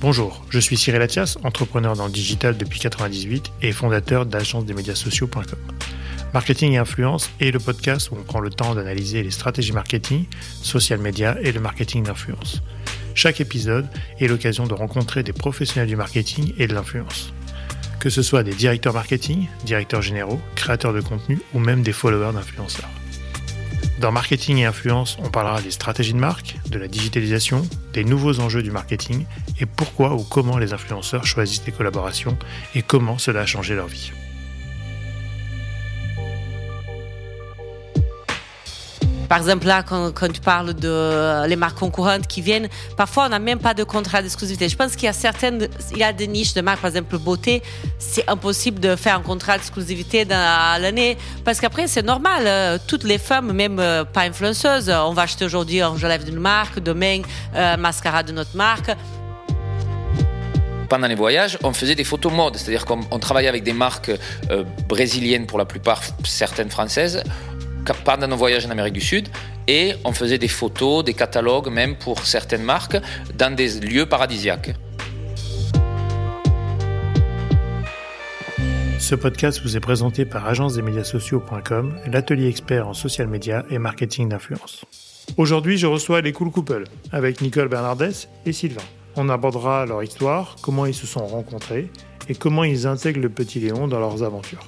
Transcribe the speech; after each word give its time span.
Bonjour, 0.00 0.44
je 0.50 0.58
suis 0.58 0.76
Cyril 0.76 1.02
Athias, 1.02 1.36
entrepreneur 1.42 1.96
dans 1.96 2.06
le 2.06 2.12
digital 2.12 2.56
depuis 2.56 2.78
1998 2.78 3.50
et 3.62 3.72
fondateur 3.72 4.26
d'agence 4.26 4.64
des 4.64 4.74
médias 4.74 4.94
sociaux.com. 4.94 5.58
Marketing 6.34 6.74
et 6.74 6.78
influence 6.78 7.30
est 7.40 7.50
le 7.50 7.58
podcast 7.58 8.10
où 8.10 8.16
on 8.16 8.22
prend 8.22 8.40
le 8.40 8.50
temps 8.50 8.74
d'analyser 8.74 9.22
les 9.22 9.30
stratégies 9.30 9.72
marketing, 9.72 10.26
social 10.62 11.00
media 11.00 11.36
et 11.40 11.50
le 11.50 11.60
marketing 11.60 12.04
d'influence. 12.04 12.62
Chaque 13.14 13.40
épisode 13.40 13.88
est 14.20 14.28
l'occasion 14.28 14.66
de 14.66 14.74
rencontrer 14.74 15.22
des 15.22 15.32
professionnels 15.32 15.88
du 15.88 15.96
marketing 15.96 16.52
et 16.58 16.66
de 16.66 16.74
l'influence. 16.74 17.32
Que 17.98 18.10
ce 18.10 18.22
soit 18.22 18.42
des 18.42 18.54
directeurs 18.54 18.92
marketing, 18.92 19.48
directeurs 19.64 20.02
généraux, 20.02 20.40
créateurs 20.54 20.92
de 20.92 21.00
contenu 21.00 21.40
ou 21.54 21.58
même 21.58 21.82
des 21.82 21.92
followers 21.92 22.34
d'influenceurs. 22.34 22.90
Dans 23.98 24.12
Marketing 24.12 24.58
et 24.58 24.66
Influence, 24.66 25.16
on 25.22 25.30
parlera 25.30 25.62
des 25.62 25.70
stratégies 25.70 26.12
de 26.12 26.18
marque, 26.18 26.56
de 26.68 26.78
la 26.78 26.86
digitalisation, 26.86 27.66
des 27.94 28.04
nouveaux 28.04 28.40
enjeux 28.40 28.62
du 28.62 28.70
marketing 28.70 29.24
et 29.58 29.64
pourquoi 29.64 30.14
ou 30.14 30.22
comment 30.22 30.58
les 30.58 30.74
influenceurs 30.74 31.24
choisissent 31.24 31.64
les 31.64 31.72
collaborations 31.72 32.36
et 32.74 32.82
comment 32.82 33.16
cela 33.16 33.40
a 33.40 33.46
changé 33.46 33.74
leur 33.74 33.86
vie. 33.86 34.12
Par 39.28 39.38
exemple, 39.38 39.66
là, 39.66 39.82
quand, 39.82 40.12
tu 40.32 40.40
parles 40.40 40.74
de 40.74 40.88
euh, 40.88 41.46
les 41.46 41.56
marques 41.56 41.78
concurrentes 41.78 42.26
qui 42.26 42.40
viennent, 42.40 42.68
parfois 42.96 43.26
on 43.26 43.28
n'a 43.30 43.38
même 43.38 43.58
pas 43.58 43.74
de 43.74 43.84
contrat 43.84 44.22
d'exclusivité. 44.22 44.68
Je 44.68 44.76
pense 44.76 44.94
qu'il 44.94 45.04
y 45.04 45.08
a 45.08 45.12
certaines, 45.12 45.68
il 45.92 45.98
y 45.98 46.04
a 46.04 46.12
des 46.12 46.26
niches 46.26 46.54
de 46.54 46.60
marques, 46.60 46.80
par 46.80 46.88
exemple 46.88 47.18
beauté, 47.18 47.62
c'est 47.98 48.28
impossible 48.28 48.80
de 48.80 48.94
faire 48.94 49.16
un 49.16 49.22
contrat 49.22 49.56
d'exclusivité 49.56 50.24
dans 50.24 50.80
l'année 50.80 51.16
parce 51.44 51.60
qu'après 51.60 51.86
c'est 51.88 52.04
normal. 52.04 52.44
Euh, 52.46 52.78
toutes 52.86 53.04
les 53.04 53.18
femmes, 53.18 53.52
même 53.52 53.78
euh, 53.80 54.04
pas 54.04 54.22
influenceuses, 54.22 54.90
on 54.90 55.12
va 55.12 55.22
acheter 55.22 55.44
aujourd'hui 55.44 55.80
un 55.80 55.96
gelève 55.96 56.24
d'une 56.24 56.38
marque, 56.38 56.78
demain 56.78 57.22
mascara 57.78 58.22
de 58.22 58.32
notre 58.32 58.56
marque 58.56 58.90
pendant 60.88 61.08
les 61.08 61.16
voyages, 61.16 61.58
on 61.64 61.72
faisait 61.72 61.96
des 61.96 62.04
photos 62.04 62.32
mode, 62.32 62.56
c'est-à-dire 62.56 62.84
qu'on 62.84 63.18
travaillait 63.18 63.48
avec 63.48 63.64
des 63.64 63.72
marques 63.72 64.12
brésiliennes 64.88 65.46
pour 65.46 65.58
la 65.58 65.64
plupart, 65.64 66.00
certaines 66.22 66.70
françaises 66.70 67.24
pendant 67.94 68.28
nos 68.28 68.36
voyages 68.36 68.66
en 68.66 68.70
Amérique 68.70 68.94
du 68.94 69.00
Sud 69.00 69.28
et 69.68 69.94
on 70.04 70.12
faisait 70.12 70.38
des 70.38 70.48
photos, 70.48 71.04
des 71.04 71.14
catalogues 71.14 71.68
même 71.68 71.96
pour 71.96 72.20
certaines 72.26 72.62
marques 72.62 72.96
dans 73.34 73.54
des 73.54 73.80
lieux 73.80 74.06
paradisiaques. 74.06 74.74
Ce 78.98 79.14
podcast 79.14 79.60
vous 79.62 79.76
est 79.76 79.80
présenté 79.80 80.24
par 80.24 80.48
agence 80.48 80.74
sociaux.com, 81.04 81.94
l'atelier 82.10 82.48
expert 82.48 82.88
en 82.88 82.94
social 82.94 83.28
media 83.28 83.64
et 83.70 83.78
marketing 83.78 84.28
d'influence. 84.28 84.84
Aujourd'hui, 85.36 85.78
je 85.78 85.86
reçois 85.86 86.22
les 86.22 86.32
Cool 86.32 86.50
Couple 86.50 86.84
avec 87.12 87.40
Nicole 87.40 87.68
Bernardès 87.68 88.28
et 88.46 88.52
Sylvain. 88.52 88.82
On 89.14 89.28
abordera 89.28 89.86
leur 89.86 90.02
histoire, 90.02 90.56
comment 90.60 90.86
ils 90.86 90.94
se 90.94 91.06
sont 91.06 91.26
rencontrés 91.26 91.90
et 92.28 92.34
comment 92.34 92.64
ils 92.64 92.86
intègrent 92.86 93.20
le 93.20 93.28
petit 93.28 93.60
Léon 93.60 93.86
dans 93.86 94.00
leurs 94.00 94.22
aventures. 94.22 94.66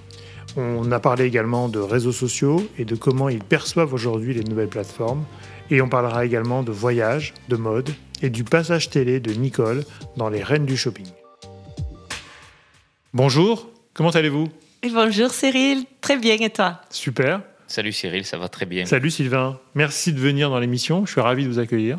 On 0.57 0.91
a 0.91 0.99
parlé 0.99 1.25
également 1.25 1.69
de 1.69 1.79
réseaux 1.79 2.13
sociaux 2.13 2.67
et 2.79 2.85
de 2.85 2.95
comment 2.95 3.29
ils 3.29 3.45
perçoivent 3.45 3.93
aujourd'hui 3.93 4.35
les 4.35 4.45
nouvelles 4.45 4.69
plateformes. 4.69 5.25
Et 5.71 5.83
on 5.83 5.89
parlera 5.89 6.25
également 6.25 6.63
de 6.63 6.73
voyage, 6.73 7.35
de 7.49 7.57
mode 7.57 7.91
et 8.23 8.31
du 8.31 8.45
passage 8.45 8.91
télé 8.91 9.21
de 9.21 9.33
Nicole 9.33 9.85
dans 10.17 10.29
Les 10.29 10.43
Reines 10.43 10.67
du 10.67 10.77
Shopping. 10.77 11.07
Bonjour, 13.13 13.69
comment 13.93 14.11
allez-vous? 14.11 14.49
Bonjour 14.93 15.31
Cyril, 15.31 15.85
très 16.01 16.17
bien 16.17 16.37
et 16.37 16.51
toi? 16.51 16.81
Super. 16.91 17.43
Salut 17.67 17.93
Cyril, 17.93 18.25
ça 18.25 18.39
va 18.39 18.49
très 18.49 18.65
bien. 18.65 18.87
Salut 18.87 19.11
Sylvain, 19.11 19.61
merci 19.75 20.13
de 20.13 20.19
venir 20.19 20.49
dans 20.49 20.59
l'émission, 20.59 21.05
je 21.05 21.13
suis 21.13 21.21
ravi 21.21 21.45
de 21.45 21.49
vous 21.49 21.59
accueillir. 21.59 21.99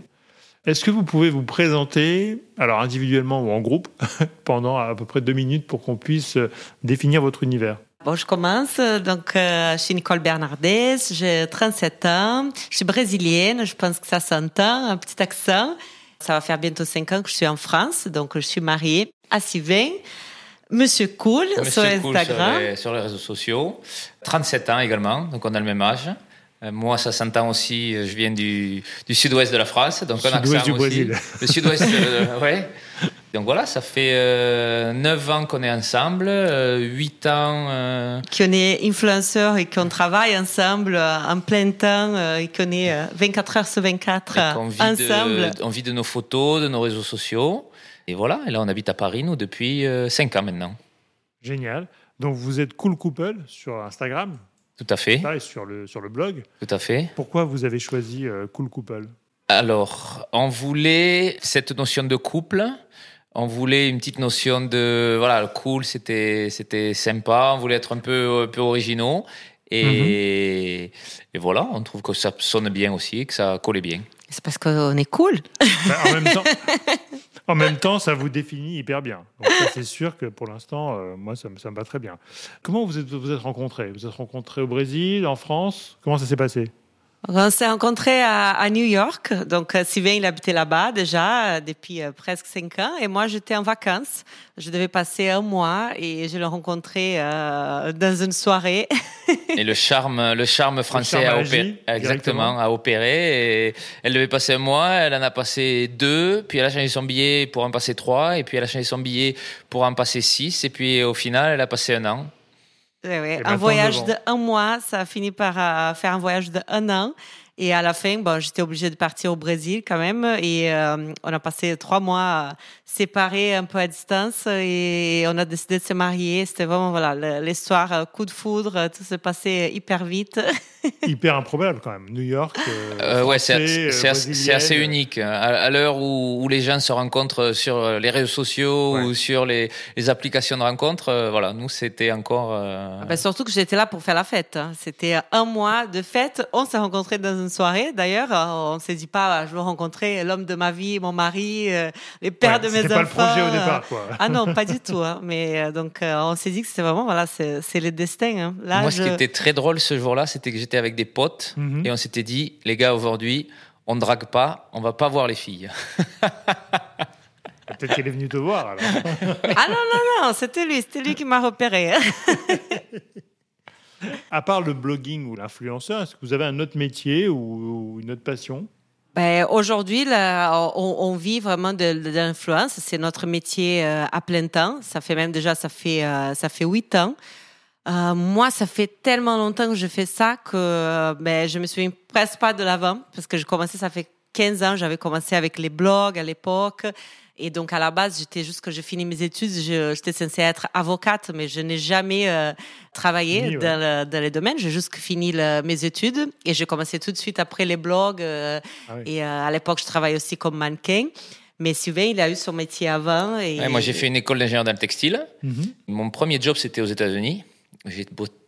Est-ce 0.65 0.83
que 0.83 0.91
vous 0.91 1.03
pouvez 1.03 1.29
vous 1.29 1.43
présenter, 1.43 2.43
alors 2.57 2.79
individuellement 2.81 3.43
ou 3.43 3.51
en 3.51 3.61
groupe, 3.61 3.87
pendant 4.43 4.77
à 4.77 4.95
peu 4.95 5.05
près 5.05 5.21
deux 5.21 5.33
minutes 5.33 5.67
pour 5.67 5.83
qu'on 5.83 5.95
puisse 5.95 6.37
définir 6.83 7.21
votre 7.21 7.43
univers? 7.43 7.77
Bon, 8.05 8.15
je 8.15 8.25
commence. 8.25 8.79
Donc, 8.79 9.35
euh, 9.35 9.73
je 9.73 9.77
suis 9.77 9.93
Nicole 9.93 10.19
Bernardez, 10.19 10.95
j'ai 11.11 11.45
37 11.51 12.05
ans, 12.05 12.49
je 12.69 12.77
suis 12.77 12.85
brésilienne, 12.85 13.65
je 13.65 13.75
pense 13.75 13.99
que 13.99 14.07
ça 14.07 14.21
s'entend, 14.21 14.89
un 14.89 14.95
petit 14.95 15.21
accent. 15.21 15.75
Ça 16.21 16.33
va 16.33 16.41
faire 16.41 16.57
bientôt 16.57 16.85
5 16.85 17.11
ans 17.11 17.21
que 17.21 17.29
je 17.29 17.35
suis 17.35 17.47
en 17.47 17.57
France, 17.57 18.07
donc 18.07 18.31
je 18.35 18.39
suis 18.39 18.61
mariée 18.61 19.11
à 19.29 19.41
Sylvain. 19.41 19.89
Monsieur 20.69 21.07
Cool 21.07 21.47
sur 21.69 21.83
Instagram. 21.83 22.75
Sur 22.77 22.93
les, 22.93 23.01
réseaux 23.01 23.17
sociaux. 23.17 23.81
37 24.23 24.69
ans 24.69 24.79
également, 24.79 25.25
donc 25.25 25.43
on 25.43 25.53
a 25.53 25.59
le 25.59 25.65
même 25.65 25.81
âge. 25.81 26.09
Euh, 26.61 26.71
moi, 26.71 26.97
ça 26.97 27.11
s'entend 27.11 27.47
aussi, 27.49 27.93
je 27.93 28.15
viens 28.15 28.31
du, 28.31 28.83
du 29.07 29.15
sud-ouest 29.15 29.51
de 29.51 29.57
la 29.57 29.65
France, 29.65 30.03
donc 30.03 30.25
un 30.25 30.33
accent 30.33 30.63
du 30.63 30.73
Brésil. 30.73 31.15
Le 31.39 31.47
sud-ouest, 31.47 31.83
euh, 31.83 32.39
ouais. 32.41 32.67
Donc 33.33 33.45
voilà, 33.45 33.67
ça 33.67 33.81
fait 33.81 34.11
euh, 34.13 34.91
9 34.91 35.29
ans 35.29 35.45
qu'on 35.45 35.61
est 35.61 35.71
ensemble, 35.71 36.27
euh, 36.27 36.79
8 36.79 37.25
ans... 37.27 37.67
Euh... 37.69 38.21
Qu'on 38.35 38.51
est 38.51 38.79
influenceur 38.83 39.57
et 39.57 39.65
qu'on 39.67 39.87
travaille 39.87 40.35
ensemble 40.35 40.95
euh, 40.95 41.19
en 41.27 41.39
plein 41.39 41.69
temps 41.71 42.15
euh, 42.15 42.37
et 42.37 42.47
qu'on 42.47 42.71
est 42.71 42.91
24 43.13 43.57
heures 43.57 43.67
sur 43.67 43.83
24 43.83 44.57
ensemble. 44.57 45.51
on 45.61 45.69
vit 45.69 45.83
de 45.83 45.91
nos 45.91 46.03
photos, 46.03 46.61
de 46.61 46.67
nos 46.67 46.81
réseaux 46.81 47.03
sociaux. 47.03 47.69
Et 48.07 48.15
voilà, 48.15 48.41
et 48.47 48.51
là 48.51 48.61
on 48.61 48.67
habite 48.67 48.89
à 48.89 48.95
Paris, 48.95 49.23
nous, 49.23 49.35
depuis 49.35 49.85
5 50.09 50.35
ans 50.35 50.41
maintenant. 50.41 50.75
Génial. 51.43 51.87
Donc 52.19 52.35
vous 52.35 52.59
êtes 52.59 52.73
Cool 52.73 52.97
Couple 52.97 53.35
sur 53.45 53.75
Instagram? 53.75 54.37
Tout 54.79 54.87
à 54.89 54.97
fait. 54.97 55.21
Et 55.35 55.39
sur 55.39 55.65
le, 55.65 55.85
sur 55.85 56.01
le 56.01 56.09
blog. 56.09 56.43
Tout 56.65 56.73
à 56.73 56.79
fait. 56.79 57.09
Pourquoi 57.15 57.43
vous 57.43 57.65
avez 57.65 57.79
choisi 57.79 58.25
Cool 58.53 58.69
Couple? 58.69 59.09
Alors, 59.49 60.27
on 60.31 60.47
voulait 60.47 61.37
cette 61.41 61.77
notion 61.77 62.03
de 62.03 62.15
couple. 62.15 62.65
On 63.35 63.45
voulait 63.45 63.89
une 63.89 63.97
petite 63.97 64.19
notion 64.19 64.61
de 64.61 65.15
voilà 65.19 65.45
cool 65.47 65.85
c'était 65.85 66.49
c'était 66.49 66.93
sympa. 66.93 67.53
On 67.55 67.57
voulait 67.59 67.75
être 67.75 67.93
un 67.93 67.99
peu 67.99 68.43
un 68.43 68.47
peu 68.47 68.61
originaux. 68.61 69.25
Et, 69.71 69.83
mhm. 69.83 71.35
et 71.35 71.37
voilà 71.37 71.67
on 71.71 71.83
trouve 71.83 72.01
que 72.01 72.13
ça 72.13 72.33
sonne 72.39 72.69
bien 72.69 72.91
aussi 72.91 73.27
que 73.27 73.33
ça 73.33 73.59
collait 73.61 73.81
bien. 73.81 74.01
C'est 74.29 74.43
parce 74.43 74.57
qu'on 74.57 74.97
est 74.97 75.09
cool. 75.09 75.39
Ben, 75.59 75.95
en 76.05 76.13
même 76.13 76.33
temps 76.33 76.43
en 77.49 77.55
même 77.55 77.77
temps 77.77 77.99
ça 77.99 78.13
vous 78.13 78.29
définit 78.29 78.77
hyper 78.77 79.01
bien 79.01 79.23
c'est 79.73 79.83
sûr 79.83 80.15
que 80.17 80.27
pour 80.27 80.47
l'instant 80.47 80.97
euh, 80.97 81.15
moi 81.17 81.35
ça, 81.35 81.49
me 81.49 81.75
va 81.75 81.83
très 81.83 81.99
bien 81.99 82.17
comment 82.61 82.85
vous 82.85 82.97
êtes 82.97 83.09
vous 83.09 83.31
êtes 83.31 83.41
rencontrés? 83.41 83.91
Vous 83.91 84.05
êtes 84.05 84.13
rencontrés 84.13 84.61
au 84.61 84.67
Brésil 84.67 85.25
en 85.27 85.35
France? 85.35 85.97
Comment 86.01 86.17
ça 86.17 86.25
s'est 86.25 86.35
passé? 86.35 86.71
On 87.27 87.49
s'est 87.49 87.67
rencontrés 87.67 88.23
à, 88.23 88.69
New 88.69 88.85
York. 88.85 89.33
Donc, 89.45 89.75
euh, 89.75 89.83
Sylvain, 89.85 90.13
il 90.13 90.25
habitait 90.25 90.53
là-bas 90.53 90.93
déjà 90.93 91.55
euh, 91.55 91.59
depuis 91.59 91.99
presque 92.15 92.45
cinq 92.45 92.79
ans. 92.79 92.95
Et 93.01 93.09
moi, 93.09 93.27
j'étais 93.27 93.57
en 93.57 93.61
vacances. 93.61 94.23
Je 94.57 94.69
devais 94.71 94.87
passer 94.87 95.29
un 95.29 95.41
mois 95.41 95.89
et 95.97 96.29
je 96.29 96.37
l'ai 96.37 96.45
rencontré 96.45 97.17
dans 97.17 98.15
une 98.15 98.31
soirée. 98.31 98.87
et 99.57 99.63
le 99.63 99.73
charme, 99.73 100.33
le 100.33 100.45
charme 100.45 100.83
français 100.83 101.25
a 101.25 101.39
opéré. 101.39 101.75
Exactement, 101.87 102.59
a 102.59 102.69
opéré. 102.69 103.67
Et 103.67 103.73
elle 104.03 104.13
devait 104.13 104.27
passer 104.27 104.53
un 104.53 104.59
mois. 104.59 104.89
Elle 104.89 105.13
en 105.13 105.21
a 105.21 105.31
passé 105.31 105.87
deux. 105.87 106.43
Puis 106.47 106.57
elle 106.57 106.65
a 106.65 106.69
changé 106.69 106.87
son 106.87 107.03
billet 107.03 107.47
pour 107.47 107.63
en 107.63 107.71
passer 107.71 107.95
trois. 107.95 108.37
Et 108.37 108.43
puis 108.43 108.57
elle 108.57 108.63
a 108.63 108.67
changé 108.67 108.85
son 108.85 108.99
billet 108.99 109.35
pour 109.69 109.83
en 109.83 109.93
passer 109.93 110.21
six. 110.21 110.63
Et 110.63 110.69
puis 110.69 111.03
au 111.03 111.13
final, 111.13 111.53
elle 111.53 111.61
a 111.61 111.67
passé 111.67 111.95
un 111.95 112.05
an. 112.05 112.27
Un 113.05 113.55
voyage 113.55 114.03
d'un 114.03 114.35
mois, 114.35 114.79
ça 114.85 114.99
a 114.99 115.05
fini 115.05 115.31
par 115.31 115.57
euh, 115.57 115.93
faire 115.93 116.13
un 116.13 116.17
voyage 116.17 116.51
d'un 116.51 116.89
an. 116.89 117.13
Et 117.61 117.73
à 117.73 117.81
la 117.81 117.93
fin, 117.93 118.17
bon, 118.19 118.39
j'étais 118.39 118.61
obligée 118.61 118.89
de 118.89 118.95
partir 118.95 119.33
au 119.33 119.35
Brésil 119.35 119.83
quand 119.85 119.97
même. 119.97 120.23
Et 120.41 120.73
euh, 120.73 121.13
on 121.23 121.33
a 121.33 121.39
passé 121.41 121.75
trois 121.75 121.99
mois 121.99 122.53
séparés 122.85 123.53
un 123.53 123.65
peu 123.65 123.79
à 123.79 123.87
distance 123.87 124.47
et 124.47 125.25
on 125.27 125.37
a 125.37 125.43
décidé 125.43 125.77
de 125.77 125.83
se 125.83 125.91
marier. 125.91 126.45
C'était 126.45 126.63
vraiment 126.63 126.91
voilà 126.91 127.41
l'histoire 127.41 127.91
euh, 127.91 128.05
coup 128.05 128.23
de 128.23 128.31
foudre, 128.31 128.87
tout 128.87 129.03
s'est 129.03 129.17
passé 129.17 129.71
hyper 129.73 130.05
vite. 130.05 130.39
hyper 131.07 131.35
improbable 131.35 131.79
quand 131.83 131.91
même. 131.91 132.09
New 132.09 132.21
York. 132.21 132.57
Euh, 133.01 133.23
ouais, 133.23 133.39
c'est 133.39 133.53
assez, 133.53 134.49
assez, 134.51 134.75
unique. 134.75 135.17
À, 135.17 135.69
l'heure 135.69 135.97
où, 135.97 136.43
où, 136.43 136.47
les 136.47 136.61
gens 136.61 136.79
se 136.79 136.91
rencontrent 136.91 137.53
sur 137.53 137.99
les 137.99 138.09
réseaux 138.09 138.27
sociaux 138.27 138.97
ou 138.97 139.13
sur 139.13 139.45
les, 139.45 139.69
les, 139.95 140.09
applications 140.09 140.57
de 140.57 140.63
rencontres, 140.63 141.29
voilà, 141.31 141.53
nous 141.53 141.69
c'était 141.69 142.11
encore. 142.11 142.53
Ah 142.53 143.05
ben, 143.05 143.17
surtout 143.17 143.43
que 143.43 143.51
j'étais 143.51 143.75
là 143.75 143.85
pour 143.85 144.01
faire 144.01 144.15
la 144.15 144.23
fête. 144.23 144.57
Hein. 144.57 144.71
C'était 144.79 145.19
un 145.31 145.45
mois 145.45 145.87
de 145.87 146.01
fête. 146.01 146.47
On 146.53 146.65
s'est 146.65 146.77
rencontrés 146.77 147.17
dans 147.17 147.37
une 147.37 147.49
soirée. 147.49 147.91
D'ailleurs, 147.93 148.31
euh, 148.31 148.75
on 148.75 148.79
s'est 148.79 148.95
dit 148.95 149.07
pas, 149.07 149.45
je 149.45 149.53
veux 149.53 149.59
rencontrer 149.59 150.23
l'homme 150.23 150.45
de 150.45 150.55
ma 150.55 150.71
vie, 150.71 150.99
mon 150.99 151.11
mari, 151.11 151.67
euh, 151.69 151.91
les 152.21 152.31
pères 152.31 152.59
de 152.59 152.69
mes 152.69 152.79
enfants. 152.79 152.81
C'était 152.81 152.93
pas 152.95 153.01
le 153.01 153.07
projet 153.07 153.41
au 153.41 153.51
départ, 153.51 153.81
quoi. 153.87 154.07
Ah 154.19 154.29
non, 154.29 154.53
pas 154.53 154.65
du 154.73 154.79
tout. 154.79 154.99
Hein. 154.99 155.19
Mais 155.23 155.61
euh, 155.61 155.71
donc, 155.71 155.99
on 156.01 156.35
s'est 156.35 156.51
dit 156.51 156.61
que 156.61 156.67
c'était 156.67 156.81
vraiment, 156.81 157.05
voilà, 157.05 157.25
c'est 157.27 157.79
le 157.79 157.91
destin. 157.91 158.37
Hein. 158.37 158.55
Là, 158.63 158.81
Moi, 158.81 158.91
ce 158.91 159.01
qui 159.01 159.09
était 159.09 159.27
très 159.27 159.53
drôle 159.53 159.79
ce 159.79 159.97
jour-là, 159.97 160.25
c'était 160.25 160.51
que 160.51 160.57
j'étais 160.69 160.77
avec 160.77 160.93
des 160.93 161.05
potes 161.05 161.55
mhm. 161.57 161.83
et 161.83 161.91
on 161.91 161.97
s'était 161.97 162.21
dit, 162.21 162.59
les 162.63 162.77
gars, 162.77 162.93
aujourd'hui, 162.93 163.47
on 163.87 163.95
ne 163.95 163.99
drague 163.99 164.25
pas, 164.25 164.69
on 164.71 164.81
va 164.81 164.93
pas 164.93 165.09
voir 165.09 165.25
les 165.25 165.33
filles. 165.33 165.67
Peut-être 167.65 167.95
qu'elle 167.95 168.07
est 168.07 168.11
venue 168.11 168.29
te 168.29 168.37
voir 168.37 168.67
alors. 168.67 168.83
ah 168.83 169.65
non, 169.67 169.75
non, 169.75 170.27
non, 170.27 170.33
c'était 170.33 170.65
lui, 170.65 170.75
c'était 170.75 171.01
lui 171.01 171.15
qui 171.15 171.25
m'a 171.25 171.39
repéré. 171.39 171.93
à 174.31 174.43
part 174.43 174.61
le 174.61 174.73
blogging 174.73 175.25
ou 175.25 175.35
l'influenceur, 175.35 176.03
est-ce 176.03 176.13
que 176.13 176.19
vous 176.21 176.33
avez 176.33 176.45
un 176.45 176.59
autre 176.59 176.77
métier 176.77 177.27
ou 177.27 177.99
une 177.99 178.11
autre 178.11 178.23
passion? 178.23 178.67
Ben, 179.15 179.47
Aujourd'hui, 179.49 180.05
on, 180.07 180.95
on, 180.99 181.15
vit 181.15 181.39
vraiment 181.39 181.73
de, 181.73 181.93
de 181.93 182.09
l'influence. 182.11 182.73
C'est 182.77 182.99
notre 182.99 183.25
métier 183.25 183.83
euh, 183.83 184.05
à 184.11 184.21
plein 184.21 184.45
temps. 184.47 184.77
Ça 184.81 185.01
fait 185.01 185.15
même 185.15 185.31
déjà, 185.31 185.55
ça 185.55 185.67
fait 185.67 186.05
euh, 186.05 186.35
ça 186.35 186.47
fait 186.47 186.65
huit 186.65 186.93
ans. 186.93 187.15
Euh, 187.89 188.13
moi, 188.13 188.51
ça 188.51 188.67
fait 188.67 188.87
tellement 189.01 189.37
longtemps 189.37 189.67
que 189.67 189.75
je 189.75 189.87
fais 189.87 190.05
ça 190.05 190.37
que 190.37 191.13
ben, 191.19 191.47
je 191.49 191.59
me 191.59 191.65
souviens 191.65 191.91
presque 192.13 192.39
pas 192.39 192.53
de 192.53 192.63
l'avant 192.63 193.01
parce 193.15 193.25
que 193.25 193.37
j'ai 193.37 193.43
commencé, 193.43 193.77
ça 193.77 193.89
fait 193.89 194.07
15 194.33 194.63
ans. 194.63 194.75
J'avais 194.75 194.97
commencé 194.97 195.35
avec 195.35 195.57
les 195.57 195.69
blogs 195.69 196.19
à 196.19 196.23
l'époque. 196.23 196.85
Et 197.41 197.49
donc, 197.49 197.71
à 197.71 197.79
la 197.79 197.89
base, 197.89 198.19
j'étais 198.19 198.43
juste 198.43 198.59
que 198.59 198.69
j'ai 198.69 198.81
fini 198.81 199.05
mes 199.05 199.23
études, 199.23 199.49
j'étais 199.49 200.11
censée 200.11 200.41
être 200.41 200.67
avocate, 200.73 201.31
mais 201.33 201.47
je 201.47 201.61
n'ai 201.61 201.77
jamais 201.77 202.29
euh, 202.29 202.51
travaillé 202.93 203.55
dans, 203.55 204.07
dans, 204.07 204.21
les 204.21 204.29
domaines. 204.29 204.59
J'ai 204.59 204.69
juste 204.69 204.93
fini 204.93 205.31
mes 205.31 205.85
études 205.85 206.31
et 206.45 206.53
j'ai 206.53 206.65
commencé 206.65 206.99
tout 206.99 207.13
de 207.13 207.17
suite 207.17 207.39
après 207.39 207.63
les 207.63 207.77
blogs. 207.77 208.21
Euh, 208.21 208.59
ah 208.89 208.95
et 209.05 209.23
euh, 209.23 209.47
à 209.47 209.49
l'époque, 209.51 209.79
je 209.79 209.85
travaillais 209.85 210.17
aussi 210.17 210.35
comme 210.35 210.57
mannequin. 210.57 211.05
Mais 211.59 211.73
Sylvain, 211.73 212.03
il 212.03 212.19
a 212.19 212.29
eu 212.29 212.35
son 212.35 212.51
métier 212.51 212.89
avant. 212.89 213.39
Et... 213.39 213.65
moi, 213.69 213.79
j'ai 213.79 213.93
fait 213.93 214.07
une 214.07 214.17
école 214.17 214.39
d'ingénieur 214.39 214.65
dans 214.65 214.71
le 214.73 214.77
textile. 214.77 215.25
Mhm. 215.41 215.65
Mon 215.87 216.09
premier 216.09 216.41
job, 216.41 216.57
c'était 216.57 216.81
aux 216.81 216.85
États-Unis 216.85 217.45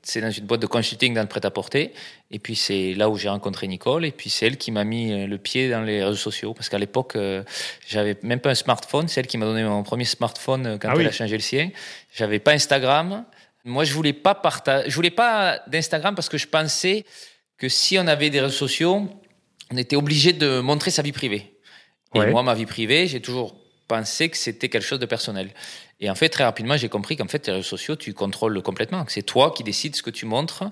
c'est 0.03 0.19
dans 0.19 0.29
une 0.29 0.45
boîte 0.45 0.61
de 0.61 0.67
consulting 0.67 1.13
dans 1.13 1.21
le 1.21 1.27
prêt-à-porter. 1.27 1.93
Et 2.31 2.39
puis 2.39 2.55
c'est 2.55 2.93
là 2.93 3.09
où 3.09 3.17
j'ai 3.17 3.29
rencontré 3.29 3.67
Nicole. 3.67 4.05
Et 4.05 4.11
puis 4.11 4.29
c'est 4.29 4.47
elle 4.47 4.57
qui 4.57 4.71
m'a 4.71 4.83
mis 4.83 5.11
euh, 5.13 5.27
le 5.27 5.37
pied 5.37 5.69
dans 5.69 5.81
les 5.81 6.03
réseaux 6.03 6.17
sociaux. 6.17 6.53
Parce 6.53 6.67
qu'à 6.67 6.77
l'époque, 6.77 7.15
euh, 7.15 7.43
j'avais 7.87 8.17
même 8.23 8.39
pas 8.39 8.49
un 8.49 8.55
smartphone. 8.55 9.07
C'est 9.07 9.21
elle 9.21 9.27
qui 9.27 9.37
m'a 9.37 9.45
donné 9.45 9.63
mon 9.63 9.83
premier 9.83 10.05
smartphone 10.05 10.65
euh, 10.67 10.77
quand 10.77 10.89
ah 10.89 10.95
elle 10.99 11.07
a 11.07 11.11
changé 11.11 11.37
le 11.37 11.41
sien. 11.41 11.69
J'avais 12.13 12.39
pas 12.39 12.51
Instagram. 12.51 13.23
Moi, 13.63 13.85
je 13.85 13.93
voulais 13.93 14.13
pas 14.13 14.35
partager. 14.35 14.89
Je 14.89 14.95
voulais 14.95 15.11
pas 15.11 15.61
d'Instagram 15.67 16.13
parce 16.13 16.27
que 16.27 16.37
je 16.37 16.47
pensais 16.47 17.05
que 17.57 17.69
si 17.69 17.97
on 17.97 18.07
avait 18.07 18.29
des 18.29 18.41
réseaux 18.41 18.53
sociaux, 18.53 19.07
on 19.71 19.77
était 19.77 19.95
obligé 19.95 20.33
de 20.33 20.59
montrer 20.59 20.91
sa 20.91 21.03
vie 21.03 21.13
privée. 21.13 21.53
Et 22.13 22.25
moi, 22.25 22.43
ma 22.43 22.53
vie 22.53 22.65
privée, 22.65 23.07
j'ai 23.07 23.21
toujours 23.21 23.55
pensé 23.91 24.29
que 24.29 24.37
c'était 24.37 24.69
quelque 24.69 24.85
chose 24.85 24.99
de 24.99 25.05
personnel. 25.05 25.49
Et 25.99 26.09
en 26.09 26.15
fait, 26.15 26.29
très 26.29 26.45
rapidement, 26.45 26.77
j'ai 26.77 26.87
compris 26.87 27.17
qu'en 27.17 27.27
fait, 27.27 27.45
les 27.47 27.53
réseaux 27.53 27.67
sociaux, 27.77 27.97
tu 27.97 28.13
contrôles 28.13 28.61
complètement. 28.61 29.03
C'est 29.09 29.21
toi 29.21 29.51
qui 29.51 29.63
décides 29.65 29.97
ce 29.97 30.01
que 30.01 30.09
tu 30.09 30.25
montres. 30.25 30.63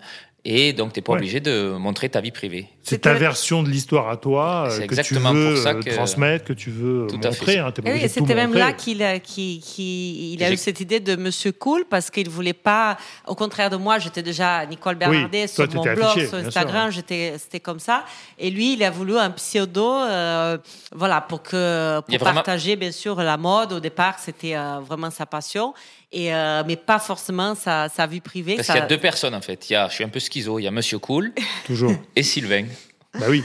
Et 0.46 0.72
donc, 0.72 0.94
tu 0.94 1.00
n'es 1.00 1.04
pas 1.04 1.14
obligé 1.14 1.42
de 1.42 1.76
montrer 1.78 2.08
ta 2.10 2.22
vie 2.22 2.32
privée. 2.32 2.70
C'est 2.82 3.00
ta 3.00 3.14
version 3.14 3.62
de 3.62 3.70
l'histoire 3.70 4.10
à 4.10 4.18
toi 4.18 4.70
euh, 4.72 4.88
que 4.88 5.02
tu 5.02 5.14
veux 5.14 5.22
pour 5.22 5.58
ça 5.62 5.72
euh, 5.72 5.82
que... 5.82 5.90
transmettre, 5.92 6.46
que 6.46 6.54
tu 6.54 6.72
veux 6.72 7.08
Tout 7.08 7.18
montrer. 7.18 7.60
Hein, 7.60 7.74
oui, 7.86 8.08
c'était 8.08 8.36
même 8.36 8.54
là 8.54 8.72
qu'il 8.72 9.04
a, 9.04 9.16
il 9.18 10.44
a 10.44 10.52
eu 10.52 10.58
cette 10.58 10.80
idée 10.80 11.00
de 11.00 11.16
Monsieur 11.16 11.52
Cool 11.52 11.84
parce 11.90 12.10
qu'il 12.10 12.30
voulait 12.30 12.54
pas. 12.54 12.98
Au 13.28 13.36
contraire 13.36 13.70
de 13.70 13.76
moi, 13.76 14.00
j'étais 14.00 14.24
déjà 14.24 14.66
Nicole 14.66 14.96
Bernardet 14.96 15.48
sur 15.48 15.68
mon 15.74 15.84
blog, 15.84 16.28
sur 16.28 16.36
Instagram, 16.36 16.90
j'étais, 16.90 17.36
c'était 17.38 17.60
comme 17.60 17.80
ça. 17.80 18.06
Et 18.38 18.50
lui, 18.50 18.74
il 18.74 18.84
a 18.84 18.90
voulu 18.92 19.18
un 19.18 19.32
pseudo, 19.32 19.92
euh, 19.94 20.58
voilà, 20.94 21.22
pour 21.22 21.44
que 21.44 22.00
pour 22.00 22.18
partager 22.20 22.76
bien 22.76 22.92
sûr 22.92 23.18
la 23.18 23.38
mode. 23.38 23.74
Au 23.74 23.80
départ, 23.80 24.18
c'était 24.20 24.56
vraiment 24.88 25.12
sa 25.12 25.26
passion 25.26 25.74
et 26.12 26.34
euh, 26.34 26.64
mais 26.66 26.76
pas 26.76 27.00
forcément 27.00 27.56
sa, 27.56 27.90
sa 27.90 28.08
vie 28.08 28.22
privée. 28.22 28.56
Parce 28.56 28.68
qu'il 28.68 28.76
y 28.76 28.80
a 28.80 28.88
deux 28.88 28.98
personnes 28.98 29.36
en 29.36 29.42
fait. 29.42 29.70
Il 29.70 29.74
y 29.74 29.76
a, 29.76 29.88
je 29.90 29.94
suis 29.94 30.04
un 30.04 30.10
peu 30.10 30.20
schizo. 30.20 30.60
Il 30.60 30.64
y 30.64 30.68
a 30.68 30.72
Monsieur 30.72 31.00
Cool, 31.00 31.34
toujours, 31.66 31.94
et 32.16 32.24
Sylvain. 32.24 32.66
Bah 33.14 33.28
oui. 33.30 33.44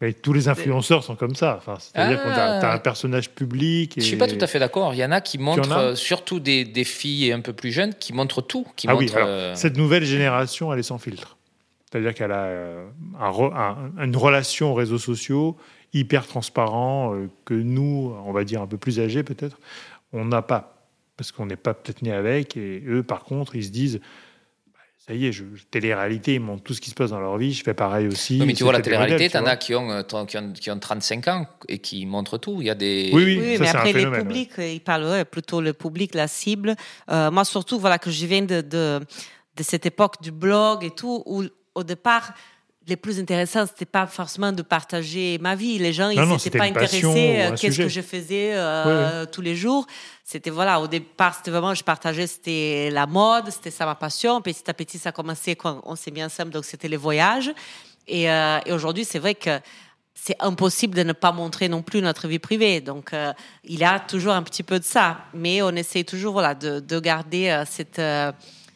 Mais 0.00 0.12
tous 0.12 0.32
les 0.32 0.48
influenceurs 0.48 1.04
sont 1.04 1.14
comme 1.14 1.36
ça. 1.36 1.58
Enfin, 1.58 1.76
C'est-à-dire 1.78 2.20
que 2.20 2.28
tu 2.28 2.34
as, 2.34 2.72
un 2.72 2.78
personnage 2.78 3.30
public. 3.30 3.96
Et... 3.96 4.00
Je 4.00 4.06
suis 4.06 4.16
pas 4.16 4.26
tout 4.26 4.38
à 4.40 4.48
fait 4.48 4.58
d'accord. 4.58 4.94
Il 4.94 4.96
y 4.96 5.04
en 5.04 5.12
a 5.12 5.20
qui 5.20 5.38
montrent, 5.38 5.76
euh, 5.76 5.94
surtout 5.94 6.40
des, 6.40 6.64
des, 6.64 6.82
filles 6.82 7.30
un 7.30 7.40
peu 7.40 7.52
plus 7.52 7.70
jeunes, 7.70 7.94
qui 7.94 8.12
montrent 8.12 8.42
tout. 8.42 8.66
Qui 8.74 8.88
ah 8.88 8.96
oui, 8.96 9.08
euh, 9.14 9.54
cette 9.54 9.76
nouvelle 9.76 10.04
génération, 10.04 10.72
elle 10.72 10.80
est 10.80 10.84
sans 10.84 10.98
filtre. 10.98 11.36
C'est-à-dire 11.88 12.14
qu'elle 12.14 12.32
a 12.32 12.48
un, 13.20 13.92
une 14.02 14.16
relation 14.16 14.72
aux 14.72 14.74
réseaux 14.74 14.98
sociaux 14.98 15.56
hyper 15.92 16.26
transparent 16.26 17.14
que 17.44 17.54
nous, 17.54 18.16
on 18.24 18.32
va 18.32 18.42
dire 18.42 18.62
un 18.62 18.66
peu 18.66 18.78
plus 18.78 18.98
âgés 18.98 19.22
peut-être, 19.22 19.58
on 20.12 20.24
n'a 20.24 20.42
pas 20.42 20.81
parce 21.22 21.30
qu'on 21.30 21.46
n'est 21.46 21.56
pas 21.56 21.72
peut-être 21.72 22.02
né 22.02 22.12
avec. 22.12 22.56
Et 22.56 22.82
eux, 22.84 23.04
par 23.04 23.22
contre, 23.22 23.54
ils 23.54 23.64
se 23.64 23.70
disent 23.70 24.00
bah, 24.74 24.80
ça 24.98 25.14
y 25.14 25.26
est, 25.26 25.32
je, 25.32 25.44
télé-réalité, 25.70 26.34
ils 26.34 26.40
montrent 26.40 26.64
tout 26.64 26.74
ce 26.74 26.80
qui 26.80 26.90
se 26.90 26.96
passe 26.96 27.10
dans 27.10 27.20
leur 27.20 27.38
vie, 27.38 27.52
je 27.52 27.62
fais 27.62 27.74
pareil 27.74 28.08
aussi. 28.08 28.42
mais 28.44 28.54
tu 28.54 28.64
vois, 28.64 28.72
la 28.72 28.80
télé-réalité, 28.80 29.30
tu 29.30 29.36
en 29.36 29.46
as 29.46 29.56
qui 29.56 29.76
ont, 29.76 29.88
euh, 29.92 30.02
qui, 30.02 30.36
ont, 30.36 30.52
qui 30.52 30.70
ont, 30.70 30.78
35 30.80 31.28
ans 31.28 31.46
et 31.68 31.78
qui 31.78 32.06
montrent 32.06 32.38
tout. 32.38 32.56
Il 32.60 32.66
y 32.66 32.70
a 32.70 32.74
des... 32.74 33.10
Oui, 33.12 33.38
oui, 33.38 33.56
mais 33.60 33.68
après, 33.68 33.92
les 33.92 34.10
publics, 34.10 34.50
ils 34.58 34.80
parlent 34.80 35.24
plutôt 35.24 35.60
le 35.60 35.72
public, 35.72 36.16
la 36.16 36.26
cible. 36.26 36.74
Euh, 37.08 37.30
moi, 37.30 37.44
surtout, 37.44 37.78
voilà, 37.78 38.00
que 38.00 38.10
je 38.10 38.26
viens 38.26 38.42
de, 38.42 38.60
de, 38.62 38.98
de 39.56 39.62
cette 39.62 39.86
époque 39.86 40.20
du 40.20 40.32
blog 40.32 40.82
et 40.82 40.90
tout, 40.90 41.22
où 41.26 41.44
au 41.76 41.84
départ, 41.84 42.34
les 42.86 42.96
plus 42.96 43.20
intéressants, 43.20 43.66
c'était 43.66 43.84
pas 43.84 44.06
forcément 44.06 44.52
de 44.52 44.62
partager 44.62 45.38
ma 45.40 45.54
vie. 45.54 45.78
Les 45.78 45.92
gens, 45.92 46.08
ils 46.10 46.20
n'étaient 46.20 46.50
pas 46.50 46.64
intéressés 46.64 47.02
euh, 47.04 47.56
qu'est-ce 47.56 47.78
que 47.78 47.88
je 47.88 48.00
faisais 48.00 48.50
euh, 48.54 49.24
tous 49.26 49.40
les 49.40 49.54
jours. 49.54 49.86
C'était 50.24 50.50
voilà, 50.50 50.80
au 50.80 50.88
départ, 50.88 51.34
c'était 51.34 51.50
vraiment, 51.50 51.74
je 51.74 51.84
partageais, 51.84 52.26
c'était 52.26 52.90
la 52.90 53.06
mode, 53.06 53.50
c'était 53.50 53.70
ça 53.70 53.86
ma 53.86 53.94
passion. 53.94 54.40
Petit 54.40 54.68
à 54.68 54.74
petit, 54.74 54.98
ça 54.98 55.10
a 55.10 55.12
commencé 55.12 55.54
quand 55.54 55.80
on 55.84 55.94
s'est 55.94 56.10
mis 56.10 56.24
ensemble, 56.24 56.50
donc 56.50 56.64
c'était 56.64 56.88
les 56.88 56.96
voyages. 56.96 57.52
Et, 58.08 58.30
euh, 58.30 58.58
et 58.66 58.72
aujourd'hui, 58.72 59.04
c'est 59.04 59.20
vrai 59.20 59.34
que 59.34 59.60
c'est 60.14 60.36
impossible 60.40 60.94
de 60.94 61.02
ne 61.04 61.12
pas 61.12 61.32
montrer 61.32 61.68
non 61.68 61.82
plus 61.82 62.02
notre 62.02 62.28
vie 62.28 62.38
privée. 62.38 62.80
Donc, 62.80 63.12
il 63.64 63.78
y 63.78 63.82
a 63.82 63.98
toujours 63.98 64.34
un 64.34 64.42
petit 64.42 64.62
peu 64.62 64.78
de 64.78 64.84
ça, 64.84 65.18
mais 65.34 65.62
on 65.62 65.70
essaie 65.70 66.04
toujours 66.04 66.34
voilà 66.34 66.54
de, 66.54 66.80
de 66.80 67.00
garder 67.00 67.64
cette 67.66 68.00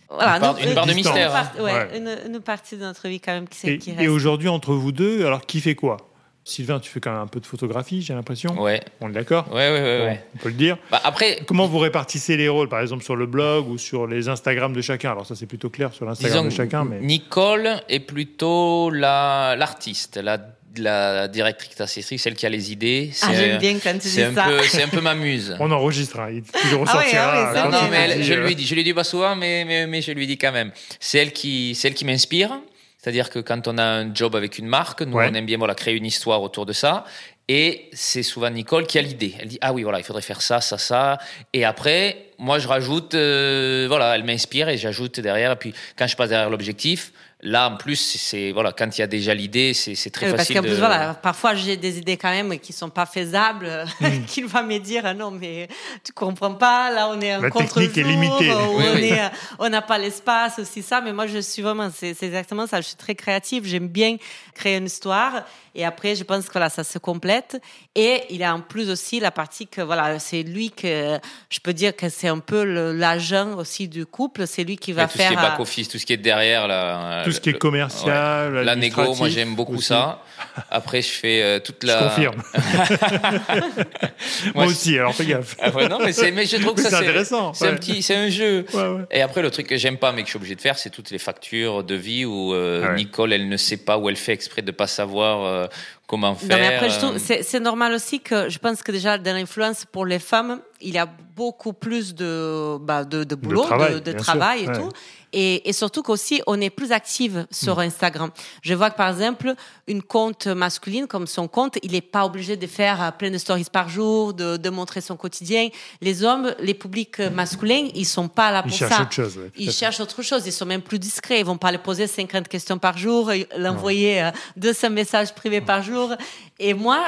voilà, 0.09 0.37
une, 0.37 0.75
part, 0.75 0.87
de 0.87 0.93
mystère. 0.93 1.35
Hein. 1.35 1.89
Une, 2.27 2.41
partie 2.41 2.77
de 2.77 2.83
notre 2.83 3.09
vie 3.09 3.21
quand 3.21 3.33
même 3.33 3.49
qui, 3.49 3.69
et, 3.69 3.79
qui 3.79 3.91
reste. 3.91 4.03
Et 4.03 4.09
aujourd'hui, 4.09 4.49
entre 4.49 4.73
vous 4.73 4.93
deux, 4.93 5.27
alors 5.27 5.45
qui 5.45 5.61
fait 5.61 5.75
quoi? 5.75 5.97
Sylvain, 6.45 6.79
tu 6.79 6.89
fais 6.89 7.01
quand 7.01 7.11
même 7.11 7.23
un 7.23 7.27
peu 7.27 7.41
de 7.41 7.47
photographie, 7.47 8.03
j'ai 8.03 8.15
l'impression. 8.15 8.63
Ouais. 8.63 8.81
On 9.01 9.11
est 9.11 9.13
d'accord? 9.13 9.49
Ouais, 9.51 9.69
ouais, 9.69 9.81
ouais, 9.81 10.25
On 10.37 10.39
peut 10.39 10.51
le 10.51 10.55
dire. 10.55 10.79
Bah, 10.93 11.01
après, 11.03 11.41
comment 11.45 11.67
vous 11.67 11.79
répartissez 11.79 12.37
les 12.37 12.49
rôles, 12.49 12.69
par 12.69 12.81
exemple 12.81 13.03
sur 13.03 13.17
le 13.17 13.27
blog 13.27 13.69
ou 13.69 13.79
sur 13.79 14.07
les 14.07 14.29
Instagram 14.29 14.73
de 14.73 14.81
chacun? 14.81 15.11
Alors 15.11 15.27
ça, 15.27 15.35
c'est 15.35 15.47
plutôt 15.47 15.71
clair 15.71 15.93
sur 15.93 16.07
l'Instagram 16.07 16.45
de 16.45 16.51
chacun. 16.51 16.85
Mais... 16.85 17.01
Nicole 17.01 17.81
est 17.89 17.99
plutôt 17.99 18.91
l'artiste, 18.91 20.19
la, 20.19 20.39
la 20.79 21.29
directrice 21.29 21.81
artistique, 21.81 22.21
celle 22.21 22.35
qui 22.35 22.47
a 22.47 22.49
les 22.49 22.73
idées. 22.73 23.11
Ah, 23.23 23.35
j'aime 23.35 23.59
bien 23.59 23.79
quand 23.79 23.93
tu 23.93 24.09
dis 24.09 24.35
ça. 24.35 24.47
C'est 24.69 24.83
un 24.83 24.89
peu 24.89 25.01
ma 25.01 25.15
muse. 25.15 25.57
On 25.61 25.71
enregistrera, 25.71 26.31
il, 26.31 26.43
le 26.71 26.77
ressortira. 26.77 27.53
Ah 27.55 27.69
non, 27.69 27.89
mais 27.91 28.23
je 28.23 28.35
lui 28.35 28.55
dis, 28.55 28.67
je 28.67 28.75
lui 28.75 28.85
dis 28.85 28.95
pas 28.95 29.05
souvent, 29.05 29.37
mais, 29.37 29.65
mais, 29.65 29.87
mais 29.87 30.03
je 30.03 30.13
lui 30.13 30.27
dis 30.27 30.39
quand 30.39 30.53
même. 30.53 30.73
C'est 31.01 31.19
elle 31.19 31.33
qui, 31.33 31.75
c'est 31.75 31.89
elle 31.89 31.95
qui 31.95 32.05
m'inspire. 32.05 32.59
C'est-à-dire 32.99 33.31
que 33.31 33.39
quand 33.39 33.69
on 33.69 33.79
a 33.79 33.85
un 33.85 34.13
job 34.13 34.35
avec 34.35 34.59
une 34.59 34.67
marque, 34.67 35.03
nous, 35.03 35.17
on 35.17 35.35
aime 35.35 35.47
bien 35.47 35.59
voilà, 35.59 35.77
créer 35.77 35.95
une 35.95 36.07
histoire 36.07 36.43
autour 36.43 36.67
de 36.67 36.73
ça. 36.73 37.05
Et 37.49 37.89
c'est 37.93 38.25
souvent 38.25 38.51
Nicole 38.51 38.87
qui 38.87 38.99
a 38.99 39.03
l'idée. 39.03 39.35
Elle 39.39 39.47
dit 39.47 39.59
ah 39.61 39.73
oui 39.73 39.85
voilà 39.85 40.01
il 40.01 40.05
faudrait 40.05 40.23
faire 40.23 40.43
ça 40.43 40.61
ça 40.61 40.79
ça. 40.79 41.19
Et 41.53 41.65
après 41.65 42.31
moi 42.39 42.59
je 42.59 42.67
rajoute 42.67 43.15
euh, 43.15 43.85
voilà 43.87 44.17
elle 44.17 44.25
m'inspire 44.25 44.69
et 44.69 44.77
j'ajoute 44.77 45.21
derrière. 45.21 45.53
Et 45.53 45.57
puis 45.57 45.73
quand 45.97 46.09
je 46.09 46.17
passe 46.17 46.31
derrière 46.31 46.51
l'objectif, 46.51 47.13
Là, 47.47 47.71
en 47.71 47.77
plus, 47.77 48.19
c'est 48.19 48.51
voilà, 48.51 48.73
quand 48.73 48.99
il 48.99 49.01
y 49.01 49.05
a 49.05 49.07
déjà 49.07 49.33
l'idée, 49.33 49.73
c'est 49.73 49.95
très 50.11 50.27
facile. 50.27 50.37
Parce 50.37 50.49
qu'en 50.49 50.63
plus, 50.63 50.81
voilà, 50.81 51.15
parfois 51.15 51.55
j'ai 51.55 51.77
des 51.77 51.97
idées 51.97 52.17
quand 52.17 52.31
même 52.31 52.59
qui 52.59 52.73
sont 52.73 52.91
pas 52.91 53.07
faisables, 53.07 53.87
mm. 54.01 54.25
qui 54.27 54.43
va 54.43 54.65
me 54.65 54.79
dire 54.79 55.03
ah 55.05 55.15
non 55.15 55.31
mais 55.31 55.69
tu 56.03 56.13
comprends 56.13 56.55
pas, 56.55 56.91
là 56.91 57.09
on 57.09 57.21
est 57.21 57.37
en 57.37 57.49
contre-jour, 57.49 58.41
euh, 58.43 59.29
on 59.61 59.69
n'a 59.69 59.81
pas 59.81 59.97
l'espace 59.97 60.59
aussi 60.59 60.83
ça. 60.83 61.01
Mais 61.01 61.13
moi 61.13 61.29
je 61.29 61.39
suis 61.39 61.63
vraiment, 61.63 61.89
c'est 61.95 62.21
exactement 62.21 62.67
ça. 62.67 62.81
Je 62.81 62.89
suis 62.89 62.97
très 62.97 63.15
créative, 63.15 63.65
j'aime 63.65 63.87
bien 63.87 64.17
créer 64.53 64.79
une 64.79 64.87
histoire. 64.87 65.45
Et 65.77 65.85
après, 65.85 66.17
je 66.17 66.25
pense 66.25 66.47
que 66.47 66.53
voilà, 66.53 66.71
ça 66.71 66.85
se 66.85 66.99
complète. 66.99 67.61
Et 67.95 68.23
il 68.31 68.43
a 68.43 68.55
en 68.55 68.63
plus 68.63 68.89
aussi 68.89 69.21
la 69.21 69.31
partie 69.31 69.67
que 69.67 69.83
voilà, 69.83 70.19
c'est 70.19 70.43
lui 70.43 70.71
que 70.71 71.19
je 71.51 71.61
peux 71.61 71.75
dire 71.75 71.95
que 71.95 72.09
c'est 72.09 72.29
un 72.29 72.39
peu 72.39 72.65
l'agent 72.93 73.59
aussi 73.59 73.87
du 73.87 74.07
couple. 74.07 74.47
C'est 74.47 74.65
lui 74.65 74.79
qui 74.79 74.93
va 74.93 75.07
tout 75.07 75.19
faire. 75.19 75.29
Tout 75.29 75.35
ce 75.35 75.39
qui 75.39 75.45
est 75.45 75.51
back 75.51 75.61
office, 75.61 75.89
tout 75.89 75.99
ce 75.99 76.07
qui 76.07 76.15
est 76.15 76.17
derrière 76.17 76.67
là. 76.67 77.23
Tout 77.25 77.36
ce 77.37 77.41
qui 77.41 77.51
est 77.51 77.59
commercial. 77.59 78.55
La 78.55 78.77
négo, 78.77 79.15
moi 79.15 79.29
j'aime 79.29 79.55
beaucoup 79.55 79.81
ça. 79.81 80.23
Après, 80.71 81.03
je 81.03 81.09
fais 81.09 81.43
euh, 81.43 81.61
toute 81.61 81.85
la. 81.85 81.99
Je 81.99 82.05
confirme. 82.05 82.43
moi, 84.55 84.67
aussi, 84.67 84.99
alors 84.99 85.15
fais 85.15 85.27
gaffe. 85.27 85.57
Non, 85.91 85.99
mais, 85.99 86.13
mais 86.33 86.47
je 86.47 86.57
trouve 86.57 86.75
que 86.75 86.83
ça 86.83 86.91
c'est 86.91 86.97
intéressant. 86.97 87.53
C'est 87.53 87.69
un 87.69 87.75
petit, 87.75 88.03
c'est 88.03 88.17
un 88.17 88.29
jeu. 88.29 88.65
Et 89.11 89.23
après, 89.23 89.43
le 89.43 89.51
truc 89.51 89.67
que 89.67 89.77
j'aime 89.77 89.99
pas, 89.99 90.13
mais 90.13 90.23
que 90.23 90.27
je 90.27 90.31
suis 90.31 90.39
obligé 90.39 90.55
de 90.55 90.61
faire, 90.61 90.79
c'est 90.79 90.91
toutes 90.91 91.11
les 91.11 91.19
factures 91.19 91.85
de 91.85 91.95
vie 91.95 92.25
où 92.25 92.55
euh, 92.55 92.87
ah 92.89 92.95
Nicole, 92.95 93.33
elle 93.33 93.49
ne 93.49 93.57
sait 93.57 93.77
pas 93.77 93.99
où 93.99 94.09
elle 94.09 94.17
fait 94.17 94.33
exprès 94.33 94.63
de 94.63 94.73
pas 94.73 94.87
savoir 94.87 95.45
euh, 95.45 95.67
comment 96.07 96.35
faire. 96.35 96.59
mais 96.59 96.77
après, 96.77 97.43
c'est 97.43 97.61
normal 97.61 97.93
aussi 97.93 98.21
que 98.21 98.49
je 98.49 98.59
pense 98.59 98.83
que 98.83 98.93
déjà 98.93 99.19
dans 99.19 99.35
l'influence 99.35 99.85
pour 99.91 100.07
les 100.07 100.19
femmes, 100.19 100.61
il 100.81 100.95
y 100.95 100.99
a 100.99 101.09
beaucoup 101.35 101.73
plus 101.73 102.15
de, 102.15 102.79
bah, 102.79 103.05
de, 103.05 103.25
de, 103.25 103.35
boulot, 103.35 103.65
de 103.65 104.13
travail, 104.13 104.65
et 104.65 104.67
tout. 104.67 104.91
Et, 105.33 105.69
et 105.69 105.73
surtout 105.73 106.03
qu'aussi, 106.03 106.41
on 106.47 106.61
est 106.61 106.71
plus 106.71 106.93
active 106.93 107.47
sur 107.51 107.77
mm. 107.77 107.81
Instagram. 107.81 108.31
Je 108.63 108.75
vois 108.75 108.91
que, 108.91 108.97
par 108.97 109.09
exemple, 109.09 109.55
une 109.87 110.03
compte 110.03 110.47
masculine 110.47 111.07
comme 111.07 111.27
son 111.27 111.49
compte, 111.49 111.79
il 111.83 111.93
n'est 111.93 112.01
pas 112.01 112.25
obligé 112.25 112.57
de 112.57 112.67
faire 112.67 113.03
euh, 113.03 113.11
plein 113.11 113.31
de 113.31 113.39
stories 113.39 113.67
par 113.71 113.89
jour, 113.89 114.35
de, 114.35 114.57
de, 114.57 114.71
montrer 114.71 115.01
son 115.01 115.17
quotidien. 115.17 115.69
Les 116.01 116.25
hommes, 116.25 116.55
les 116.61 116.75
publics 116.75 117.19
masculins, 117.19 117.89
ils 117.95 118.07
sont 118.07 118.29
pas 118.29 118.51
là 118.51 118.63
pour 118.63 118.73
ils 118.73 118.79
ça. 118.79 118.89
Cherchent 118.89 119.01
autre 119.01 119.13
chose, 119.13 119.41
ils 119.57 119.73
cherchent 119.73 120.01
autre 120.01 120.23
chose. 120.23 120.47
Ils 120.47 120.53
sont 120.53 120.67
même 120.67 120.83
plus 120.83 120.99
discrets. 120.99 121.41
Ils 121.41 121.47
vont 121.47 121.59
pas 121.59 121.73
les 121.73 121.79
poser 121.79 122.07
50 122.07 122.49
questions 122.49 122.79
par 122.79 122.99
jour, 122.99 123.31
l'envoyer 123.57 124.31
200 124.57 124.87
euh, 124.87 124.91
messages 124.91 125.35
privés 125.35 125.61
par 125.61 125.83
jour. 125.83 126.15
Et 126.59 126.75
moi, 126.75 127.01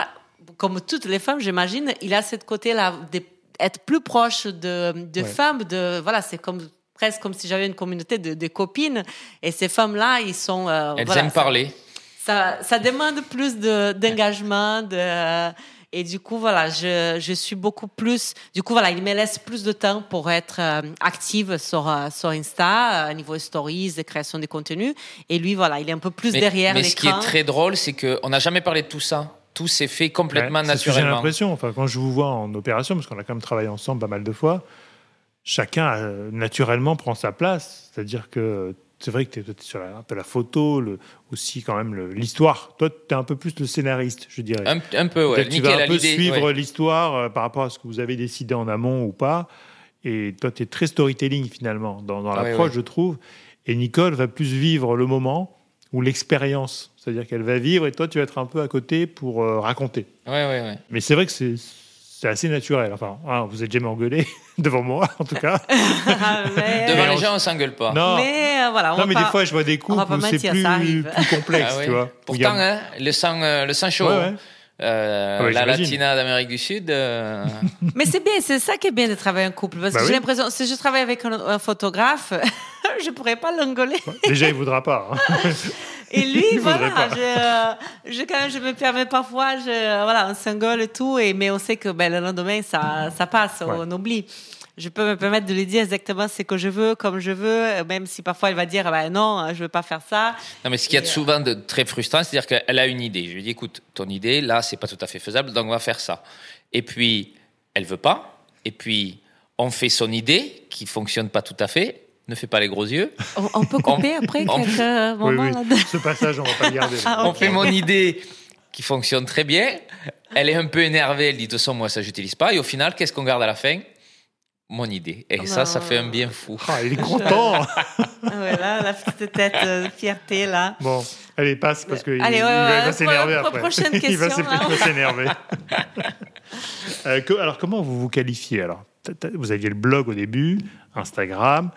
comme 0.57 0.81
toutes 0.81 1.05
les 1.05 1.19
femmes, 1.19 1.41
j'imagine, 1.41 1.93
il 2.03 2.15
a 2.15 2.23
ce 2.23 2.37
côté-là 2.37 2.95
d'être 3.13 3.81
plus 3.85 4.01
proche 4.01 4.47
de, 4.47 4.93
de 4.93 5.23
femmes. 5.23 5.65
De, 5.65 6.01
voilà, 6.01 6.23
c'est 6.23 6.39
comme 6.39 6.61
presque 6.99 7.23
comme 7.23 7.35
si 7.35 7.47
j'avais 7.47 7.67
une 7.67 7.75
communauté 7.75 8.19
de, 8.19 8.49
copines. 8.49 9.05
Et 9.43 9.53
ces 9.53 9.69
femmes-là, 9.69 10.21
ils 10.21 10.35
sont. 10.35 10.69
Euh, 10.69 10.95
Elles 10.97 11.17
aiment 11.17 11.31
parler. 11.31 11.71
Ça, 12.25 12.59
ça 12.63 12.79
demande 12.79 13.23
plus 13.31 13.57
d'engagement, 13.57 14.83
de, 14.83 15.51
et 15.93 16.05
du 16.05 16.21
coup, 16.21 16.37
voilà, 16.37 16.69
je, 16.69 17.17
je, 17.19 17.33
suis 17.33 17.57
beaucoup 17.57 17.89
plus. 17.89 18.35
Du 18.55 18.63
coup, 18.63 18.75
voilà, 18.75 18.91
il 18.91 19.03
me 19.03 19.15
laisse 19.15 19.39
plus 19.39 19.63
de 19.63 19.73
temps 19.73 20.03
pour 20.03 20.31
être 20.31 20.57
euh, 20.59 20.83
active 21.01 21.57
sur, 21.57 21.89
euh, 21.89 22.09
sur 22.15 22.29
Insta, 22.29 23.07
à 23.07 23.15
niveau 23.15 23.39
stories 23.39 23.95
et 23.97 24.05
création 24.05 24.39
de 24.39 24.45
contenu. 24.45 24.95
Et 25.31 25.39
lui, 25.39 25.55
voilà, 25.55 25.81
il 25.81 25.89
est 25.89 25.93
un 25.93 25.99
peu 25.99 26.11
plus 26.11 26.33
derrière 26.33 26.75
l'écran. 26.75 26.83
Mais 26.83 26.91
ce 26.91 26.97
qui 26.97 27.09
est 27.09 27.21
très 27.21 27.45
drôle, 27.45 27.75
c'est 27.79 27.95
qu'on 27.95 28.29
n'a 28.29 28.39
jamais 28.39 28.61
parlé 28.61 28.83
de 28.83 28.89
tout 28.89 29.01
ça 29.01 29.35
tout 29.55 29.67
s'est 29.67 29.89
fait 29.89 30.11
complètement 30.11 30.63
naturellement. 30.63 31.09
J'ai 31.09 31.15
l'impression, 31.15 31.53
enfin, 31.53 31.73
quand 31.75 31.89
je 31.89 31.99
vous 31.99 32.13
vois 32.13 32.29
en 32.29 32.55
opération, 32.55 32.95
parce 32.95 33.09
qu'on 33.09 33.19
a 33.19 33.25
quand 33.25 33.35
même 33.35 33.43
travaillé 33.43 33.67
ensemble 33.67 34.01
pas 34.01 34.07
mal 34.07 34.23
de 34.23 34.31
fois, 34.31 34.63
chacun 35.49 35.97
euh, 35.97 36.31
naturellement 36.31 36.95
prend 36.95 37.15
sa 37.15 37.33
place. 37.33 37.91
C'est-à-dire 37.91 38.29
que 38.29 38.75
c'est 38.99 39.11
vrai 39.11 39.25
que 39.25 39.41
tu 39.41 39.41
es, 39.41 39.55
sur 39.61 39.79
la, 39.79 40.05
la 40.15 40.23
photo, 40.23 40.81
le, 40.81 40.99
aussi 41.33 41.63
quand 41.63 41.75
même 41.75 42.13
l'histoire. 42.13 42.75
Toi, 42.77 42.91
tu 42.91 43.15
es 43.15 43.15
un 43.15 43.25
peu 43.25 43.35
plus 43.35 43.59
le 43.59 43.67
scénariste, 43.67 44.27
je 44.29 44.43
dirais. 44.43 44.65
Un, 44.67 45.09
peu, 45.09 45.27
ouais. 45.27 45.49
Tu 45.49 45.63
vas 45.63 45.85
un 45.85 45.87
peu 45.87 45.99
suivre 45.99 46.53
l'histoire 46.53 47.15
euh, 47.15 47.29
par 47.31 47.45
rapport 47.45 47.63
à 47.63 47.71
ce 47.71 47.79
que 47.79 47.87
vous 47.87 47.99
avez 47.99 48.15
décidé 48.17 48.53
en 48.55 48.69
amont 48.69 49.05
ou 49.05 49.13
pas. 49.13 49.49
Et 50.05 50.37
toi, 50.39 50.51
tu 50.51 50.65
es 50.65 50.67
très 50.67 50.87
storytelling 50.87 51.49
finalement 51.49 52.03
dans, 52.03 52.23
dans 52.23 52.35
l'approche, 52.35 52.73
je 52.73 52.81
trouve. 52.81 53.17
Et 53.67 53.75
Nicole 53.75 54.15
va 54.15 54.29
plus 54.29 54.53
vivre 54.53 54.97
le 54.97 55.07
moment 55.07 55.59
ou 55.95 56.03
l'expérience. 56.03 56.93
C'est-à-dire 56.99 57.27
qu'elle 57.27 57.43
va 57.43 57.59
vivre 57.59 57.87
et 57.87 57.93
toi, 57.93 58.07
tu 58.07 58.19
vas 58.19 58.25
être 58.25 58.37
un 58.37 58.47
peu 58.47 58.61
à 58.61 58.69
côté 58.69 59.07
pour 59.07 59.43
euh, 59.43 59.61
raconter. 59.61 60.05
Ouais, 60.27 60.47
ouais, 60.47 60.61
ouais. 60.61 60.79
Mais 60.91 61.01
c'est 61.01 61.15
vrai 61.15 61.25
que 61.25 61.33
c'est 61.33 61.55
c'est 62.21 62.29
assez 62.29 62.49
naturel. 62.49 62.93
Enfin, 62.93 63.19
hein, 63.29 63.47
vous 63.49 63.63
êtes 63.63 63.71
jamais 63.71 63.87
engueulé 63.87 64.27
devant 64.59 64.83
moi, 64.83 65.09
en 65.21 65.25
tout 65.25 65.37
cas. 65.37 65.61
devant 65.69 67.07
les 67.07 67.17
gens, 67.17 67.37
on 67.37 67.39
s'engueule 67.39 67.77
pas. 67.77 67.93
Non, 67.93 68.17
mais 68.17 68.65
euh, 68.65 68.71
voilà. 68.73 68.97
non, 68.97 69.07
mais 69.07 69.15
des 69.15 69.25
fois, 69.27 69.45
je 69.45 69.53
vois 69.53 69.63
des 69.63 69.79
coups 69.79 69.99
où 69.99 70.21
c'est 70.23 70.51
plus, 70.51 70.65
plus, 71.05 71.27
complexe, 71.31 71.75
ah 71.79 71.85
tu 71.85 71.91
vois. 71.91 72.11
Pourtant, 72.27 72.55
hein, 72.57 72.81
le 72.99 73.13
sang, 73.13 73.41
euh, 73.41 73.67
le 73.67 73.73
sang 73.73 73.91
chaud. 73.91 74.11
Euh, 74.81 75.39
ah 75.41 75.51
la 75.51 75.67
latina 75.67 76.15
d'Amérique 76.15 76.49
du 76.49 76.59
Sud. 76.59 76.87
Mais 77.95 78.05
c'est 78.05 78.23
bien, 78.23 78.35
c'est 78.41 78.59
ça 78.59 78.77
qui 78.77 78.89
est 78.89 78.93
bien 78.93 79.09
de 79.09 79.15
travailler 79.15 79.47
en 79.47 79.53
couple. 79.53 79.79
Parce 79.79 79.95
bah 79.95 80.01
que 80.01 80.07
j'ai 80.07 80.13
l'impression, 80.13 80.51
si 80.51 80.67
je 80.67 80.75
travaille 80.75 81.03
avec 81.03 81.25
un, 81.25 81.59
photographe, 81.59 82.33
je 83.05 83.11
pourrais 83.11 83.37
pas 83.37 83.53
l'engueuler. 83.57 83.99
Déjà, 84.27 84.49
il 84.49 84.55
voudra 84.55 84.83
pas. 84.83 85.11
Hein. 85.13 85.51
Et 86.11 86.25
lui, 86.25 86.59
voilà, 86.59 87.09
je, 87.11 87.17
euh, 87.19 87.75
je, 88.07 88.23
quand 88.23 88.41
même, 88.41 88.51
je 88.51 88.59
me 88.59 88.73
permets 88.73 89.07
parfois, 89.07 89.57
je, 89.57 90.03
voilà, 90.03 90.29
on 90.31 90.35
s'engueule 90.35 90.83
et 90.83 90.89
tout, 90.89 91.19
et, 91.19 91.35
mais 91.35 91.51
on 91.51 91.59
sait 91.59 91.77
que 91.77 91.91
ben, 91.91 92.11
le 92.11 92.21
lendemain, 92.21 92.63
ça, 92.63 93.11
ça 93.17 93.27
passe, 93.27 93.63
on 93.67 93.91
oublie. 93.91 94.25
Je 94.79 94.89
peux 94.89 95.05
me 95.05 95.17
permettre 95.17 95.47
de 95.47 95.53
lui 95.53 95.67
dire 95.67 95.83
exactement 95.83 96.29
ce 96.29 96.43
que 96.43 96.57
je 96.57 96.69
veux, 96.69 96.95
comme 96.95 97.19
je 97.19 97.33
veux, 97.33 97.83
même 97.85 98.07
si 98.07 98.23
parfois 98.23 98.51
elle 98.51 98.55
va 98.55 98.65
dire 98.65 98.89
ben 98.89 99.11
non, 99.11 99.49
je 99.53 99.65
veux 99.65 99.69
pas 99.69 99.83
faire 99.83 100.01
ça. 100.09 100.37
Non, 100.65 100.71
mais 100.71 100.79
ce 100.79 100.89
qui 100.89 100.97
est 100.97 101.05
souvent 101.05 101.41
de 101.41 101.55
très 101.55 101.85
frustrant, 101.85 102.23
c'est-à-dire 102.23 102.47
qu'elle 102.47 102.79
a 102.79 102.87
une 102.87 103.01
idée. 103.01 103.27
Je 103.27 103.35
lui 103.35 103.43
dis 103.43 103.51
écoute, 103.51 103.83
ton 103.93 104.09
idée, 104.09 104.41
là, 104.41 104.63
c'est 104.63 104.77
pas 104.77 104.87
tout 104.87 104.99
à 105.01 105.09
fait 105.09 105.19
faisable, 105.19 105.53
donc 105.53 105.67
on 105.67 105.71
va 105.71 105.81
faire 105.81 105.99
ça. 105.99 106.23
Et 106.73 106.83
puis, 106.83 107.35
elle 107.75 107.85
veut 107.85 107.97
pas. 107.97 108.45
Et 108.65 108.71
puis, 108.71 109.21
on 109.59 109.73
fait 109.73 109.89
son 109.89 110.13
idée 110.13 110.67
qui 110.71 110.87
fonctionne 110.87 111.29
pas 111.29 111.43
tout 111.43 111.57
à 111.59 111.67
fait 111.67 112.08
ne 112.29 112.35
fais 112.35 112.47
pas 112.47 112.61
les 112.61 112.69
gros 112.69 112.85
yeux. 112.85 113.13
On, 113.55 113.65
peut 113.65 113.79
couper 113.79 114.15
après 114.15 114.45
quelques 114.45 115.19
moments 115.19 115.51
oui, 115.71 115.77
Ce 115.91 115.97
passage, 115.97 116.39
on 116.39 116.45
va 116.45 116.53
pas 116.59 116.69
le 116.69 116.75
garder. 116.75 116.97
Ah, 117.07 117.25
on 117.27 117.33
fait 117.33 117.49
mon 117.49 117.65
idée 117.65 118.21
qui 118.71 118.83
fonctionne 118.83 119.25
très 119.25 119.45
bien. 119.45 119.67
Elle 120.35 120.51
est 120.51 120.55
un 120.55 120.67
peu 120.67 120.83
énervée. 120.83 121.31
Elle 121.31 121.37
dit 121.37 121.47
de 121.47 121.51
toute 121.51 121.59
façon, 121.59 121.75
moi, 121.75 121.89
ça, 121.89 122.03
j'utilise 122.03 122.35
pas. 122.35 122.53
Et 122.53 122.59
au 122.59 122.63
final, 122.63 122.95
qu'est-ce 122.95 123.13
qu'on 123.13 123.25
garde 123.25 123.43
à 123.43 123.47
la 123.47 123.55
fin? 123.55 123.81
Mon 124.69 124.85
idée. 124.85 125.27
Et 125.31 125.47
ça, 125.47 125.65
ça 125.65 125.81
fait 125.81 125.97
un 125.97 126.09
bien 126.09 126.29
fou. 126.29 126.61
Ah, 126.69 126.83
il 126.83 126.93
est 126.93 126.97
content. 126.97 127.67
voilà, 128.23 128.83
la 128.83 128.93
petite 128.93 129.33
tête 129.33 129.55
de 129.55 129.69
euh, 129.69 129.89
fierté, 129.89 130.45
là. 130.45 130.77
Bon, 130.81 131.03
allez, 131.39 131.57
passe 131.57 131.87
parce 131.87 132.03
qu'il 132.03 132.15
il 132.15 132.21
va 132.21 132.93
s'énerver 132.93 133.37
après. 133.37 133.61
Prochaine 133.61 133.91
question, 134.01 134.11
il 134.11 134.19
va 134.19 134.77
s'énerver. 134.77 135.27
euh, 137.07 137.21
alors, 137.41 137.57
comment 137.57 137.81
vous 137.81 137.99
vous 137.99 138.11
qualifiez? 138.11 138.61
Alors 138.61 138.85
Vous 139.33 139.53
aviez 139.53 139.71
le 139.71 139.75
blog 139.75 140.09
au 140.09 140.15
début, 140.15 140.59
Instagram. 140.95 141.71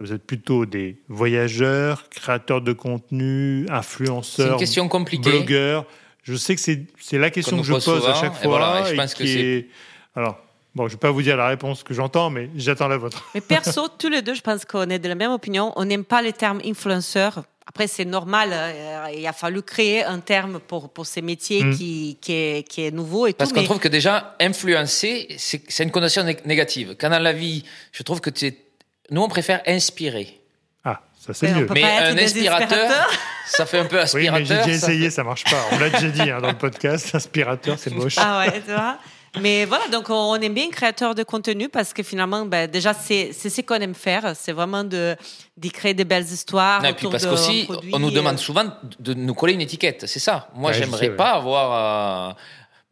Vous 0.00 0.12
êtes 0.12 0.26
plutôt 0.26 0.66
des 0.66 0.98
voyageurs, 1.08 2.08
créateurs 2.08 2.60
de 2.60 2.72
contenu, 2.72 3.66
influenceurs, 3.70 4.54
une 4.54 4.58
question 4.58 4.88
compliquée. 4.88 5.30
blogueurs. 5.30 5.86
Je 6.22 6.34
sais 6.34 6.56
que 6.56 6.60
c'est 6.60 7.18
la 7.18 7.30
question 7.30 7.58
que 7.58 7.62
je 7.64 7.72
pose 7.72 8.06
à 8.08 8.14
chaque 8.14 8.34
fois. 8.34 8.48
Voilà, 8.48 8.84
je 8.84 8.94
pense 8.94 9.14
que 9.14 9.26
c'est. 9.26 9.68
Alors, 10.16 10.38
Bon, 10.74 10.88
je 10.88 10.94
ne 10.94 10.96
vais 10.96 11.00
pas 11.00 11.12
vous 11.12 11.22
dire 11.22 11.36
la 11.36 11.46
réponse 11.46 11.84
que 11.84 11.94
j'entends, 11.94 12.30
mais 12.30 12.50
j'attends 12.56 12.88
la 12.88 12.96
vôtre. 12.96 13.24
Mais 13.34 13.40
perso, 13.40 13.86
tous 13.98 14.08
les 14.08 14.22
deux, 14.22 14.34
je 14.34 14.40
pense 14.40 14.64
qu'on 14.64 14.90
est 14.90 14.98
de 14.98 15.08
la 15.08 15.14
même 15.14 15.30
opinion. 15.30 15.72
On 15.76 15.84
n'aime 15.84 16.04
pas 16.04 16.20
les 16.20 16.32
termes 16.32 16.60
influenceur. 16.64 17.44
Après, 17.64 17.86
c'est 17.86 18.04
normal. 18.04 18.50
Euh, 18.52 19.06
il 19.16 19.24
a 19.24 19.32
fallu 19.32 19.62
créer 19.62 20.02
un 20.02 20.18
terme 20.18 20.58
pour, 20.58 20.92
pour 20.92 21.06
ces 21.06 21.22
métiers 21.22 21.62
mm. 21.62 21.76
qui, 21.76 22.18
qui, 22.20 22.32
est, 22.32 22.68
qui 22.68 22.82
est 22.82 22.90
nouveau. 22.90 23.28
Et 23.28 23.34
Parce 23.34 23.52
qu'on 23.52 23.62
trouve 23.62 23.78
que 23.78 23.88
déjà, 23.88 24.34
influencer, 24.40 25.28
c'est 25.38 25.84
une 25.84 25.92
connotation 25.92 26.24
négative. 26.44 26.96
Quand 27.00 27.10
dans 27.10 27.22
la 27.22 27.32
vie, 27.32 27.64
je 27.92 28.02
trouve 28.02 28.20
que 28.20 28.30
tu 28.30 28.46
es 28.46 28.63
nous, 29.10 29.22
on 29.22 29.28
préfère 29.28 29.62
inspirer. 29.66 30.40
Ah, 30.84 31.00
ça 31.18 31.34
c'est 31.34 31.52
mieux. 31.52 31.66
Mais 31.72 31.82
un 31.82 32.16
inspirateur, 32.16 33.10
ça 33.46 33.66
fait 33.66 33.78
un 33.78 33.86
peu 33.86 34.00
aspirateur. 34.00 34.34
Oui, 34.34 34.40
mais 34.40 34.46
j'ai 34.46 34.56
déjà 34.56 34.86
essayé, 34.86 35.10
ça 35.10 35.24
marche 35.24 35.44
pas. 35.44 35.64
On 35.72 35.78
l'a 35.78 35.90
déjà 35.90 36.08
dit 36.08 36.30
hein, 36.30 36.40
dans 36.40 36.50
le 36.50 36.58
podcast, 36.58 37.10
inspirateur, 37.14 37.78
c'est 37.78 37.92
moche. 37.92 38.16
Ah 38.18 38.40
ouais, 38.40 38.60
tu 38.60 38.72
vois 38.72 38.98
mais 39.40 39.64
voilà, 39.64 39.88
donc 39.88 40.10
on 40.10 40.36
aime 40.36 40.54
bien 40.54 40.70
créateur 40.70 41.14
de 41.14 41.22
contenu 41.22 41.68
parce 41.68 41.92
que 41.92 42.02
finalement, 42.02 42.46
ben, 42.46 42.70
déjà, 42.70 42.94
c'est 42.94 43.32
ce 43.32 43.60
qu'on 43.62 43.76
aime 43.76 43.94
faire. 43.94 44.34
C'est 44.36 44.52
vraiment 44.52 44.84
de, 44.84 45.16
d'y 45.56 45.70
créer 45.70 45.94
des 45.94 46.04
belles 46.04 46.24
histoires. 46.24 46.82
Non, 46.82 46.90
et 46.90 46.92
puis 46.92 47.08
parce 47.10 47.26
qu'aussi, 47.26 47.68
on 47.92 47.98
nous 47.98 48.10
demande 48.10 48.38
souvent 48.38 48.64
de 49.00 49.14
nous 49.14 49.34
coller 49.34 49.54
une 49.54 49.60
étiquette. 49.60 50.06
C'est 50.06 50.20
ça. 50.20 50.48
Moi, 50.54 50.72
j'aimerais 50.72 51.10
pas 51.10 51.32
avoir. 51.32 52.30
Euh, 52.30 52.32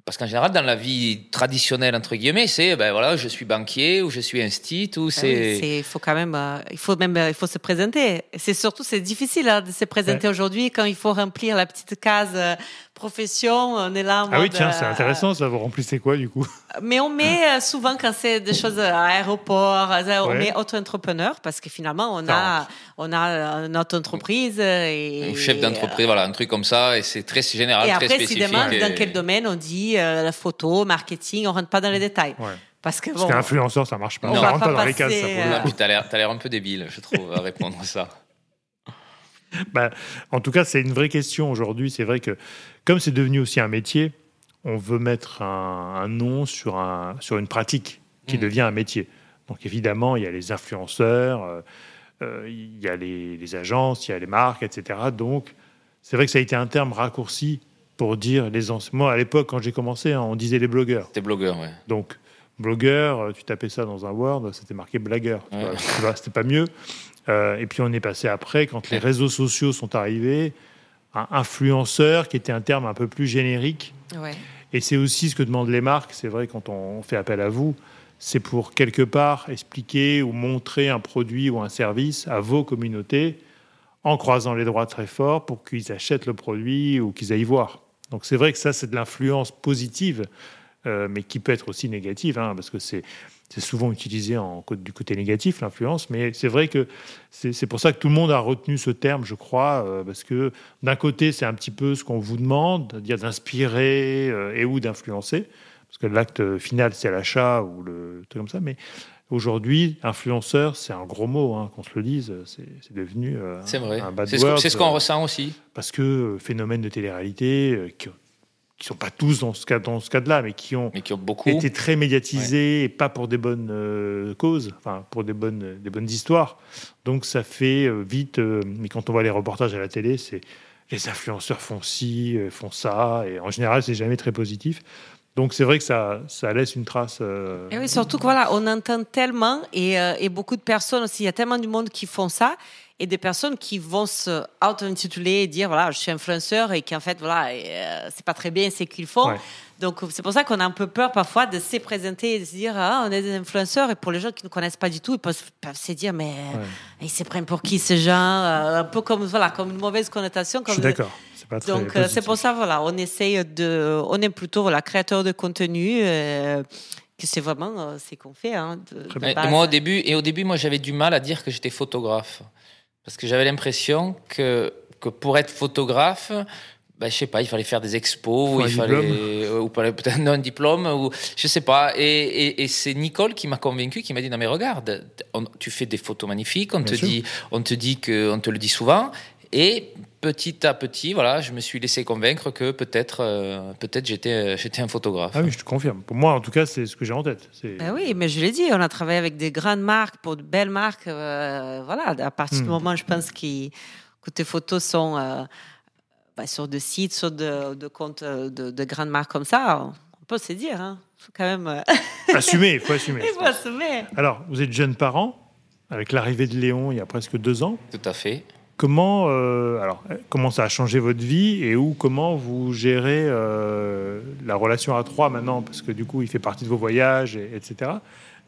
parce 0.05 0.17
qu'en 0.17 0.27
général, 0.27 0.51
dans 0.51 0.63
la 0.63 0.75
vie 0.75 1.29
traditionnelle, 1.31 1.95
entre 1.95 2.17
guillemets, 2.17 2.49
c'est, 2.49 2.75
ben 2.75 2.91
voilà, 2.91 3.17
je 3.17 3.29
suis 3.29 3.45
banquier 3.45 4.03
ou 4.03 4.11
je 4.11 4.19
suis 4.19 4.43
instit 4.43 4.91
ou 4.97 5.09
ah 5.09 5.11
c'est. 5.13 5.79
il 5.79 5.85
faut 5.85 6.01
quand 6.01 6.15
même, 6.15 6.35
euh, 6.35 6.59
il 6.73 6.79
faut 6.79 6.97
même, 6.97 7.17
euh, 7.17 7.29
il 7.29 7.35
faut 7.35 7.47
se 7.47 7.59
présenter. 7.59 8.23
C'est 8.37 8.55
surtout, 8.55 8.83
c'est 8.83 9.01
difficile 9.01 9.49
hein, 9.49 9.61
de 9.61 9.71
se 9.71 9.85
présenter 9.85 10.27
aujourd'hui 10.27 10.73
quand 10.73 10.85
il 10.85 10.97
faut 10.97 11.13
remplir 11.13 11.57
la 11.57 11.67
petite 11.67 12.01
case 12.01 12.31
euh, 12.35 12.57
profession, 13.03 13.75
on 13.75 13.95
est 13.95 14.03
là 14.05 14.25
en 14.25 14.29
Ah 14.33 14.41
oui, 14.41 14.49
tiens, 14.49 14.71
c'est 14.71 14.85
intéressant 14.85 15.35
ça. 15.35 15.49
Vous 15.49 15.59
remplissez 15.59 15.99
quoi 15.99 16.17
du 16.17 16.29
coup? 16.29 16.47
Mais 16.83 17.01
on 17.01 17.09
met 17.09 17.61
souvent 17.61 17.97
quand 18.01 18.13
c'est 18.17 18.41
des 18.41 18.55
choses 18.55 18.79
à 18.79 19.05
aéroport, 19.07 19.91
on 20.25 20.35
met 20.35 20.55
auto-entrepreneur 20.55 21.41
parce 21.41 21.61
que 21.61 21.69
finalement 21.69 22.15
on 22.15 22.29
a, 22.29 22.69
on 22.99 23.13
a 23.13 23.69
notre 23.69 23.99
entreprise 23.99 24.61
et. 24.61 25.35
chef 25.37 25.61
d'entreprise, 25.61 26.07
voilà, 26.07 26.25
un 26.25 26.33
truc 26.33 26.49
comme 26.49 26.65
ça 26.65 26.97
et 26.97 27.03
c'est 27.03 27.25
très 27.25 27.43
général, 27.43 27.89
et 27.89 27.93
très 27.93 28.05
après, 28.05 28.17
spécifique. 28.17 28.47
demande 28.47 28.71
dans 28.79 28.95
quel 28.95 29.13
domaine 29.13 29.47
on 29.47 29.57
dit 29.57 29.99
euh, 29.99 30.23
la 30.23 30.33
photo, 30.33 30.85
marketing, 30.85 31.47
on 31.47 31.53
rentre 31.53 31.69
pas 31.69 31.81
dans 31.81 31.91
les 31.91 31.99
détails. 31.99 32.35
Parce 32.81 33.01
que 33.01 33.11
bon, 33.11 33.31
influenceur, 33.31 33.87
ça 33.87 33.97
marche 33.97 34.19
pas. 34.19 34.29
On, 34.29 34.35
rentre 34.35 34.59
pas, 34.59 34.73
dans 34.73 34.85
les 34.85 34.95
cases. 34.95 35.13
Ça, 35.13 35.27
euh... 35.27 35.71
tu 35.77 35.83
as 35.83 36.19
l'air 36.19 36.31
un 36.31 36.37
peu 36.37 36.49
débile, 36.49 36.87
je 36.89 37.01
trouve, 37.01 37.33
à 37.33 37.41
répondre 37.41 37.77
à 37.81 37.85
ça. 37.85 38.09
Bah, 39.75 39.91
en 40.31 40.41
tout 40.41 40.51
cas, 40.51 40.65
c'est 40.65 40.81
une 40.81 40.95
vraie 40.95 41.11
question 41.11 41.51
aujourd'hui. 41.51 41.91
C'est 41.91 42.05
vrai 42.05 42.21
que 42.21 42.39
comme 42.85 42.99
c'est 42.99 43.13
devenu 43.13 43.41
aussi 43.41 43.61
un 43.61 43.69
métier, 43.69 44.13
on 44.65 44.77
veut 44.77 44.99
mettre 44.99 45.43
un, 45.43 46.07
nom 46.09 46.47
sur, 46.47 46.77
un, 46.77 47.17
sur 47.21 47.39
une 47.39 47.49
pratique 47.49 48.01
qui 48.27 48.37
mmh. 48.37 48.41
devient 48.41 48.61
un 48.61 48.71
métier. 48.71 49.09
Donc 49.49 49.67
évidemment, 49.67 50.17
il 50.17 50.23
y 50.23 50.27
a 50.27 50.31
les 50.31 50.53
influenceurs, 50.53 51.43
euh, 51.43 51.61
euh, 52.23 52.49
il 52.49 52.79
y 52.81 52.89
a 52.89 52.97
les, 52.97 53.37
les, 53.37 53.55
agences, 53.57 54.07
il 54.07 54.13
y 54.13 54.15
a 54.15 54.19
les 54.19 54.27
marques, 54.27 54.63
etc. 54.63 54.99
Donc 55.17 55.55
c'est 56.01 56.17
vrai 56.17 56.27
que 56.27 56.33
ça 56.33 56.39
a 56.39 56.43
été 56.43 56.55
un 56.55 56.67
terme 56.67 56.93
raccourci 56.93 57.61
pour 57.97 58.17
dire 58.17 58.51
les 58.51 58.63
Moi, 58.93 59.13
à 59.13 59.17
l'époque, 59.17 59.49
quand 59.49 59.61
j'ai 59.61 59.73
commencé, 59.73 60.13
hein, 60.13 60.23
on 60.23 60.35
disait 60.35 60.59
les 60.59 60.67
blogueurs. 60.67 61.07
C'était 61.07 61.21
blogueur, 61.21 61.57
oui. 61.61 61.69
Donc, 61.87 62.19
blogueur, 62.59 63.21
euh, 63.21 63.33
tu 63.33 63.45
tapais 63.45 63.69
ça 63.69 63.85
dans 63.85 64.05
un 64.07 64.11
Word, 64.11 64.53
c'était 64.53 64.75
marqué 64.75 64.99
blagueur. 64.99 65.47
C'était 66.17 66.31
pas 66.31 66.43
mieux. 66.43 66.65
Euh, 67.29 67.57
et 67.59 67.67
puis, 67.67 67.81
on 67.81 67.93
est 67.93 68.01
passé 68.01 68.27
après, 68.27 68.67
quand 68.67 68.91
les 68.91 68.99
réseaux 68.99 69.29
sociaux 69.29 69.73
sont 69.73 69.95
arrivés, 69.95 70.53
un 71.15 71.27
influenceur, 71.31 72.29
qui 72.29 72.37
était 72.37 72.53
un 72.53 72.61
terme 72.61 72.87
un 72.87 72.95
peu 72.95 73.07
plus 73.07 73.27
générique. 73.27 73.95
Et 74.73 74.81
c'est 74.81 74.97
aussi 74.97 75.31
ce 75.31 75.35
que 75.35 75.43
demandent 75.43 75.69
les 75.69 75.81
marques. 75.81 76.13
C'est 76.13 76.29
vrai, 76.29 76.47
quand 76.47 76.69
on 76.69 77.03
fait 77.03 77.17
appel 77.17 77.41
à 77.41 77.49
vous, 77.49 77.75
c'est 78.19 78.41
pour 78.41 78.73
quelque 78.73 79.03
part 79.03 79.47
expliquer 79.49 80.23
ou 80.23 80.33
montrer 80.33 80.89
un 80.89 81.01
produit 81.01 81.51
ou 81.51 81.61
un 81.61 81.69
service 81.69 82.27
à 82.29 82.41
vos 82.41 82.65
communautés 82.65 83.39
en 84.05 84.17
croisant 84.17 84.55
les 84.55 84.65
droits 84.65 84.87
très 84.87 85.07
fort 85.07 85.45
pour 85.45 85.65
qu'ils 85.65 85.93
achètent 85.93 86.27
le 86.27 86.35
produit 86.35 87.01
ou 87.01 87.13
qu'ils 87.13 87.33
aillent 87.33 87.45
voir. 87.45 87.83
Donc 88.11 88.25
c'est 88.25 88.37
vrai 88.37 88.53
que 88.53 88.59
ça, 88.59 88.73
c'est 88.73 88.91
de 88.91 88.95
l'influence 88.95 89.51
positive. 89.51 90.27
mais 90.85 91.23
qui 91.23 91.39
peut 91.39 91.53
être 91.53 91.69
aussi 91.69 91.89
négative, 91.89 92.39
hein, 92.39 92.55
parce 92.55 92.71
que 92.71 92.79
c'est 92.79 93.03
c'est 93.53 93.61
souvent 93.61 93.93
utilisé 93.93 94.39
en, 94.39 94.65
du 94.71 94.95
côté 94.95 95.15
négatif, 95.15 95.61
l'influence, 95.61 96.09
mais 96.09 96.33
c'est 96.33 96.49
vrai 96.49 96.69
que 96.69 96.89
c'est 97.31 97.67
pour 97.67 97.81
ça 97.81 97.93
que 97.93 97.99
tout 97.99 98.09
le 98.09 98.15
monde 98.15 98.31
a 98.31 98.39
retenu 98.39 98.79
ce 98.79 98.91
terme, 98.91 99.27
je 99.27 99.35
crois, 99.35 99.85
euh, 99.87 100.03
parce 100.03 100.25
que 100.25 100.53
d'un 100.83 100.97
côté, 100.97 101.33
c'est 101.33 101.45
un 101.45 101.53
petit 101.53 101.71
peu 101.71 101.95
ce 101.95 102.03
qu'on 102.03 102.19
vous 102.19 102.39
demande, 102.39 102.89
c'est-à-dire 102.91 103.19
d'inspirer 103.19 104.31
euh, 104.31 104.57
et 104.57 104.65
ou 104.65 104.81
d'influencer, 104.81 105.49
parce 105.87 105.99
que 105.99 106.07
l'acte 106.07 106.57
final, 106.57 106.95
c'est 106.95 107.11
l'achat 107.11 107.63
ou 107.63 107.83
le 107.83 108.23
truc 108.31 108.41
comme 108.41 108.49
ça, 108.49 108.61
mais 108.61 108.77
Aujourd'hui, 109.31 109.97
influenceur, 110.03 110.77
c'est 110.77 110.93
un 110.93 111.07
gros 111.07 111.27
mot, 111.27 111.55
hein, 111.55 111.71
qu'on 111.75 111.83
se 111.83 111.89
le 111.95 112.03
dise, 112.03 112.35
c'est 112.45 112.93
devenu 112.93 113.39
euh, 113.39 113.63
c'est 113.65 113.79
vrai. 113.79 113.99
un 113.99 114.13
bad 114.13 114.29
C'est 114.29 114.37
ce 114.37 114.77
qu'on 114.77 114.91
ressent 114.91 115.25
aussi. 115.25 115.55
Parce 115.73 115.91
que 115.91 116.37
phénomène 116.39 116.83
de 116.83 116.91
télé-réalité, 116.91 117.95
qui 118.83 118.89
sont 118.89 118.97
pas 118.97 119.13
tous 119.13 119.39
dans 119.39 119.55
ce 119.55 119.65
cas 119.65 119.79
dans 119.79 120.01
ce 120.01 120.11
cas-là, 120.11 120.43
mais 120.43 120.55
qui 120.55 120.75
ont, 120.75 120.91
qui 120.91 121.13
ont 121.13 121.17
beaucoup. 121.17 121.49
été 121.51 121.71
très 121.71 121.95
médiatisés 121.95 122.83
et 122.83 122.89
pas 122.89 123.09
pour 123.09 123.29
des 123.29 123.39
bonnes 123.39 123.69
euh, 123.71 124.35
causes, 124.35 124.75
enfin 124.77 125.07
pour 125.09 125.23
des 125.23 125.33
bonnes 125.33 125.79
des 125.81 125.89
bonnes 125.89 126.11
histoires. 126.11 126.59
Donc 127.05 127.25
ça 127.25 127.45
fait 127.45 127.87
euh, 127.87 128.03
vite. 128.03 128.41
Euh, 128.41 128.61
mais 128.67 128.89
quand 128.89 129.09
on 129.09 129.13
voit 129.13 129.23
les 129.23 129.31
reportages 129.31 129.73
à 129.73 129.79
la 129.79 129.87
télé, 129.87 130.19
c'est 130.19 130.41
les 130.91 131.09
influenceurs 131.09 131.61
font 131.61 131.81
ci, 131.81 132.37
font 132.51 132.73
ça, 132.73 133.23
et 133.29 133.39
en 133.39 133.53
général 133.53 133.85
c'est 133.85 133.95
jamais 133.95 134.17
très 134.17 134.33
positif. 134.33 134.83
Donc 135.37 135.55
c'est 135.55 135.65
vrai 135.65 135.79
que 135.79 135.85
ça, 135.85 136.21
ça 136.27 136.53
laisse 136.53 136.75
une 136.75 136.85
trace. 136.85 137.23
Et 137.71 137.79
oui, 137.79 137.89
surtout 137.89 138.19
que 138.19 138.25
voilà, 138.25 138.49
on 138.51 138.67
entend 138.67 139.05
tellement 139.05 139.63
et, 139.73 139.95
et 140.19 140.29
beaucoup 140.29 140.57
de 140.57 140.61
personnes 140.61 141.05
aussi. 141.05 141.23
Il 141.23 141.27
y 141.27 141.29
a 141.29 141.33
tellement 141.33 141.57
du 141.57 141.69
monde 141.69 141.89
qui 141.89 142.05
font 142.05 142.29
ça 142.29 142.57
et 142.99 143.07
des 143.07 143.19
personnes 143.19 143.57
qui 143.57 143.79
vont 143.79 144.07
se 144.07 144.43
auto-intituler 144.65 145.43
et 145.43 145.47
dire 145.47 145.69
voilà, 145.69 145.91
je 145.91 145.99
suis 145.99 146.11
influenceur 146.11 146.73
et 146.73 146.83
qu'en 146.83 147.01
fait, 147.01 147.19
voilà, 147.19 147.49
euh, 147.49 148.09
c'est 148.15 148.25
pas 148.25 148.35
très 148.35 148.51
bien 148.51 148.71
ce 148.71 148.85
qu'ils 148.85 149.07
font. 149.07 149.35
Donc, 149.81 149.99
c'est 150.11 150.23
pour 150.23 150.33
ça 150.33 150.45
qu'on 150.45 150.61
a 150.61 150.65
un 150.65 150.71
peu 150.71 150.87
peur 150.87 151.11
parfois 151.11 151.47
de 151.47 151.59
se 151.59 151.79
présenter 151.79 152.37
et 152.37 152.39
de 152.39 152.45
se 152.45 152.53
dire 152.53 152.75
ah, 152.77 153.05
on 153.05 153.11
est 153.11 153.23
des 153.23 153.35
influenceurs. 153.35 153.91
Et 153.91 153.97
pour 153.97 154.13
les 154.13 154.21
gens 154.21 154.31
qui 154.31 154.45
ne 154.45 154.49
connaissent 154.49 154.77
pas 154.77 154.89
du 154.89 155.01
tout, 155.01 155.15
ils 155.15 155.19
peuvent, 155.19 155.37
se 155.75 155.93
dire 155.93 156.13
mais 156.13 156.33
ils 157.01 157.11
se 157.11 157.25
prennent 157.25 157.47
pour 157.47 157.63
qui 157.63 157.79
ces 157.79 157.99
gens 157.99 158.13
euh, 158.13 158.81
Un 158.81 158.85
peu 158.85 159.01
comme, 159.01 159.25
voilà, 159.25 159.51
comme 159.51 159.71
une 159.71 159.81
mauvaise 159.81 160.09
connotation. 160.09 160.63
Comme 160.63 160.77
je 160.77 160.81
suis 160.81 160.83
d'accord. 160.83 161.11
Donc, 161.67 161.97
euh, 161.97 162.07
c'est 162.09 162.23
pour 162.23 162.37
ça, 162.37 162.53
voilà, 162.53 162.83
on 162.83 162.97
essaye 162.97 163.45
de. 163.45 164.01
On 164.09 164.21
est 164.23 164.31
plutôt 164.31 164.63
voilà, 164.63 164.81
créateur 164.81 165.25
de 165.25 165.33
contenu. 165.33 166.03
que 166.03 167.27
c'est 167.27 167.41
vraiment 167.41 167.99
ce 167.99 168.15
qu'on 168.15 168.35
fait. 168.35 168.55
Hein, 168.55 168.79
et 169.21 169.49
moi, 169.49 169.65
au 169.65 169.67
début, 169.67 170.03
et 170.05 170.15
au 170.15 170.23
début, 170.23 170.45
moi, 170.45 170.57
j'avais 170.57 170.79
du 170.79 170.93
mal 170.93 171.15
à 171.15 171.21
dire 171.21 171.43
que 171.43 171.51
j'étais 171.51 171.71
photographe. 171.71 172.43
Parce 173.05 173.17
que 173.17 173.27
j'avais 173.27 173.45
l'impression 173.45 174.15
que, 174.29 174.73
que 175.01 175.09
pour 175.09 175.37
être 175.39 175.51
photographe, 175.51 176.33
bah, 177.03 177.09
je 177.09 177.17
sais 177.17 177.27
pas, 177.27 177.43
il 177.43 177.49
fallait 177.49 177.65
faire 177.65 177.81
des 177.81 177.97
expos, 177.97 178.51
ou 178.51 178.61
il 178.61 178.73
fallait, 178.73 179.49
ou 179.49 179.69
peut-être 179.69 180.21
un 180.21 180.39
diplôme, 180.39 180.87
ou 180.87 181.11
je 181.37 181.49
sais 181.49 181.61
pas. 181.61 181.93
Et, 181.97 182.63
et, 182.63 182.69
c'est 182.69 182.95
Nicole 182.95 183.35
qui 183.35 183.49
m'a 183.49 183.57
convaincu, 183.57 184.03
qui 184.03 184.15
m'a 184.15 184.21
dit 184.21 184.31
non 184.31 184.39
mais 184.39 184.47
regarde, 184.47 185.05
tu 185.59 185.73
fais 185.73 185.87
des 185.87 185.97
photos 185.97 186.29
magnifiques, 186.29 186.75
on 186.75 186.85
te 186.85 186.95
dit, 186.95 187.25
on 187.51 187.61
te 187.61 187.75
dit 187.75 187.99
que, 187.99 188.31
on 188.31 188.39
te 188.39 188.51
le 188.51 188.59
dit 188.59 188.69
souvent, 188.69 189.11
et 189.53 189.93
petit 190.23 190.67
à 190.67 190.73
petit, 190.73 191.13
voilà, 191.13 191.41
je 191.41 191.53
me 191.53 191.61
suis 191.61 191.81
laissé 191.81 192.05
convaincre 192.05 192.51
que 192.51 192.71
peut-être, 192.71 193.19
euh, 193.21 193.73
peut-être 193.75 194.07
j'étais, 194.07 194.55
euh, 194.55 194.57
j'étais 194.57 194.81
un 194.81 194.89
photographe. 194.89 195.33
Ah 195.35 195.43
oui, 195.43 195.51
je 195.51 195.59
te 195.59 195.65
confirme. 195.65 196.03
Pour 196.03 196.17
moi, 196.17 196.33
en 196.33 196.41
tout 196.41 196.53
cas, 196.53 196.65
c'est 196.65 196.87
ce 196.87 196.97
que 196.97 197.05
j'ai 197.05 197.13
en 197.13 197.23
tête. 197.23 197.51
Ben 197.79 197.93
oui, 197.93 198.15
mais 198.15 198.29
je 198.29 198.41
l'ai 198.41 198.53
dit, 198.53 198.69
on 198.71 198.81
a 198.81 198.89
travaillé 198.89 199.19
avec 199.19 199.37
des 199.37 199.51
grandes 199.51 199.81
marques 199.81 200.17
pour 200.19 200.37
de 200.37 200.43
belles 200.43 200.71
marques. 200.71 201.09
Euh, 201.09 201.83
voilà, 201.85 202.15
à 202.25 202.31
partir 202.31 202.59
du 202.59 202.65
hmm. 202.65 202.69
moment, 202.69 202.97
je 202.97 203.05
pense 203.05 203.33
que 203.33 204.31
tes 204.31 204.45
photos 204.45 204.83
sont 204.85 205.17
ben, 206.37 206.47
sur 206.47 206.69
des 206.69 206.81
sites, 206.81 207.13
sur 207.13 207.33
de, 207.33 207.75
de 207.75 207.89
comptes 207.89 208.23
de, 208.23 208.71
de, 208.71 208.85
grandes 208.85 209.11
marques 209.11 209.33
comme 209.33 209.45
ça, 209.45 209.91
on 210.21 210.25
peut 210.25 210.39
se 210.39 210.53
dire. 210.53 210.81
Hein. 210.81 210.99
Faut 211.19 211.33
quand 211.37 211.45
même 211.45 211.83
assumer. 212.33 212.75
Il 212.75 212.81
faut 212.81 212.93
assumer. 212.93 213.23
Il 213.25 213.35
faut 213.35 213.45
assumer. 213.45 214.05
Alors, 214.17 214.43
vous 214.49 214.63
êtes 214.63 214.73
jeune 214.73 214.95
parent 214.95 215.37
avec 215.91 216.13
l'arrivée 216.13 216.47
de 216.47 216.57
Léon 216.57 216.91
il 216.91 216.99
y 216.99 217.01
a 217.01 217.07
presque 217.07 217.37
deux 217.37 217.63
ans. 217.63 217.77
Tout 217.91 218.09
à 218.09 218.13
fait. 218.13 218.45
Comment, 218.83 219.27
euh, 219.29 219.81
alors, 219.81 220.03
comment 220.29 220.51
ça 220.51 220.65
a 220.65 220.69
changé 220.69 220.99
votre 220.99 221.23
vie 221.23 221.63
et 221.63 221.77
où, 221.77 221.95
comment 221.97 222.35
vous 222.35 222.73
gérez 222.73 223.23
euh, 223.29 224.21
la 224.45 224.57
relation 224.57 224.97
à 224.97 225.05
trois 225.05 225.29
maintenant 225.29 225.63
Parce 225.63 225.83
que 225.83 225.93
du 225.93 226.05
coup, 226.05 226.21
il 226.23 226.27
fait 226.27 226.41
partie 226.41 226.65
de 226.65 226.69
vos 226.69 226.77
voyages, 226.77 227.37
etc. 227.37 227.93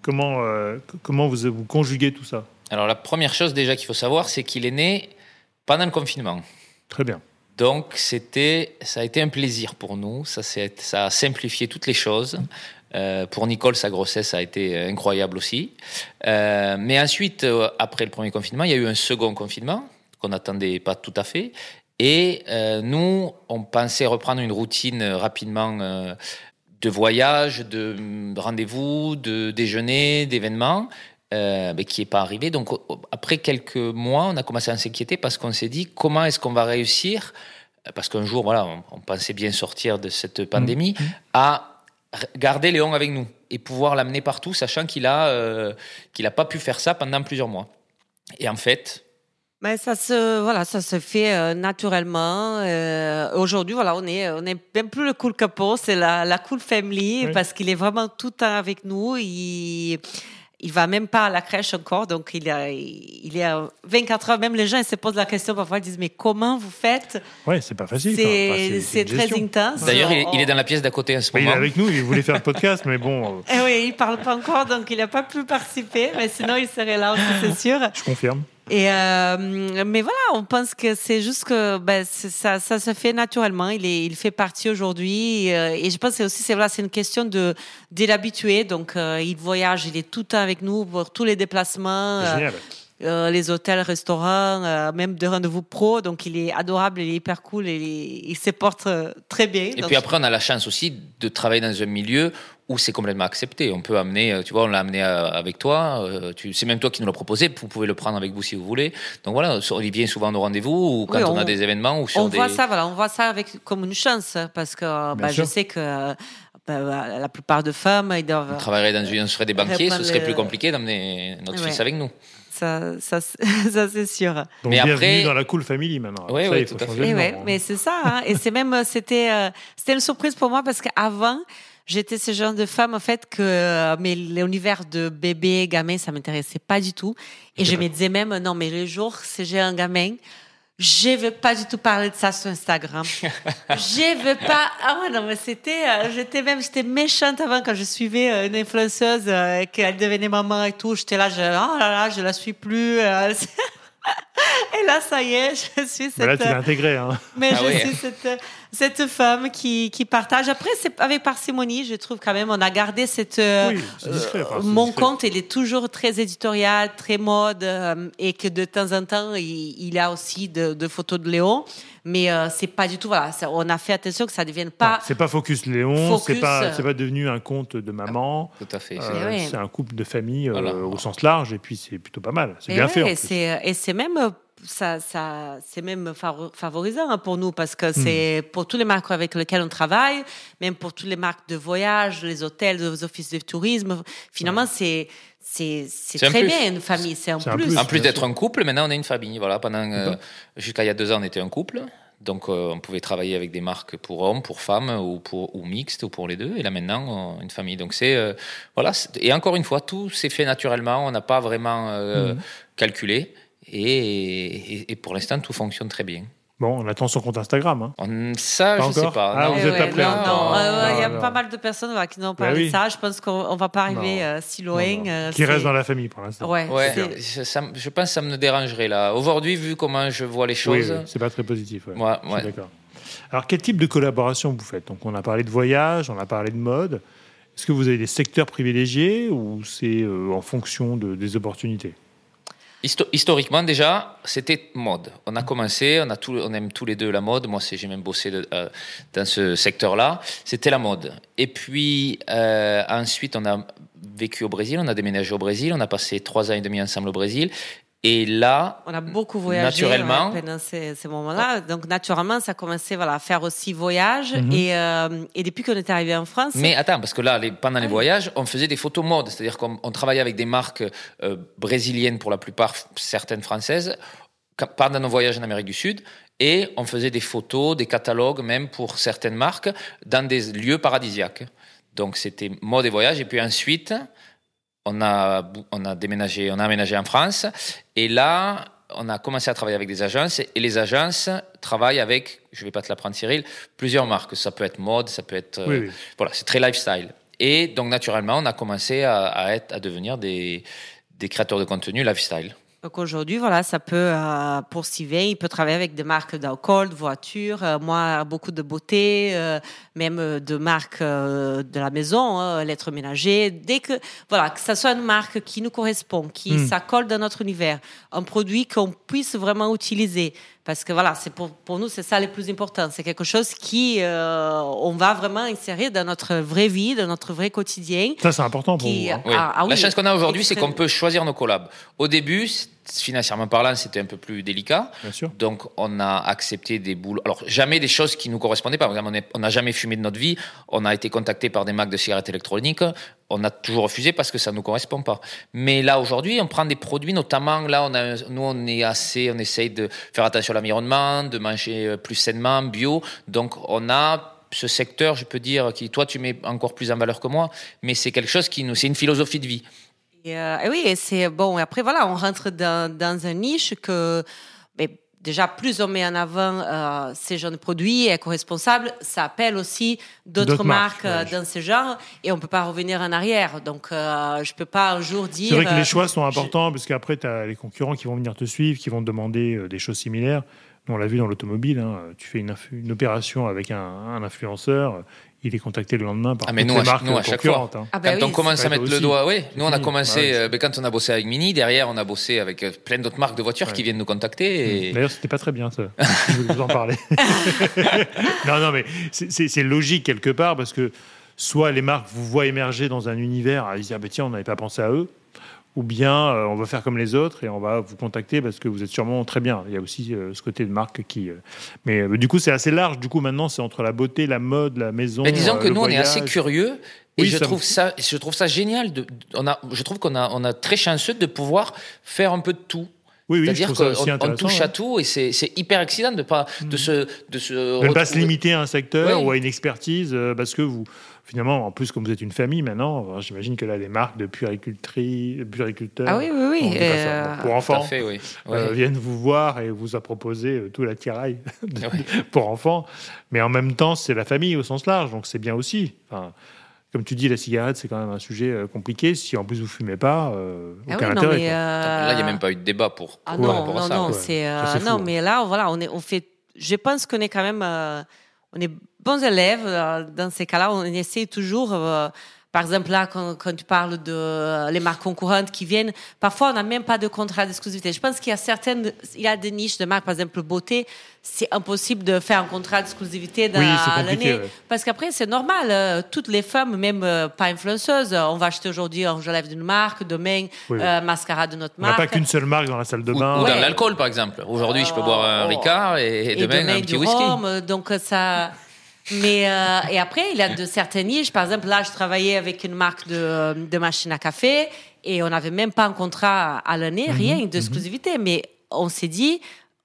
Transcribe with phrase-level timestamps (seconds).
[0.02, 2.44] Comment, euh, comment vous, vous conjuguez tout ça?
[2.70, 5.08] Alors, la première chose déjà qu'il faut savoir, c'est qu'il est né
[5.66, 6.42] pendant le confinement.
[6.88, 7.20] Très bien.
[7.56, 10.24] Donc, c'était, ça a été un plaisir pour nous.
[10.24, 12.40] Ça, ça a simplifié toutes les choses.
[13.30, 15.74] pour Nicole, sa grossesse a été incroyable aussi.
[16.26, 17.46] mais ensuite,
[17.78, 19.88] après le premier confinement, il y a eu un second confinement
[20.24, 21.52] qu'on n'attendait pas tout à fait.
[21.98, 26.14] Et euh, nous, on pensait reprendre une routine euh, rapidement euh,
[26.80, 30.88] de voyage, de rendez-vous, de déjeuner, d'événements,
[31.32, 32.50] mais qui n'est pas arrivé.
[32.50, 32.68] Donc
[33.10, 36.52] après quelques mois, on a commencé à s'inquiéter parce qu'on s'est dit comment est-ce qu'on
[36.52, 37.32] va réussir,
[37.96, 41.04] parce qu'un jour, voilà, on, pensait bien sortir de cette pandémie, mmh.
[41.32, 41.80] à
[42.36, 45.74] garder Léon avec nous et pouvoir l'amener partout, sachant qu'il a
[46.12, 47.68] qu'il n'a pas pu faire ça pendant plusieurs mois.
[48.38, 49.03] Et en fait,
[49.64, 52.58] mais ça se, voilà, ça se fait euh, naturellement.
[52.58, 56.36] Euh, aujourd'hui, voilà, on est, on est même plus le cool capot, c'est la, la
[56.36, 59.16] cool family parce qu'il est vraiment tout le temps avec nous.
[59.16, 59.98] Il,
[60.60, 64.30] il va même pas à la crèche encore, donc il, a, il est à 24
[64.30, 64.38] heures.
[64.38, 67.22] Même les gens ils se posent la question parfois, ils disent mais comment vous faites?
[67.46, 68.16] Ouais, c'est pas facile.
[68.16, 69.82] C'est très intense.
[69.82, 71.50] D'ailleurs, il, est dans la pièce d'à côté en ce moment.
[71.50, 73.40] Il est avec nous, il voulait faire le podcast, mais bon.
[73.48, 76.56] Et eh oui, il parle pas encore, donc il n'a pas pu participer, mais sinon
[76.56, 77.78] il serait là aussi, c'est sûr.
[77.94, 78.42] Je confirme.
[78.70, 83.12] Et euh, mais voilà, on pense que c'est juste que ben, ça, ça se fait
[83.12, 83.68] naturellement.
[83.68, 85.48] Il, est, il fait partie aujourd'hui.
[85.48, 87.54] Et, euh, et, je pense que aussi c'est voilà, c'est une question de
[87.90, 88.64] de l'habituer.
[88.64, 92.22] Donc euh, il voyage, il est tout le temps avec nous pour tous les déplacements.
[93.02, 96.00] Euh, les hôtels, restaurants, euh, même de rendez-vous pro.
[96.00, 98.88] Donc, il est adorable, il est hyper cool, et il, se porte
[99.28, 99.72] très bien.
[99.76, 102.32] Et puis après, on a la chance aussi de travailler dans un milieu
[102.68, 103.72] où c'est complètement accepté.
[103.72, 106.08] On peut amener, euh, tu vois, on l'a amené avec toi.
[106.52, 107.48] c'est même toi qui nous l'as proposé.
[107.60, 108.92] Vous pouvez le prendre avec vous si vous voulez.
[109.24, 112.22] Donc voilà, il vient souvent nos rendez-vous ou quand on, a des événements ou sur
[112.22, 112.36] on des...
[112.36, 115.64] voit ça, voilà, on voit ça avec comme une chance parce que bah, je sais
[115.64, 116.14] que.
[116.66, 118.54] Bah, la plupart de femmes, ils doivent.
[118.54, 121.78] On travaillerait dans une, on serait des banquiers, ce serait plus compliqué d'amener notre fils
[121.80, 122.10] avec nous
[122.54, 123.20] ça, ça,
[123.70, 124.34] ça c'est sûr.
[124.34, 126.26] Donc, mais après, dans la cool family maintenant.
[126.30, 127.14] Oui, oui, tout à fait.
[127.14, 128.00] Ouais, mais c'est ça.
[128.04, 128.22] Hein.
[128.26, 131.38] Et c'est même, c'était, euh, c'était une surprise pour moi parce qu'avant,
[131.86, 136.12] j'étais ce genre de femme en fait que euh, mais l'univers de bébé, gamin, ça
[136.12, 137.14] m'intéressait pas du tout.
[137.56, 140.14] Et je me disais même non, mais le jour si j'ai un gamin,
[140.76, 143.04] je veux pas du tout parler de ça sur Instagram.
[143.70, 144.72] je veux pas.
[144.82, 148.46] Ah ouais, non, mais c'était, euh, j'étais même, j'étais méchante avant quand je suivais euh,
[148.48, 150.96] une influenceuse, euh, qu'elle devenait maman et tout.
[150.96, 152.98] J'étais là, je, oh là là, je la suis plus.
[154.82, 156.18] et là, ça y est, je suis cette.
[156.18, 157.18] Mais là, tu l'as intégré, hein.
[157.36, 158.40] Mais ah je suis cette,
[158.72, 160.48] cette femme qui, qui partage.
[160.48, 163.38] Après, c'est avec parcimonie, je trouve quand même, on a gardé cette.
[163.38, 163.80] euh, Oui,
[164.12, 165.02] discret, c'est mon discret.
[165.02, 169.34] compte, il est toujours très éditorial, très mode, euh, et que de temps en temps,
[169.34, 171.64] il, il a aussi de, de photos de Léon.
[172.06, 173.08] Mais euh, c'est pas du tout.
[173.08, 174.98] Voilà, ça- on a fait attention que ça ne devienne pas.
[175.04, 178.50] C'est pas Focus Léon, c'est pas, euh, c'est pas devenu un conte de maman.
[178.58, 178.98] Tout à fait.
[178.98, 179.46] Euh, c'est- oui.
[179.50, 180.74] C'est un couple de famille euh, Voilà.
[180.74, 182.56] au sens large, et puis c'est plutôt pas mal.
[182.60, 183.02] C'est bien fait.
[183.02, 184.28] en Et c'est, et c'est même, euh,
[184.66, 187.76] ça, ça, c'est même favo- favorisant hein, pour nous parce Hmm.
[187.76, 190.24] que c'est pour tous les marques avec lesquelles on travaille,
[190.60, 194.02] même pour toutes les marques de voyage, les hôtels, les offices de tourisme.
[194.32, 195.08] Finalement, c'est,
[195.40, 197.14] c'est, c'est un très bien une famille.
[197.14, 197.66] C'est un plus.
[197.66, 197.78] plus.
[197.78, 199.38] En plus d'être un couple, maintenant on est une famille.
[199.38, 200.14] Voilà, pendant euh,
[200.56, 201.82] jusqu'à il y a deux ans, on était un couple.
[202.20, 205.64] Donc euh, on pouvait travailler avec des marques pour hommes, pour femmes ou pour ou
[205.66, 206.54] mixtes ou pour les deux.
[206.56, 207.76] Et là maintenant, on- une famille.
[207.76, 208.32] Donc c'est euh,
[208.74, 208.92] voilà.
[209.20, 211.04] Et encore une fois, tout s'est fait naturellement.
[211.06, 212.40] On n'a pas vraiment euh, Mhm.
[212.76, 213.34] calculé.
[213.66, 214.46] Et,
[214.82, 216.24] et- et pour l'instant, tout fonctionne très bien.
[216.60, 217.82] Bon, on attend son compte Instagram.
[217.82, 217.92] hein.
[217.98, 219.34] On- ça, Pas je encore sais pas.
[219.36, 220.50] Ah, Non, vous Eh êtes ouais, pas prêts non, encore.
[220.52, 222.50] non, Non, Il y a non, pas mal de personnes voilà, qui nous ont Bah
[222.54, 222.66] oui.
[222.66, 222.88] de ça.
[222.88, 224.96] Je pense qu'on on va pas arriver euh, si loin.
[224.98, 225.02] non.
[225.08, 226.48] euh, Qui reste dans la famille pour l'instant.
[226.48, 229.14] Ouais, Ouais, c'est- ça- je pense que ça me dérangerait là.
[229.14, 231.88] Aujourd'hui, vu comment je vois les Oui, choses, oui, c'est pas très positif.
[231.88, 231.94] ouais.
[232.00, 232.42] Ouais, ouais.
[232.42, 232.68] d'accord.
[233.32, 234.86] Alors, quel type de collaboration vous faites?
[234.86, 237.02] Donc, on a parlé de voyage, on a parlé de mode.
[237.56, 241.94] Est-ce que vous avez des secteurs privilégiés ou c'est euh, en fonction de, des opportunités?
[242.84, 245.10] Histo- historiquement déjà, c'était mode.
[245.24, 247.46] On a commencé, on a tout, on aime tous les deux la mode.
[247.46, 248.68] Moi, j'ai même bossé euh,
[249.14, 250.20] dans ce secteur-là.
[250.44, 251.14] C'était la mode.
[251.38, 253.66] Et puis euh, ensuite, on a
[254.16, 256.80] vécu au Brésil, on a déménagé au Brésil, on a passé trois ans et demi
[256.80, 257.50] ensemble au Brésil.
[258.06, 260.30] Et là, On a beaucoup voyagé Naturellement.
[260.30, 261.60] ouais, pendant ces, ces moments-là.
[261.62, 264.34] Donc, naturellement, ça a commencé voilà, à faire aussi voyage.
[264.34, 264.52] Mhm.
[264.52, 267.50] et, euh, et depuis qu'on est arrivé en France, Mais attends, parce que là, les-
[267.50, 270.44] pendant les Ah voyages, on faisait des photos mode, c'est-à-dire qu'on on travaillait avec des
[270.44, 270.84] marques
[271.22, 273.96] euh, brésiliennes pour la plupart, certaines françaises,
[274.76, 276.02] pendant nos voyages en Amérique du Sud,
[276.40, 279.70] et on faisait des photos, des catalogues même pour certaines marques
[280.04, 281.44] dans des lieux paradisiaques.
[281.94, 283.94] Donc c'était mode et voyage, et puis ensuite,
[284.84, 287.46] on a, on a déménagé, on a aménagé en France,
[287.96, 288.64] et là,
[288.96, 291.28] on a commencé à travailler avec des agences, et les agences
[291.60, 293.42] travaillent avec, je vais pas te l'apprendre Cyril,
[293.76, 294.36] plusieurs marques.
[294.36, 295.58] Ça peut être mode, ça peut être...
[295.58, 295.90] euh, Oui, oui.
[296.18, 297.08] voilà, c'est très lifestyle.
[297.40, 300.62] Et donc, naturellement, on a commencé à, à être, à devenir des,
[301.18, 302.54] des créateurs de contenu lifestyle.
[302.84, 306.90] Donc aujourd'hui, voilà, ça peut, euh, pour Sylvain, il peut travailler avec des marques d'alcool,
[306.90, 309.58] de voitures, euh, moi, beaucoup de beauté, euh,
[309.94, 313.50] même euh, de marques euh, de la maison, hein, l'électroménager.
[313.50, 313.94] Dès que,
[314.28, 316.66] voilà, que ça soit une marque qui nous correspond, qui Mm.
[316.68, 317.78] s'accorde dans notre univers,
[318.12, 320.34] un produit qu'on puisse vraiment utiliser.
[320.62, 322.88] Parce que voilà, c'est pour, pour nous, c'est ça le plus important.
[322.90, 327.32] C'est quelque chose qui, euh, on va vraiment insérer dans notre vraie vie, dans notre
[327.32, 328.12] vrai quotidien.
[328.22, 329.14] Ça, c'est important pour Qui, vous.
[329.14, 329.22] hein.
[329.24, 329.32] Oui.
[329.36, 331.68] Ah, ah La chance qu'on a aujourd'hui, c'est qu'on peut choisir nos collabs.
[331.98, 332.48] Au début,
[332.92, 334.90] financièrement parlant, c'était un peu plus délicat.
[335.02, 335.30] Bien sûr.
[335.38, 337.22] Donc, on a accepté des boulots.
[337.24, 338.86] Alors, jamais des choses qui nous correspondaient pas.
[338.86, 340.36] Par exemple, on n'a jamais fumé de notre vie.
[340.68, 342.84] On a été contacté par des marques de cigarettes électroniques.
[343.30, 345.20] On a toujours refusé parce que ça ne nous correspond pas.
[345.52, 349.30] Mais là, aujourd'hui, on prend des produits, notamment, là, on a, nous, on est assez,
[349.30, 353.02] on essaye de faire attention à l'environnement, de manger euh, plus sainement, bio.
[353.28, 356.96] Donc, on a ce secteur, je peux dire, qui, toi, tu mets encore plus en
[356.96, 357.50] valeur que moi,
[357.82, 359.64] mais c'est quelque chose qui nous, c'est une philosophie de vie.
[360.24, 361.58] Et, euh, et oui, et c'est bon.
[361.58, 364.22] et Après, voilà, on rentre dans, dans un niche que,
[364.78, 364.88] mais
[365.20, 370.64] déjà, plus on met en avant euh, ces jeunes produits éco-responsables, ça appelle aussi d'autres
[370.64, 373.60] marques, marques, euh, dans ce genre, et on peut pas revenir en arrière.
[373.60, 375.50] Donc, euh, je peux pas un jour dire.
[375.50, 378.16] C'est vrai que les choix sont importants parce qu'après, tu as les concurrents qui vont
[378.16, 380.42] venir te suivre, qui vont te demander des choses similaires.
[380.88, 381.78] Nous, on l'a vu dans l'automobile.
[381.78, 385.02] hein, Tu fais une, une opération avec un, un influenceur,
[385.44, 387.36] il est contacté le lendemain par Ah, mais toutes nous, les marques nous, à chaque
[387.42, 387.76] concurrentes.
[387.76, 387.86] hein.
[387.92, 389.00] Ah bah quand oui, on commence à mettre le aussi.
[389.02, 389.84] doigt, oui, nous on a fini.
[389.84, 392.62] commencé, Ouais, euh, ben, quand on a bossé avec Mini, derrière on a bossé avec
[392.62, 393.72] euh, plein d'autres marques de voitures Ouais.
[393.74, 394.88] qui viennent nous contacter.
[394.88, 394.92] Et...
[394.92, 395.82] D'ailleurs, c'était pas très bien ça.
[396.28, 396.96] Je voulais vous en parler.
[398.46, 400.92] non, non, mais c'est- logique quelque part parce que
[401.36, 404.30] soit les marques vous voient émerger dans un univers, à dire ah, ben, tiens, on
[404.30, 405.08] n'avait pas pensé à eux,
[405.76, 408.58] ou bien euh, on va faire comme les autres et on va vous contacter parce
[408.60, 409.64] que vous êtes sûrement très bien.
[409.66, 411.30] Il y a aussi euh, ce côté de marque qui.
[411.30, 411.34] euh,
[411.84, 412.98] Mais du coup, c'est assez large.
[413.00, 415.22] Du coup, maintenant, c'est entre la beauté, la mode, la maison.
[415.24, 416.78] Mais disons que nous on est assez curieux
[417.16, 418.92] et Oui, je ça me- trouve ça, je trouve ça génial.
[418.92, 422.40] De, on a, je trouve qu'on a, on a très chanceux de pouvoir faire un
[422.40, 422.88] peu de tout.
[423.30, 427.06] Oui, oui, C'est-à-dire qu'on touche à tout et c'est hyper excitant de pas de se
[427.30, 430.54] de se De ne pas se limiter à un secteur ou à une expertise parce
[430.54, 430.84] que vous,
[431.24, 434.26] finalement, en plus, comme vous êtes une famille maintenant, j'imagine que là, les marques de
[434.26, 436.76] puéricultrice, puériculteurs, Ah oui, oui, oui.
[436.80, 438.20] euh, pour enfants, fait, oui.
[438.48, 438.74] euh, Ouais.
[438.74, 441.38] viennent vous voir et vous a proposé euh, tout l'attirail
[442.30, 442.86] pour enfants.
[443.30, 445.94] Mais en même temps, c'est la famille au sens large, donc c'est bien aussi.
[446.10, 446.32] Enfin,
[446.92, 449.16] comme tu dis, la cigarette, c'est quand même un sujet compliqué.
[449.16, 451.36] Si en plus vous fumez pas, euh, ah aucun oui, non, intérêt.
[451.38, 451.52] mais, euh,
[452.06, 453.18] Là, il n'y a même pas eu de débat pour.
[453.26, 455.02] Ah non, rapport à non, ça, non, Ça, euh, fou, non, hein.
[455.04, 456.24] mais là, voilà, on est, on fait.
[456.54, 458.00] Je pense qu'on est quand même, euh,
[458.52, 458.70] on est
[459.04, 459.64] bons élèves.
[460.16, 461.74] Dans ces cas-là, on essaie toujours
[462.54, 465.90] par exemple, là, quand, quand, tu parles de euh, les marques concurrentes qui viennent,
[466.20, 467.92] parfois, on n'a même pas de contrat d'exclusivité.
[467.92, 470.40] Je pense qu'il y a certaines, il y a des niches de marques, par exemple,
[470.40, 470.86] beauté,
[471.20, 474.38] c'est impossible de faire un contrat d'exclusivité dans l'année.
[474.68, 475.66] Parce qu'après, c'est normal.
[475.68, 479.64] Euh, toutes les femmes, même euh, pas influenceuses, on va acheter aujourd'hui un lèvres d'une
[479.64, 481.98] marque, demain, mascara de notre marque.
[481.98, 483.40] On n'a pas qu'une seule marque dans la salle de bain.
[483.40, 484.44] Ou, dans l'alcool, par exemple.
[484.46, 487.16] Aujourd'hui, je peux boire un Ricard et, demain, un petit whisky.
[487.16, 488.52] Rhum, donc, ça.
[489.10, 491.32] Mais euh, et après, il y a de certaines niches.
[491.32, 494.68] Par exemple, là, je travaillais avec une marque de, de machines à café
[495.02, 498.16] et on n'avait même pas un contrat à l'année, mhm, rien d'exclusivité.
[498.16, 498.24] Mhm.
[498.24, 499.40] Mais on s'est dit,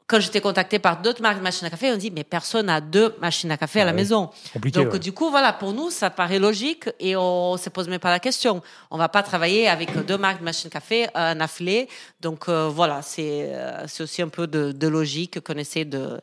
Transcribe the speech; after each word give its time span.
quand 0.10 0.20
j'étais 0.20 0.42
contacté 0.42 0.80
par 0.80 1.02
d'autres 1.02 1.22
marques 1.22 1.38
de 1.38 1.44
machines 1.44 1.68
à 1.68 1.70
café, 1.70 1.92
on 1.92 1.98
dit 1.98 2.10
mais 2.10 2.24
personne 2.24 2.66
n'a 2.66 2.82
deux 2.82 3.16
machines 3.22 3.52
à 3.52 3.58
café 3.58 3.82
à 3.82 3.86
la 3.86 3.94
maison. 3.94 4.32
Donc 4.74 4.98
du 4.98 5.14
coup 5.14 5.30
voilà 5.30 5.54
pour 5.54 5.72
nous 5.72 5.92
ça 5.92 6.10
paraît 6.10 6.40
logique 6.40 6.90
et 7.00 7.16
on 7.16 7.58
se 7.58 7.70
pose 7.70 7.88
même 7.88 8.00
pas 8.00 8.10
la 8.10 8.20
question. 8.20 8.64
On 8.90 8.98
va 8.98 9.08
pas 9.08 9.22
travailler 9.22 9.68
avec 9.68 9.96
deux 10.08 10.18
marques 10.18 10.40
de 10.40 10.46
machines 10.46 10.70
à 10.70 10.72
café 10.72 11.08
un 11.14 11.40
affilé. 11.40 11.88
Donc 12.22 12.50
euh, 12.50 12.70
voilà 12.70 13.04
c'est 13.04 13.52
euh, 13.54 13.86
c'est 13.86 14.02
aussi 14.02 14.24
un 14.24 14.30
peu 14.30 14.48
de, 14.48 14.72
de 14.72 14.88
logique 14.88 15.42
qu'on 15.42 15.54
essaie 15.54 15.86
de 15.86 16.20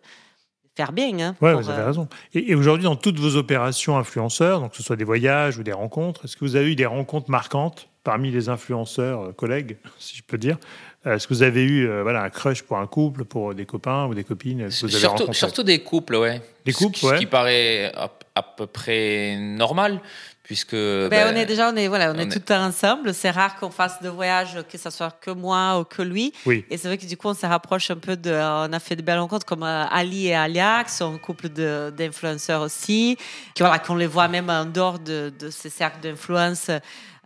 faire 0.77 0.93
bien. 0.93 1.19
Hein, 1.19 1.35
oui, 1.41 1.53
vous 1.55 1.71
avez 1.71 1.83
euh, 1.83 1.87
raison. 1.87 2.09
Et, 2.35 2.55
aujourd'hui, 2.55 2.85
dans 2.85 2.97
toutes 2.97 3.19
vos 3.19 3.37
opérations 3.37 3.97
influenceurs, 3.97 4.61
donc 4.61 4.73
que 4.73 4.77
ce 4.77 4.83
soit 4.83 4.97
des 4.97 5.05
voyages 5.05 5.59
ou 5.59 5.63
des 5.63 5.73
rencontres, 5.73 6.25
est-ce 6.25 6.37
que 6.37 6.45
vous 6.45 6.57
avez 6.57 6.71
eu 6.71 6.77
des 6.77 6.87
rencontres 6.87 7.31
marquantes 7.31 7.89
parmi 8.05 8.31
les 8.31 8.49
influenceurs, 8.49 9.21
euh, 9.23 9.33
collègues, 9.33 9.79
si 9.99 10.17
je 10.17 10.23
peux 10.23 10.39
dire? 10.39 10.59
Euh, 11.07 11.17
Est-ce 11.17 11.27
que 11.27 11.35
vous 11.35 11.43
avez 11.43 11.65
eu 11.65 11.89
voilà, 12.03 12.23
un 12.23 12.31
crush 12.31 12.63
pour 12.63 12.79
un 12.79 12.87
couple, 12.87 13.25
pour 13.25 13.55
des 13.55 13.65
copains 13.65 14.07
ou 14.07 14.15
des 14.15 14.25
copines 14.25 14.67
vous 14.67 14.85
avez 14.85 14.93
surtout, 14.93 15.33
surtout, 15.33 15.63
des 15.63 15.79
couples, 15.79 16.17
ouais. 16.17 16.43
Des 16.65 16.73
couples, 16.73 16.99
ce, 16.99 17.07
ouais. 17.07 17.15
Ce 17.15 17.21
qui 17.21 17.27
paraît 17.27 17.93
à, 17.95 18.11
à 18.35 18.43
peu 18.43 18.67
près 18.67 19.37
normal 19.39 20.01
puisque 20.47 20.77
ben, 20.77 21.09
ben, 21.09 21.35
on 21.35 21.37
est 21.37 21.45
déjà 21.45 21.73
on 21.73 21.77
est 21.77 21.89
voilà 21.89 22.13
on, 22.13 22.19
est, 22.19 22.29
tout 22.29 22.53
ensemble. 22.53 23.13
C'est 23.13 23.31
rare 23.31 23.57
qu'on 23.57 23.71
fasse 23.71 24.01
de 24.01 24.09
voyage 24.09 24.59
que 24.71 24.79
ce 24.79 24.91
soit 24.91 25.11
que 25.11 25.33
moi 25.33 25.81
ou 25.81 25.85
que 25.85 26.03
lui. 26.03 26.33
Oui. 26.47 26.65
et 26.71 26.77
c'est 26.77 26.87
vrai 26.87 26.99
que 26.99 27.05
du 27.05 27.17
coup 27.17 27.27
on 27.27 27.35
se 27.35 27.45
rapproche 27.45 27.91
un 27.91 27.97
peu 27.97 28.17
de 28.17 28.31
on 28.31 28.73
a 28.73 28.79
fait 28.79 28.95
de 28.95 29.03
belles 29.03 29.19
rencontres 29.19 29.45
comme 29.45 29.65
euh, 29.65 29.85
Ali 29.91 30.29
et 30.29 30.37
Alia 30.37 30.85
qui 30.85 30.95
sont 30.95 31.13
un 31.15 31.19
couple 31.19 31.49
d'influenceurs 31.49 32.63
aussi 32.63 33.19
qui 33.55 33.63
voilà 33.63 33.81
qu'on 33.81 33.97
les 33.97 34.07
voit 34.07 34.29
même 34.29 34.49
en 34.49 34.65
dehors 34.65 35.01
de, 35.01 35.33
de 35.37 35.51
ces 35.51 35.69
cercles 35.69 36.01
d'influence. 36.01 36.69
Euh, 36.69 36.79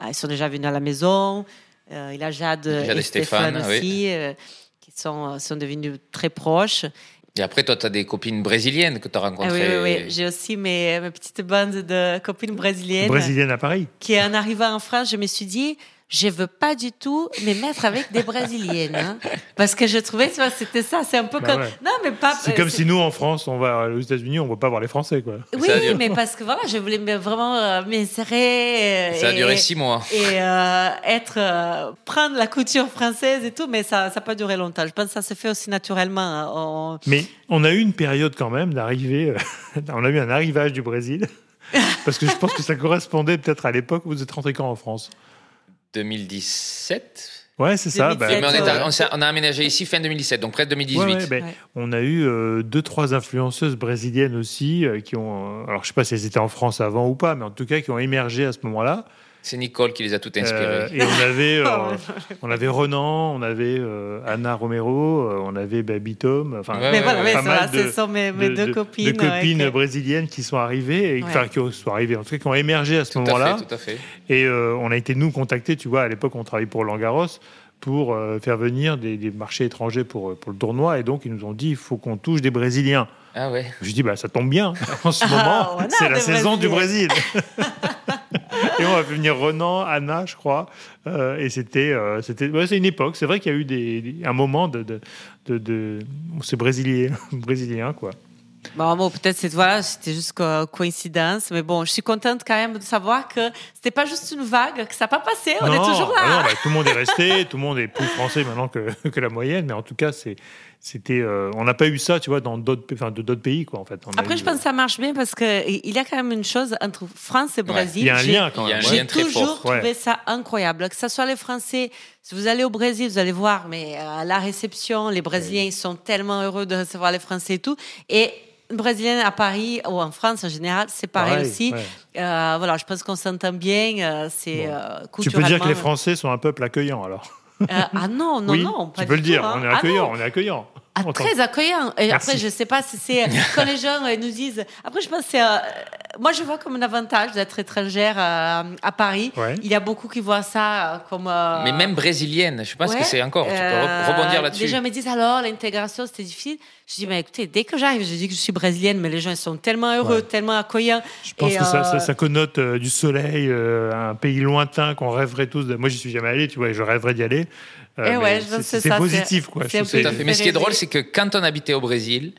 ils 0.08 0.14
sont 0.14 0.28
déjà 0.28 0.48
venus 0.48 0.66
à 0.66 0.70
la 0.70 0.80
maison. 0.80 1.44
Euh, 1.92 2.12
il 2.14 2.22
a 2.22 2.30
Jade, 2.30 2.64
Jade 2.86 2.96
et 2.96 3.02
Stéphane, 3.02 3.56
aussi 3.58 4.10
qui 4.80 4.92
sont 4.94 5.38
sont 5.38 5.56
devenus 5.56 5.98
très 6.10 6.30
proches 6.30 6.86
et 7.36 7.42
après, 7.42 7.62
toi, 7.62 7.76
tu 7.76 7.86
as 7.86 7.90
des 7.90 8.04
copines 8.04 8.42
brésiliennes 8.42 8.98
que 8.98 9.08
tu 9.08 9.16
as 9.16 9.20
rencontrées. 9.20 9.78
Ah 9.78 9.82
oui, 9.82 9.82
oui, 9.82 9.96
oui. 10.02 10.10
j'ai 10.10 10.26
aussi 10.26 10.56
mes, 10.56 11.00
mes 11.00 11.10
petites 11.10 11.42
bandes 11.42 11.76
de 11.76 12.18
copines 12.18 12.54
brésiliennes. 12.54 13.08
Brésiliennes 13.08 13.50
à 13.50 13.58
Paris. 13.58 13.86
Qui, 14.00 14.20
en 14.20 14.34
arrivant 14.34 14.74
en 14.74 14.78
France, 14.80 15.10
je 15.10 15.16
me 15.16 15.26
suis 15.26 15.46
dit, 15.46 15.78
je 16.10 16.28
veux 16.28 16.48
pas 16.48 16.74
du 16.74 16.90
tout 16.90 17.28
me 17.42 17.54
mettre 17.60 17.84
avec 17.84 18.10
des 18.12 18.24
brésiliennes 18.24 18.96
hein. 18.96 19.18
parce 19.54 19.76
que 19.76 19.86
je 19.86 19.98
trouvais 19.98 20.26
vois, 20.34 20.50
c'était 20.50 20.82
ça 20.82 21.02
c'est 21.08 21.18
un 21.18 21.24
peu 21.24 21.38
bah 21.38 21.54
comme 21.54 21.62
non 21.84 21.92
mais 22.02 22.10
pas 22.10 22.34
c'est 22.34 22.54
comme 22.54 22.68
si 22.68 22.84
nous 22.84 22.98
en 22.98 23.12
France 23.12 23.46
on 23.46 23.58
va 23.58 23.88
aux 23.88 24.00
États-Unis 24.00 24.40
on 24.40 24.48
va 24.48 24.56
pas 24.56 24.68
voir 24.68 24.80
les 24.80 24.88
Français 24.88 25.22
quoi 25.22 25.34
oui 25.54 25.68
mais 25.96 26.10
parce 26.10 26.34
que 26.34 26.42
voilà 26.42 26.62
je 26.68 26.78
voulais 26.78 26.98
vraiment 27.16 27.54
euh, 27.54 27.82
m'insérer 27.84 29.12
ça 29.20 29.28
a 29.28 29.32
duré 29.32 29.56
six 29.56 29.76
mois 29.76 30.02
et 30.12 30.40
euh, 30.40 30.88
être 31.04 31.34
euh, 31.36 31.92
prendre 32.04 32.36
la 32.36 32.48
couture 32.48 32.88
française 32.88 33.44
et 33.44 33.52
tout 33.52 33.68
mais 33.68 33.84
ça 33.84 34.10
ça 34.10 34.16
n'a 34.16 34.20
pas 34.22 34.34
duré 34.34 34.56
longtemps 34.56 34.86
je 34.86 34.92
pense 34.92 35.06
que 35.06 35.12
ça 35.12 35.22
se 35.22 35.34
fait 35.34 35.50
aussi 35.50 35.70
naturellement 35.70 36.94
hein. 36.94 37.00
mais 37.06 37.24
on 37.48 37.62
a 37.62 37.70
eu 37.70 37.78
une 37.78 37.92
période 37.92 38.34
quand 38.36 38.50
même 38.50 38.74
d'arrivée 38.74 39.32
on 39.88 40.04
a 40.04 40.08
eu 40.08 40.18
un 40.18 40.28
arrivage 40.28 40.72
du 40.72 40.82
Brésil 40.82 41.28
parce 42.04 42.18
que 42.18 42.26
je 42.26 42.34
pense 42.34 42.52
que 42.52 42.64
ça 42.64 42.74
correspondait 42.74 43.38
peut-être 43.38 43.64
à 43.64 43.70
l'époque 43.70 44.04
où 44.06 44.08
vous 44.08 44.22
êtes 44.22 44.32
rentré 44.32 44.52
quand 44.52 44.68
en 44.68 44.74
France? 44.74 45.10
2017. 45.94 47.40
Ouais, 47.58 47.76
c'est 47.76 47.90
ça. 47.90 48.14
Bah, 48.14 48.28
on, 49.12 49.20
a, 49.20 49.26
aménagé 49.26 49.66
ici 49.66 49.84
fin 49.84 50.00
2017, 50.00 50.40
donc 50.40 50.52
près 50.52 50.64
de 50.64 50.70
2018. 50.70 51.28
Ben, 51.28 51.44
on 51.74 51.92
a 51.92 52.00
eu 52.00 52.24
euh, 52.24 52.62
deux, 52.62 52.80
trois 52.80 53.12
influenceuses 53.12 53.76
brésiliennes 53.76 54.34
aussi 54.34 54.86
euh, 54.86 55.00
qui 55.00 55.16
ont. 55.16 55.66
Alors, 55.68 55.82
je 55.84 55.88
sais 55.88 55.94
pas 55.94 56.04
si 56.04 56.14
elles 56.14 56.24
étaient 56.24 56.38
en 56.38 56.48
France 56.48 56.80
avant 56.80 57.06
ou 57.06 57.14
pas, 57.14 57.34
mais 57.34 57.44
en 57.44 57.50
tout 57.50 57.66
cas, 57.66 57.82
qui 57.82 57.90
ont 57.90 57.98
émergé 57.98 58.46
à 58.46 58.52
ce 58.52 58.60
moment-là. 58.64 59.04
C'est 59.42 59.56
Nicole 59.56 59.92
qui 59.92 60.02
les 60.02 60.12
a 60.12 60.18
toutes 60.18 60.36
inspirées. 60.36 60.64
Euh, 60.64 60.88
et 60.92 61.02
on 61.02 61.22
avait, 61.22 61.58
euh, 61.58 61.96
on 62.42 62.50
avait 62.50 62.68
Renan, 62.68 63.34
on 63.34 63.42
avait 63.42 63.78
euh, 63.78 64.20
Anna 64.26 64.54
Romero, 64.54 65.30
on 65.44 65.56
avait 65.56 65.82
Baby 65.82 66.16
Tom. 66.16 66.56
Enfin, 66.60 66.78
mais 66.78 67.00
voilà, 67.00 67.22
pas 67.32 67.42
mal 67.42 67.70
de, 67.70 67.78
ce 67.84 67.90
sont 67.90 68.08
mes, 68.08 68.32
mes 68.32 68.50
deux 68.50 68.72
copines. 68.72 69.12
De 69.12 69.12
copines 69.12 69.70
brésiliennes 69.70 70.28
qui 70.28 70.42
sont 70.42 70.58
arrivées, 70.58 71.18
et, 71.18 71.24
enfin, 71.24 71.48
qui 71.48 71.58
sont 71.72 71.90
arrivées, 71.90 72.16
en 72.16 72.22
tout 72.22 72.30
cas, 72.30 72.38
qui 72.38 72.46
ont 72.46 72.54
émergé 72.54 72.98
à 72.98 73.04
ce 73.04 73.18
moment-là. 73.18 73.56
Tout 73.66 73.74
à 73.74 73.78
fait. 73.78 73.98
Et 74.28 74.48
on 74.48 74.90
a 74.90 74.96
été, 74.96 75.14
nous, 75.14 75.30
contactés, 75.30 75.76
tu 75.76 75.88
vois, 75.88 76.02
à 76.02 76.08
l'époque, 76.08 76.34
on 76.34 76.44
travaillait 76.44 76.70
pour 76.70 76.84
Langaros 76.84 77.38
pour 77.80 78.14
faire 78.42 78.58
venir 78.58 78.98
des, 78.98 79.16
des, 79.16 79.30
marchés 79.30 79.64
étrangers 79.64 80.04
pour, 80.04 80.36
pour 80.38 80.52
le 80.52 80.58
tournoi. 80.58 80.98
Et 80.98 81.02
donc, 81.02 81.22
ils 81.24 81.32
nous 81.32 81.46
ont 81.46 81.54
dit 81.54 81.70
il 81.70 81.76
faut 81.76 81.96
qu'on 81.96 82.18
touche 82.18 82.42
des 82.42 82.50
Brésiliens. 82.50 83.08
Ah 83.34 83.50
ouais. 83.50 83.64
Je 83.80 83.92
dis 83.92 84.02
bah, 84.02 84.16
ça 84.16 84.28
tombe 84.28 84.50
bien. 84.50 84.74
en 85.04 85.12
ce 85.12 85.24
moment, 85.24 85.78
ah, 85.78 85.86
c'est 85.88 86.10
la 86.10 86.20
saison 86.20 86.58
du 86.58 86.68
Brésil. 86.68 87.08
et 88.78 88.84
on 88.84 88.96
a 88.96 89.02
fait 89.02 89.14
venir 89.14 89.36
Renan, 89.36 89.82
Anna, 89.82 90.26
je 90.26 90.36
crois. 90.36 90.66
Euh, 91.06 91.38
et 91.38 91.48
c'était, 91.50 91.92
euh, 91.92 92.22
c'était, 92.22 92.50
c'est 92.66 92.76
une 92.76 92.84
époque. 92.84 93.16
C'est 93.16 93.26
vrai 93.26 93.40
qu'il 93.40 93.52
y 93.52 93.54
a 93.54 93.58
eu 93.58 93.64
des, 93.64 94.16
un 94.24 94.32
moment 94.32 94.68
de, 94.68 94.82
de, 94.82 95.00
de, 95.46 95.58
de 95.58 95.98
c'est 96.42 96.56
brésilien, 96.56 97.14
brésilien 97.32 97.92
quoi. 97.92 98.10
Bon, 98.76 99.10
peut-être 99.10 99.36
c'est 99.36 99.48
voilà, 99.48 99.82
c'était 99.82 100.12
juste 100.12 100.34
coïncidence, 100.70 101.50
mais 101.50 101.62
bon, 101.62 101.84
je 101.84 101.92
suis 101.92 102.02
contente 102.02 102.42
quand 102.46 102.54
même 102.54 102.76
de 102.76 102.82
savoir 102.82 103.26
que 103.26 103.40
c'était 103.74 103.90
pas 103.90 104.04
juste 104.04 104.32
une 104.32 104.44
vague, 104.44 104.86
que 104.86 104.94
ça 104.94 105.04
n'a 105.04 105.08
pas 105.08 105.18
passé, 105.18 105.54
on 105.60 105.72
est 105.72 105.78
toujours 105.78 106.12
là. 106.14 106.28
Non, 106.28 106.42
bah, 106.42 106.50
tout 106.62 106.68
le 106.68 106.74
monde 106.74 106.86
est 106.86 106.92
resté, 106.92 107.46
tout 107.46 107.56
le 107.56 107.62
monde 107.62 107.78
est 107.78 107.88
plus 107.88 108.06
français 108.06 108.44
maintenant 108.44 108.68
que, 108.68 108.90
que 109.08 109.20
la 109.20 109.30
moyenne, 109.30 109.66
mais 109.66 109.72
en 109.72 109.82
tout 109.82 109.94
cas, 109.94 110.12
c'est 110.12 110.36
c'était 110.82 111.20
euh, 111.20 111.50
on 111.56 111.64
n'a 111.64 111.74
pas 111.74 111.88
eu 111.88 111.98
ça 111.98 112.20
tu 112.20 112.30
vois 112.30 112.40
dans 112.40 112.56
d'autres 112.56 112.84
enfin 112.94 113.10
de 113.10 113.20
d'autres 113.20 113.42
pays 113.42 113.66
quoi 113.66 113.80
en 113.80 113.84
fait. 113.84 114.00
Après 114.16 114.38
je 114.38 114.42
pense 114.42 114.56
que 114.56 114.62
ça 114.62 114.72
marche 114.72 114.98
bien 114.98 115.12
parce 115.12 115.34
que 115.34 115.68
il 115.68 115.94
y 115.94 115.98
a 115.98 116.04
quand 116.06 116.16
même 116.16 116.32
une 116.32 116.44
chose 116.44 116.74
entre 116.80 117.04
France 117.14 117.58
et 117.58 117.62
Brésil. 117.62 118.02
Il 118.02 118.06
y 118.06 118.10
a 118.10 118.16
un 118.16 118.22
lien 118.22 118.50
quand 118.54 118.66
même. 118.66 118.80
j'ai 118.80 119.06
toujours 119.06 119.60
trouvé 119.60 119.92
ça 119.92 120.20
incroyable. 120.26 120.88
Que 120.88 120.96
ce 120.96 121.08
soit 121.08 121.26
les 121.26 121.36
Français 121.36 121.90
si 122.22 122.34
vous 122.34 122.46
allez 122.46 122.64
au 122.64 122.70
Brésil 122.70 123.10
vous 123.10 123.18
allez 123.18 123.32
voir 123.32 123.68
mais 123.68 123.98
à 123.98 124.22
euh, 124.22 124.24
la 124.24 124.38
réception 124.38 125.10
les 125.10 125.20
Brésiliens 125.20 125.64
ils 125.64 125.72
sont 125.72 125.96
tellement 125.96 126.42
heureux 126.42 126.64
de 126.64 126.76
recevoir 126.76 127.12
les 127.12 127.18
Français 127.18 127.54
et 127.54 127.58
tout. 127.58 127.76
Et 128.08 128.32
une 128.70 128.76
brésilienne 128.76 129.18
à 129.18 129.32
Paris 129.32 129.82
ou 129.86 130.00
en 130.00 130.12
France 130.12 130.44
en 130.44 130.48
général, 130.48 130.86
c'est 130.90 131.08
pareil, 131.08 131.44
aussi. 131.44 131.74
Euh, 131.74 132.54
voilà, 132.56 132.76
je 132.76 132.84
pense 132.84 133.02
qu'on 133.02 133.16
s'entend 133.16 133.52
bien. 133.52 134.28
c'est 134.30 134.70
Tu 135.20 135.30
peux 135.30 135.42
dire 135.42 135.60
que 135.60 135.68
les 135.68 135.74
Français 135.74 136.16
sont 136.16 136.30
un 136.30 136.38
peuple 136.38 136.64
accueillant 136.64 137.02
alors. 137.02 137.39
Ah 137.68 138.08
non, 138.08 138.40
non, 138.40 138.56
non. 138.56 138.86
Pas 138.88 139.02
tu 139.02 139.08
peux 139.08 139.16
le 139.16 139.20
dire, 139.20 139.42
on 139.42 139.62
est 139.62 139.66
hein. 139.66 139.74
accueillant, 139.74 140.10
ah 140.10 140.16
on 140.16 140.20
est 140.20 140.24
accueillant. 140.24 140.66
Ah, 141.06 141.12
très 141.12 141.40
accueillant. 141.40 141.92
Et 141.98 142.12
après, 142.12 142.36
je 142.36 142.46
ne 142.46 142.50
sais 142.50 142.66
pas 142.66 142.82
si 142.82 142.96
c'est 142.96 143.26
quand 143.54 143.64
les 143.64 143.76
gens 143.76 144.04
euh, 144.04 144.16
nous 144.16 144.30
disent. 144.30 144.64
Après, 144.84 145.00
je 145.00 145.08
pense 145.08 145.20
que 145.20 145.30
c'est. 145.30 145.42
Euh, 145.42 145.58
moi, 146.18 146.32
je 146.32 146.42
vois 146.42 146.58
comme 146.58 146.76
un 146.76 146.82
avantage 146.82 147.32
d'être 147.32 147.58
étrangère 147.58 148.16
à, 148.18 148.60
euh, 148.60 148.76
à 148.82 148.92
Paris. 148.92 149.32
Il 149.62 149.68
y 149.68 149.74
a 149.74 149.80
beaucoup 149.80 150.08
qui 150.08 150.20
voient 150.20 150.42
ça 150.42 151.04
comme. 151.08 151.30
Mais 151.64 151.72
même 151.72 151.94
brésilienne, 151.94 152.64
je 152.64 152.76
pense 152.76 152.94
que 152.94 153.04
c'est 153.04 153.22
encore. 153.22 153.46
Tu 153.46 153.52
peux 153.52 154.12
rebondir 154.12 154.42
là-dessus. 154.42 154.62
Les 154.62 154.68
gens 154.68 154.82
me 154.82 154.90
disent 154.90 155.08
alors, 155.08 155.42
l'intégration, 155.42 156.06
c'était 156.06 156.24
difficile. 156.24 156.58
Je 156.86 156.96
dis, 156.96 157.06
mais 157.06 157.20
écoutez, 157.20 157.46
dès 157.46 157.62
que 157.62 157.78
j'arrive, 157.78 158.00
je 158.00 158.14
dis 158.16 158.26
que 158.26 158.34
je 158.34 158.40
suis 158.40 158.52
brésilienne, 158.52 158.98
mais 158.98 159.08
les 159.08 159.20
gens 159.20 159.30
ils 159.30 159.36
sont 159.36 159.56
tellement 159.56 159.94
heureux, 159.96 160.22
tellement 160.22 160.58
accueillants. 160.58 161.02
Je 161.22 161.34
pense 161.34 161.54
que 161.54 161.64
ça, 161.64 162.00
ça, 162.00 162.14
connote 162.14 162.58
du 162.58 162.90
soleil, 162.90 163.48
un 163.50 164.16
pays 164.16 164.40
lointain 164.40 164.94
qu'on 164.94 165.10
rêverait 165.10 165.46
tous. 165.46 165.64
De... 165.64 165.76
Moi, 165.76 165.88
j'y 165.88 165.98
suis 165.98 166.10
jamais 166.10 166.30
allé, 166.30 166.48
tu 166.48 166.58
vois, 166.58 166.72
je 166.72 166.82
rêverais 166.82 167.14
d'y 167.14 167.22
aller. 167.22 167.46
Euh, 168.00 168.60
c'est 168.62 168.96
positif, 168.96 169.46
quoi. 169.46 169.64
Tout 169.64 169.76
à 169.76 169.84
fait. 169.84 170.24
Mais 170.24 170.34
ce 170.34 170.42
qui 170.42 170.48
est 170.48 170.52
drôle, 170.52 170.74
c'est 170.74 170.86
que 170.86 170.98
quand 170.98 171.34
on 171.34 171.42
habitait 171.42 171.74
au 171.74 171.80
Brésil, 171.80 172.32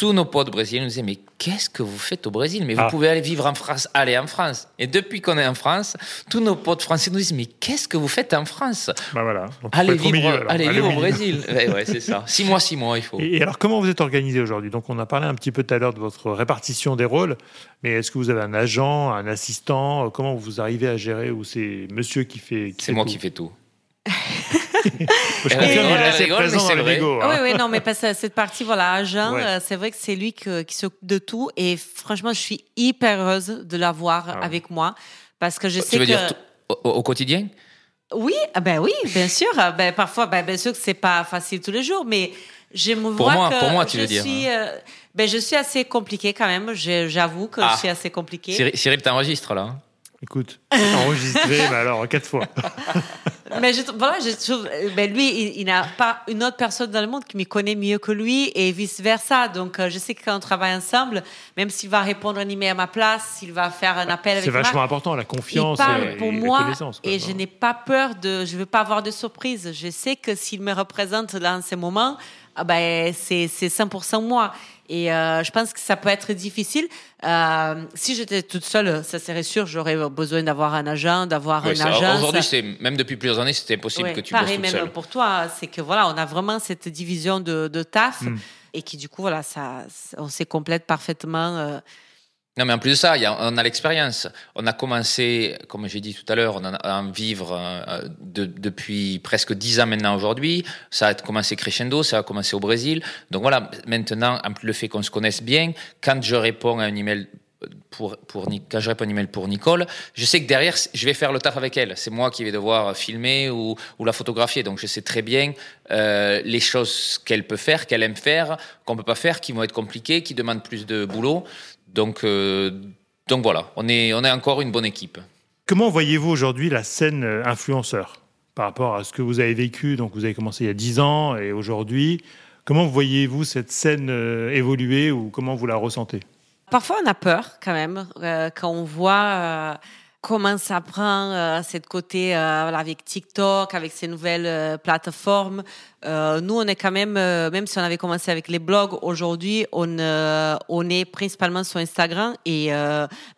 tous 0.00 0.14
nos 0.14 0.24
potes 0.24 0.50
brésiliens 0.50 0.84
nous 0.84 0.88
disaient 0.88 1.02
mais 1.02 1.18
qu'est-ce 1.36 1.68
que 1.68 1.82
vous 1.82 1.98
faites 1.98 2.26
au 2.26 2.30
Brésil? 2.30 2.64
Mais 2.66 2.72
vous 2.72 2.80
ah. 2.80 2.88
pouvez 2.88 3.08
aller 3.08 3.20
vivre 3.20 3.44
en 3.44 3.52
France, 3.52 3.86
allez 3.92 4.16
en 4.16 4.26
France. 4.26 4.66
Et 4.78 4.86
depuis 4.86 5.20
qu'on 5.20 5.36
est 5.36 5.46
en 5.46 5.52
France, 5.52 5.94
tous 6.30 6.40
nos 6.40 6.56
potes 6.56 6.80
français 6.80 7.10
nous 7.10 7.18
disent 7.18 7.34
mais 7.34 7.44
qu'est-ce 7.44 7.86
que 7.86 7.98
vous 7.98 8.08
faites 8.08 8.32
en 8.32 8.46
France? 8.46 8.90
Bah 9.12 9.22
voilà. 9.22 9.50
allez 9.72 9.96
vivre, 9.96 10.42
allez 10.48 10.70
vivre 10.70 10.88
au 10.88 10.94
Brésil. 10.94 11.44
ouais, 11.50 11.84
c'est 11.84 12.00
ça. 12.00 12.24
Six 12.26 12.44
mois, 12.44 12.60
six 12.60 12.76
mois, 12.76 12.96
il 12.96 13.04
faut. 13.04 13.20
Et, 13.20 13.42
alors 13.42 13.58
comment 13.58 13.78
vous 13.78 13.90
êtes 13.90 14.00
organisé 14.00 14.40
aujourd'hui? 14.40 14.70
Donc 14.70 14.88
on 14.88 14.98
a 14.98 15.04
parlé 15.04 15.26
un 15.26 15.34
petit 15.34 15.52
peu 15.52 15.64
tout 15.64 15.74
à 15.74 15.78
l'heure 15.78 15.92
de 15.92 16.00
votre 16.00 16.30
répartition 16.30 16.96
des 16.96 17.04
rôles, 17.04 17.36
mais 17.82 17.90
est-ce 17.90 18.10
que 18.10 18.16
vous 18.16 18.30
avez 18.30 18.40
un 18.40 18.54
agent, 18.54 19.12
un 19.12 19.26
assistant? 19.26 20.08
Comment 20.08 20.34
vous 20.34 20.62
arrivez 20.62 20.88
à 20.88 20.96
gérer 20.96 21.30
ou 21.30 21.44
c'est 21.44 21.88
Monsieur 21.92 22.24
qui 22.24 22.38
fait 22.38 22.74
C'est 22.78 22.92
moi 22.92 23.04
qui 23.04 23.18
fais 23.18 23.28
tout. 23.28 23.52
Je 24.84 25.56
préfère 25.56 25.82
qu'il 25.82 25.90
est 25.90 26.04
assez 26.04 26.26
présent 26.26 26.68
dans 26.68 26.74
les 26.82 26.96
Lego. 26.96 27.20
Hein. 27.22 27.28
Oui, 27.30 27.36
oui, 27.50 27.58
non, 27.58 27.68
mais 27.68 27.80
parce 27.80 28.00
que 28.00 28.12
cette 28.14 28.34
partie, 28.34 28.64
voilà, 28.64 28.92
agent, 28.92 29.34
euh, 29.36 29.58
c'est 29.64 29.76
vrai 29.76 29.90
que 29.90 29.96
c'est 29.98 30.16
lui 30.16 30.32
qui, 30.32 30.64
qui 30.64 30.74
s'occupe 30.74 31.04
de 31.04 31.18
tout. 31.18 31.50
Et 31.56 31.76
franchement, 31.76 32.32
je 32.32 32.40
suis 32.40 32.64
hyper 32.76 33.20
heureuse 33.20 33.46
de 33.64 33.76
l'avoir 33.76 34.28
ah 34.28 34.44
avec 34.44 34.70
moi. 34.70 34.94
Parce 35.38 35.58
que 35.58 35.68
je 35.68 35.80
sais 35.80 35.90
tu 35.90 35.98
veux 35.98 36.04
que... 36.04 36.10
dire 36.10 36.34
au, 36.84 37.02
quotidien? 37.02 37.48
Oui, 38.12 38.34
ah 38.54 38.60
ben 38.60 38.78
oui, 38.78 38.92
bien 39.06 39.28
sûr. 39.28 39.48
Ah 39.56 39.72
ben 39.72 39.92
parfois, 39.92 40.26
ben 40.26 40.44
bien 40.44 40.56
sûr 40.56 40.72
que 40.72 40.78
c'est 40.78 40.94
pas 40.94 41.24
facile 41.24 41.60
tous 41.60 41.70
les 41.70 41.82
jours, 41.82 42.04
mais 42.04 42.32
je 42.74 42.92
me 42.92 43.10
pour 43.14 43.26
vois 43.26 43.34
moi, 43.34 43.50
que 43.50 43.58
pour 43.58 43.70
moi, 43.70 43.86
tu 43.86 43.96
je 43.96 44.02
veux 44.02 44.08
dire. 44.08 44.22
Suis, 44.22 44.48
euh, 44.48 44.76
ben 45.14 45.28
je 45.28 45.38
suis 45.38 45.56
assez 45.56 45.84
compliqué 45.84 46.32
quand 46.32 46.46
même. 46.46 46.72
J'avoue 46.74 47.46
que 47.46 47.62
je 47.62 47.78
suis 47.78 47.88
assez 47.88 48.10
compliqué. 48.10 48.52
Cyril, 48.52 48.76
Cyril 48.76 49.02
t'enregistres 49.02 49.54
là. 49.54 49.76
Écoute, 50.22 50.60
enregistré, 50.70 51.48
mais 51.70 51.76
alors 51.76 52.06
quatre 52.06 52.26
fois. 52.26 52.44
mais 53.60 53.72
je, 53.72 53.80
voilà, 53.96 54.18
je 54.20 54.30
trouve, 54.36 54.68
ben 54.94 55.10
lui, 55.10 55.58
il, 55.58 55.64
n'a 55.64 55.84
pas 55.96 56.18
une 56.28 56.44
autre 56.44 56.58
personne 56.58 56.90
dans 56.90 57.00
le 57.00 57.06
monde 57.06 57.24
qui 57.24 57.38
me 57.38 57.44
connaît 57.44 57.74
mieux 57.74 57.96
que 57.96 58.12
lui 58.12 58.52
et 58.54 58.70
vice 58.70 59.00
versa. 59.00 59.48
Donc, 59.48 59.80
euh, 59.80 59.88
je 59.88 59.98
sais 59.98 60.14
que 60.14 60.22
quand 60.22 60.36
on 60.36 60.40
travaille 60.40 60.74
ensemble, 60.74 61.22
même 61.56 61.70
s'il 61.70 61.88
va 61.88 62.00
répondre 62.00 62.38
un 62.38 62.46
email 62.46 62.68
à 62.68 62.74
ma 62.74 62.86
place, 62.86 63.36
s'il 63.38 63.54
va 63.54 63.70
faire 63.70 63.96
un 63.96 64.08
appel 64.08 64.36
avec 64.36 64.44
moi. 64.44 64.60
C'est 64.62 64.62
vachement 64.62 64.82
important, 64.82 65.14
la 65.14 65.24
confiance 65.24 65.78
il 65.80 65.86
parle 65.86 66.04
et, 66.04 66.16
pour 66.16 66.32
moi, 66.32 66.66
Et 67.02 67.18
je 67.18 67.32
n'ai 67.32 67.46
pas 67.46 67.72
peur 67.72 68.14
de, 68.14 68.44
je 68.44 68.58
veux 68.58 68.66
pas 68.66 68.80
avoir 68.80 69.02
de 69.02 69.10
surprise. 69.10 69.72
Je 69.72 69.90
sais 69.90 70.16
que 70.16 70.34
s'il 70.34 70.60
me 70.60 70.74
représente 70.74 71.34
dans 71.34 71.62
ces 71.62 71.76
moments, 71.76 72.18
ah 72.60 72.64
ben, 72.64 73.14
c'est 73.14 73.46
100% 73.46 74.22
moi. 74.22 74.52
Et 74.90 75.10
euh, 75.12 75.42
je 75.44 75.50
pense 75.50 75.72
que 75.72 75.80
ça 75.80 75.96
peut 75.96 76.08
être 76.08 76.32
difficile. 76.32 76.86
Euh, 77.24 77.84
si 77.94 78.14
j'étais 78.14 78.42
toute 78.42 78.64
seule, 78.64 79.02
ça 79.04 79.18
serait 79.18 79.44
sûr, 79.44 79.64
j'aurais 79.64 79.96
besoin 80.10 80.42
d'avoir 80.42 80.74
un 80.74 80.86
agent, 80.86 81.26
d'avoir 81.26 81.64
un 81.64 81.70
agent. 81.70 82.16
Aujourd'hui, 82.16 82.42
c'est 82.42 82.62
même 82.80 82.96
depuis 82.96 83.16
plusieurs 83.16 83.38
années, 83.38 83.52
c'était 83.52 83.76
impossible 83.76 84.12
que 84.12 84.20
tu 84.20 84.32
pareil, 84.32 84.58
bosses 84.58 84.72
même 84.72 84.88
pour 84.88 85.06
toi, 85.06 85.46
c'est 85.58 85.68
que 85.68 85.80
voilà, 85.80 86.08
on 86.08 86.18
a 86.18 86.26
vraiment 86.26 86.58
cette 86.58 86.88
division 86.88 87.40
de, 87.40 87.68
de 87.68 87.82
taf 87.82 88.22
hmm. 88.22 88.36
et 88.74 88.82
qui 88.82 88.96
du 88.96 89.08
coup 89.08 89.22
voilà, 89.22 89.42
ça, 89.42 89.86
on 90.18 90.28
s'est 90.28 90.46
complète 90.46 90.86
parfaitement. 90.86 91.56
Euh, 91.56 91.78
non, 92.60 92.66
mais 92.66 92.74
en 92.74 92.78
plus 92.78 92.90
de 92.90 92.94
ça, 92.94 93.14
on 93.40 93.56
a 93.56 93.62
l'expérience. 93.62 94.28
On 94.54 94.66
a 94.66 94.74
commencé, 94.74 95.56
comme 95.66 95.88
j'ai 95.88 96.02
dit 96.02 96.12
tout 96.12 96.30
à 96.30 96.34
l'heure, 96.34 96.60
a 96.62 97.00
en 97.00 97.10
vivre 97.10 97.58
euh, 97.58 98.02
depuis 98.20 99.18
presque 99.18 99.54
dix 99.54 99.80
ans 99.80 99.86
maintenant 99.86 100.14
aujourd'hui. 100.14 100.66
Ça 100.90 101.06
a 101.06 101.14
commencé 101.14 101.56
crescendo, 101.56 102.02
ça 102.02 102.18
a 102.18 102.22
commencé 102.22 102.54
au 102.54 102.60
Brésil. 102.60 103.02
Donc 103.30 103.40
voilà, 103.40 103.70
maintenant, 103.86 104.38
le 104.62 104.74
fait 104.74 104.88
qu'on 104.88 105.02
se 105.02 105.10
connaisse 105.10 105.42
bien, 105.42 105.72
quand 106.02 106.22
je 106.22 106.36
réponds 106.36 106.80
à 106.80 106.84
un 106.84 106.94
email 106.94 107.28
pour, 107.90 108.16
pour, 108.18 108.46
quand 108.70 108.80
je 108.80 108.88
réponds 108.88 109.04
à 109.04 109.06
un 109.06 109.10
email 109.10 109.26
pour 109.26 109.48
Nicole, 109.48 109.86
je 110.14 110.24
sais 110.26 110.42
que 110.42 110.46
derrière, 110.46 110.74
je 110.92 111.04
vais 111.06 111.14
faire 111.14 111.32
le 111.32 111.38
taf 111.38 111.56
avec 111.56 111.78
elle. 111.78 111.94
C'est 111.96 112.10
moi 112.10 112.30
qui 112.30 112.44
vais 112.44 112.52
devoir 112.52 112.94
filmer 112.94 113.48
ou, 113.48 113.74
ou 113.98 114.04
la 114.04 114.12
photographier. 114.12 114.62
Donc 114.62 114.78
je 114.78 114.86
sais 114.86 115.02
très 115.02 115.22
bien 115.22 115.54
euh, 115.90 116.42
les 116.44 116.60
choses 116.60 117.18
qu'elle 117.24 117.46
peut 117.46 117.56
faire, 117.56 117.86
qu'elle 117.86 118.02
aime 118.02 118.16
faire, 118.16 118.58
qu'on 118.84 118.96
peut 118.96 119.02
pas 119.02 119.14
faire, 119.14 119.40
qui 119.40 119.52
vont 119.52 119.62
être 119.62 119.72
compliquées, 119.72 120.22
qui 120.22 120.34
demandent 120.34 120.62
plus 120.62 120.84
de 120.84 121.06
boulot. 121.06 121.44
Donc, 121.94 122.24
euh, 122.24 122.70
donc 123.28 123.42
voilà, 123.42 123.66
on 123.76 123.88
est, 123.88 124.14
on 124.14 124.24
est 124.24 124.30
encore 124.30 124.60
une 124.60 124.70
bonne 124.70 124.84
équipe. 124.84 125.18
Comment 125.66 125.88
voyez-vous 125.88 126.30
aujourd'hui 126.30 126.70
la 126.70 126.82
scène 126.82 127.24
euh, 127.24 127.44
influenceur 127.44 128.14
par 128.54 128.66
rapport 128.66 128.96
à 128.96 129.04
ce 129.04 129.12
que 129.12 129.22
vous 129.22 129.40
avez 129.40 129.54
vécu 129.54 129.96
Donc 129.96 130.12
vous 130.14 130.24
avez 130.24 130.34
commencé 130.34 130.64
il 130.64 130.66
y 130.66 130.70
a 130.70 130.74
10 130.74 131.00
ans 131.00 131.36
et 131.36 131.52
aujourd'hui, 131.52 132.22
comment 132.64 132.86
voyez-vous 132.86 133.44
cette 133.44 133.70
scène 133.70 134.10
euh, 134.10 134.50
évoluer 134.50 135.10
ou 135.10 135.30
comment 135.30 135.54
vous 135.54 135.66
la 135.66 135.76
ressentez? 135.76 136.20
Parfois 136.70 136.96
on 137.02 137.06
a 137.08 137.14
peur 137.14 137.58
quand 137.62 137.72
même 137.72 138.06
quand 138.54 138.70
on 138.70 138.84
voit 138.84 139.80
comment 140.20 140.58
ça 140.58 140.80
prend 140.80 141.32
euh, 141.32 141.60
cette 141.62 141.86
côté 141.86 142.36
euh, 142.36 142.68
avec 142.68 143.04
TikTok, 143.04 143.74
avec 143.74 143.90
ces 143.92 144.06
nouvelles 144.06 144.46
euh, 144.46 144.76
plateformes. 144.76 145.62
Euh, 146.04 146.40
nous, 146.40 146.54
on 146.54 146.66
est 146.66 146.76
quand 146.76 146.90
même, 146.90 147.12
même 147.12 147.66
si 147.66 147.78
on 147.78 147.82
avait 147.82 147.96
commencé 147.96 148.30
avec 148.30 148.48
les 148.48 148.58
blogs, 148.58 148.98
aujourd'hui, 149.02 149.66
on, 149.72 149.98
on 150.68 150.90
est 150.90 151.04
principalement 151.04 151.62
sur 151.62 151.78
Instagram 151.78 152.34
et 152.46 152.70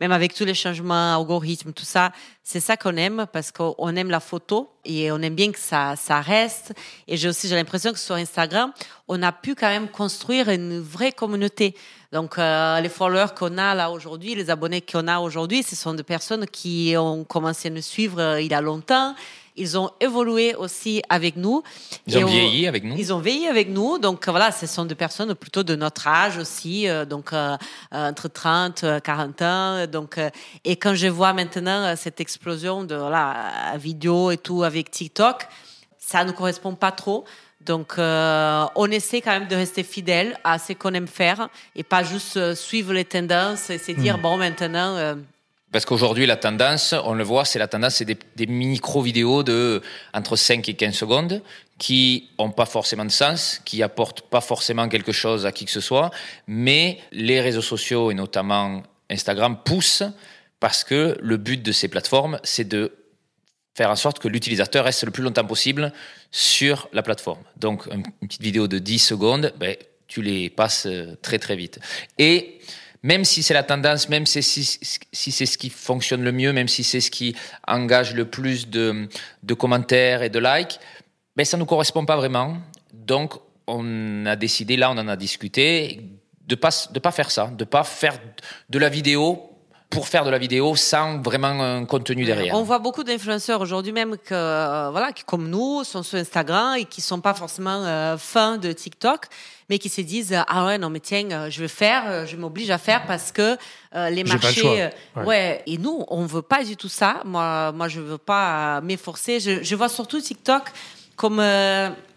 même 0.01 0.13
avec 0.13 0.33
tous 0.33 0.45
les 0.45 0.55
changements, 0.55 1.17
algorithmes, 1.19 1.73
tout 1.73 1.85
ça, 1.85 2.13
c'est 2.45 2.61
ça 2.61 2.77
qu'on 2.77 2.97
aime 2.97 3.27
parce 3.33 3.51
qu'on 3.51 3.97
aime 3.97 4.11
la 4.11 4.21
photo 4.21 4.71
et 4.85 5.11
on 5.11 5.21
aime 5.23 5.35
bien 5.35 5.51
que 5.51 5.59
ça, 5.59 5.97
ça 5.97 6.21
reste. 6.21 6.73
Et 7.09 7.17
j'ai 7.17 7.29
aussi 7.29 7.49
j'ai 7.49 7.57
l'impression 7.57 7.93
que 7.93 7.99
sur 7.99 8.15
Instagram, 8.15 8.73
on 9.09 9.21
a 9.25 9.33
pu 9.33 9.57
quand 9.57 9.69
même 9.69 9.89
construire 9.89 10.49
une 10.49 10.79
vraie 10.79 11.13
communauté. 11.13 11.75
Donc, 12.13 12.39
euh, 12.39 12.79
les 12.81 12.91
followers 12.91 13.33
qu'on 13.35 13.57
a 13.57 13.75
là 13.75 13.91
aujourd'hui, 13.91 14.35
les 14.35 14.51
abonnés 14.51 14.83
qu'on 14.83 15.09
a 15.09 15.19
aujourd'hui, 15.19 15.63
ce 15.63 15.75
sont 15.75 15.95
des 15.95 16.03
personnes 16.03 16.47
qui 16.47 16.95
ont 16.99 17.25
commencé 17.25 17.69
à 17.69 17.71
nous 17.71 17.81
suivre 17.81 18.21
euh, 18.21 18.41
il 18.41 18.51
y 18.51 18.55
a 18.55 18.61
longtemps. 18.61 19.15
Ils 19.57 19.79
ont 19.79 19.91
évolué 19.99 20.55
aussi 20.55 21.03
avec 21.09 21.37
nous. 21.37 21.63
Ils 22.07 22.19
ont 22.19 22.27
vieilli 22.27 22.67
avec 22.67 22.85
nous. 22.85 22.97
Ils 22.99 23.15
ont 23.15 23.19
vieilli 23.19 23.47
avec 23.47 23.71
nous. 23.71 23.99
Donc 23.99 24.29
voilà, 24.29 24.53
ce 24.53 24.67
sont 24.67 24.85
des 24.85 24.95
personnes 24.95 25.35
plutôt 25.35 25.63
de 25.63 25.75
notre 25.75 26.07
âge 26.07 26.37
aussi, 26.37 26.87
euh, 26.87 27.07
donc 27.07 27.33
entre 27.91 28.29
30, 28.29 28.85
40 29.03 29.43
ans. 29.43 29.87
Donc 29.87 30.19
et 30.65 30.77
quand 30.77 30.95
je 30.95 31.07
vois 31.07 31.33
maintenant 31.33 31.95
cette 31.97 32.21
explosion 32.21 32.85
de 32.85 32.95
voilà 32.95 33.75
vidéo 33.77 34.31
et 34.31 34.39
tout 34.39 34.63
avec 34.65 34.91
TikTok, 34.91 35.47
ça 35.99 36.25
ne 36.25 36.33
correspond 36.33 36.75
pas 36.75 36.93
trop. 36.93 37.25
Donc, 37.67 37.95
euh, 37.99 38.65
on 38.75 38.91
essaie 38.91 39.21
quand 39.21 39.31
même 39.31 39.49
de 39.49 39.57
rester 39.57 39.83
fidèle 39.83 40.39
à 40.45 40.59
ce 40.59 40.73
qu'on 40.73 40.95
aime 40.95 41.07
faire 41.07 41.49
et 41.77 41.83
pas 41.83 42.03
juste 42.03 42.37
euh, 42.37 42.55
suivre 42.55 42.93
les 42.93 43.05
tendances 43.05 43.71
et 43.71 43.79
se 43.79 43.93
dire, 43.93 44.19
hmm. 44.19 44.23
bon, 44.23 44.37
maintenant. 44.37 44.97
Euh, 44.97 45.15
parce 45.71 45.85
qu'aujourd'hui, 45.85 46.27
la 46.27 46.37
tendance, 46.37 46.95
on 47.05 47.15
le 47.15 47.25
voit, 47.25 47.45
c'est 47.45 47.59
la 47.59 47.69
tendance, 47.69 47.97
c'est 47.97 48.05
des, 48.05 48.47
micro-vidéos 48.47 49.43
de 49.43 49.81
entre 50.13 50.37
5 50.37 50.69
et 50.69 50.75
15 50.75 50.95
secondes 50.95 51.43
qui 51.79 52.29
ont 52.37 52.51
pas 52.51 52.67
forcément 52.67 53.05
de 53.05 53.11
sens, 53.11 53.61
qui 53.65 53.83
apportent 53.83 54.21
pas 54.23 54.43
forcément 54.43 54.89
quelque 54.89 55.13
chose 55.13 55.47
à 55.47 55.53
qui 55.53 55.65
que 55.65 55.71
ce 55.71 55.81
soit, 55.81 56.11
mais 56.47 56.99
les 57.11 57.41
réseaux 57.41 57.63
sociaux 57.63 58.11
et 58.11 58.15
notamment 58.15 58.83
Instagram 59.11 59.57
poussent 59.65 60.05
parce 60.61 60.85
que 60.85 61.17
le 61.21 61.37
but 61.39 61.63
de 61.63 61.73
ces 61.73 61.89
plateformes, 61.89 62.39
c'est 62.45 62.69
de 62.69 62.93
faire 63.75 63.91
en 63.91 63.97
sorte 63.97 64.19
que 64.19 64.29
l'utilisateur 64.29 64.85
reste 64.85 65.05
le 65.05 65.11
plus 65.11 65.23
longtemps 65.23 65.45
possible 65.45 65.93
sur 66.31 66.89
la 66.93 67.03
plateforme. 67.03 67.43
Donc, 67.57 67.87
une 67.87 68.03
petite 68.29 68.43
vidéo 68.43 68.69
de 68.69 68.79
10 68.79 68.99
secondes, 68.99 69.53
ben, 69.59 69.77
tu 70.07 70.23
les 70.23 70.51
passes 70.51 70.87
euh, 70.87 71.17
très 71.23 71.39
très 71.39 71.57
vite. 71.57 71.81
Et 72.19 72.61
même 73.03 73.25
si 73.25 73.43
c'est 73.43 73.55
la 73.55 73.63
tendance, 73.63 74.09
même 74.09 74.27
si, 74.27 74.43
c'est 74.43 75.47
ce 75.47 75.59
qui 75.59 75.71
fonctionne 75.71 76.23
le 76.23 76.33
mieux, 76.33 76.53
même 76.53 76.69
si 76.69 76.85
c'est 76.85 77.01
ce 77.01 77.11
qui 77.11 77.35
engage 77.67 78.15
le 78.15 78.27
plus 78.27 78.69
de, 78.69 79.09
de 79.43 79.55
commentaires 79.55 80.23
et 80.23 80.29
de 80.29 80.39
likes, 80.39 80.79
ben, 81.35 81.45
ça 81.45 81.57
ne 81.57 81.63
nous 81.63 81.67
correspond 81.67 82.05
pas 82.05 82.17
vraiment. 82.17 82.59
Donc, 82.93 83.35
on 83.67 84.27
a 84.27 84.37
décidé, 84.37 84.77
là, 84.77 84.91
on 84.91 84.99
en 84.99 85.09
a 85.09 85.17
discuté, 85.17 86.03
de 86.47 86.55
pas, 86.55 86.71
de 86.91 86.99
pas 86.99 87.11
faire 87.11 87.31
ça, 87.31 87.47
de 87.47 87.65
ne 87.65 87.69
pas 87.69 87.85
faire 87.85 88.19
de 88.69 88.79
la 88.79 88.89
vidéo 88.89 89.52
pour 89.93 90.09
faire 90.09 90.25
de 90.25 90.31
la 90.31 90.39
vidéo 90.39 90.75
sans 90.75 91.21
vraiment 91.21 91.49
un 91.49 91.85
contenu 91.85 92.25
derrière. 92.25 92.55
On 92.55 92.63
voit 92.63 92.79
beaucoup 92.79 93.05
d'influenceurs 93.05 93.61
aujourd'hui 93.61 93.93
même 93.93 94.17
que 94.17 94.35
euh, 94.35 94.89
voilà 94.91 95.13
qui 95.13 95.23
comme 95.23 95.49
nous 95.49 95.85
sont 95.85 96.03
sur 96.03 96.19
Instagram 96.19 96.77
et 96.79 96.87
qui 96.87 97.03
sont 97.03 97.21
pas 97.21 97.35
forcément 97.35 97.85
euh, 97.85 98.17
fans 98.17 98.57
de 98.57 98.73
TikTok 98.73 99.27
mais 99.69 99.79
qui 99.79 99.91
se 99.91 100.01
disent 100.01 100.35
ah 100.49 100.67
ouais 100.67 100.79
non 100.79 100.89
mais 100.89 101.01
tiens 101.01 101.31
euh, 101.31 101.51
je 101.51 101.61
vais 101.61 101.69
faire 101.69 102.27
je 102.27 102.37
m'oblige 102.37 102.71
à 102.71 102.79
faire 102.79 103.07
parce 103.07 103.33
que 103.33 103.57
les 103.95 104.25
marchés 104.25 104.89
ouais. 105.17 105.63
et 105.67 105.77
nous 105.77 106.05
on 106.09 106.25
veut 106.25 106.43
pas 106.43 106.65
du 106.65 106.77
tout 106.77 106.89
ça. 106.89 107.21
Moi 107.27 107.73
moi 107.73 107.89
je 107.89 108.01
veux 108.01 108.19
pas 108.19 108.81
m'efforcer. 108.81 109.41
Je, 109.41 109.63
je 109.63 109.75
vois 109.77 109.91
surtout 109.91 110.21
TikTok 110.21 110.63
comme 111.17 111.43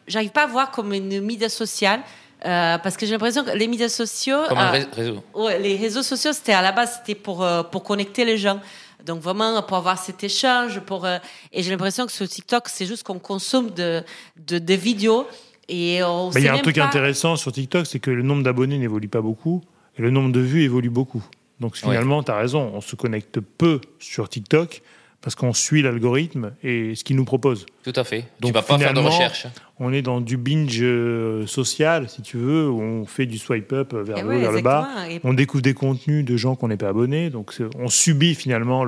j'arrive 0.07 0.31
pas 0.31 0.43
à 0.43 0.47
voir 0.47 0.71
comme 0.71 0.93
une 0.93 1.19
média 1.19 1.49
sociale 1.49 1.99
euh, 2.45 2.77
parce 2.77 2.95
que 2.95 3.05
j'ai 3.05 3.12
l'impression 3.13 3.43
que 3.43 3.51
les 3.51 3.67
médias 3.67 3.89
sociaux. 3.89 4.38
Comme 4.47 4.58
un 4.58 4.75
euh, 4.75 4.86
réseau. 4.93 5.23
Ouais, 5.34 5.60
les 5.60 5.75
réseaux 5.75 6.03
sociaux, 6.03 6.31
c'était 6.31 6.53
à 6.53 6.62
la 6.62 6.71
base, 6.71 6.99
c'était 6.99 7.19
pour, 7.19 7.43
euh, 7.43 7.63
pour 7.63 7.84
connecter 7.84 8.23
les 8.23 8.38
gens. 8.38 8.60
Donc 9.05 9.21
vraiment, 9.21 9.62
pour 9.63 9.77
avoir 9.77 9.97
cet 9.97 10.23
échange. 10.23 10.79
Pour, 10.81 11.08
et 11.08 11.63
j'ai 11.63 11.71
l'impression 11.71 12.05
que 12.05 12.12
sur 12.12 12.27
TikTok, 12.27 12.69
c'est 12.69 12.86
juste 12.86 13.03
qu'on 13.03 13.19
consomme 13.19 13.71
de, 13.71 14.03
de, 14.47 14.58
des 14.58 14.77
vidéos. 14.77 15.27
Et 15.67 16.03
on 16.03 16.31
Il 16.31 16.43
y 16.43 16.47
a 16.47 16.53
un 16.53 16.60
truc 16.60 16.77
intéressant 16.77 17.36
sur 17.36 17.51
TikTok, 17.51 17.86
c'est 17.86 17.99
que 17.99 18.12
le 18.12 18.21
nombre 18.21 18.43
d'abonnés 18.43 18.77
n'évolue 18.77 19.08
pas 19.08 19.21
beaucoup 19.21 19.63
et 19.97 20.01
le 20.01 20.12
nombre 20.12 20.31
de 20.31 20.39
vues 20.39 20.63
évolue 20.63 20.89
beaucoup. 20.89 21.23
Donc 21.60 21.77
finalement, 21.77 22.21
tu 22.21 22.31
as 22.31 22.38
raison, 22.38 22.71
on 22.73 22.81
se 22.81 22.95
connecte 22.95 23.39
peu 23.39 23.79
sur 23.99 24.27
TikTok 24.27 24.81
parce 25.25 25.33
qu'on 25.33 25.53
suit 25.53 25.81
l'algorithme 25.81 26.51
et 26.61 26.93
ce 26.93 27.03
qu'il 27.03 27.15
nous 27.15 27.25
propose. 27.25 27.65
Tout 27.83 27.93
à 27.95 28.03
fait. 28.03 28.27
Donc, 28.39 28.51
tu 28.51 28.53
vas 28.53 28.61
pas 28.61 28.77
faire 28.77 28.93
de 28.93 28.99
recherche. 28.99 29.47
On 29.79 29.91
est 29.91 30.03
dans 30.03 30.21
du 30.21 30.38
binge 30.38 30.77
euh, 30.83 31.47
social, 31.47 32.07
si 32.09 32.21
tu 32.21 32.38
veux, 32.38 32.69
où 32.69 32.79
on 32.79 33.06
fait 33.08 33.25
du 33.25 33.39
swipe 33.39 33.73
up 33.73 33.95
vers 33.95 34.19
eh 34.19 34.21
le 34.21 34.27
haut, 34.27 34.39
vers 34.39 34.52
le 34.52 34.62
bas. 34.62 34.87
On 35.23 35.33
découvre 35.33 35.63
des 35.63 35.73
contenus 35.73 36.23
de 36.23 36.37
gens 36.37 36.56
qu'on 36.56 36.67
n'est 36.67 36.77
pas 36.77 36.89
abonnés. 36.89 37.31
Donc 37.31 37.56
on 37.79 37.87
subit 37.87 38.35
finalement 38.35 38.85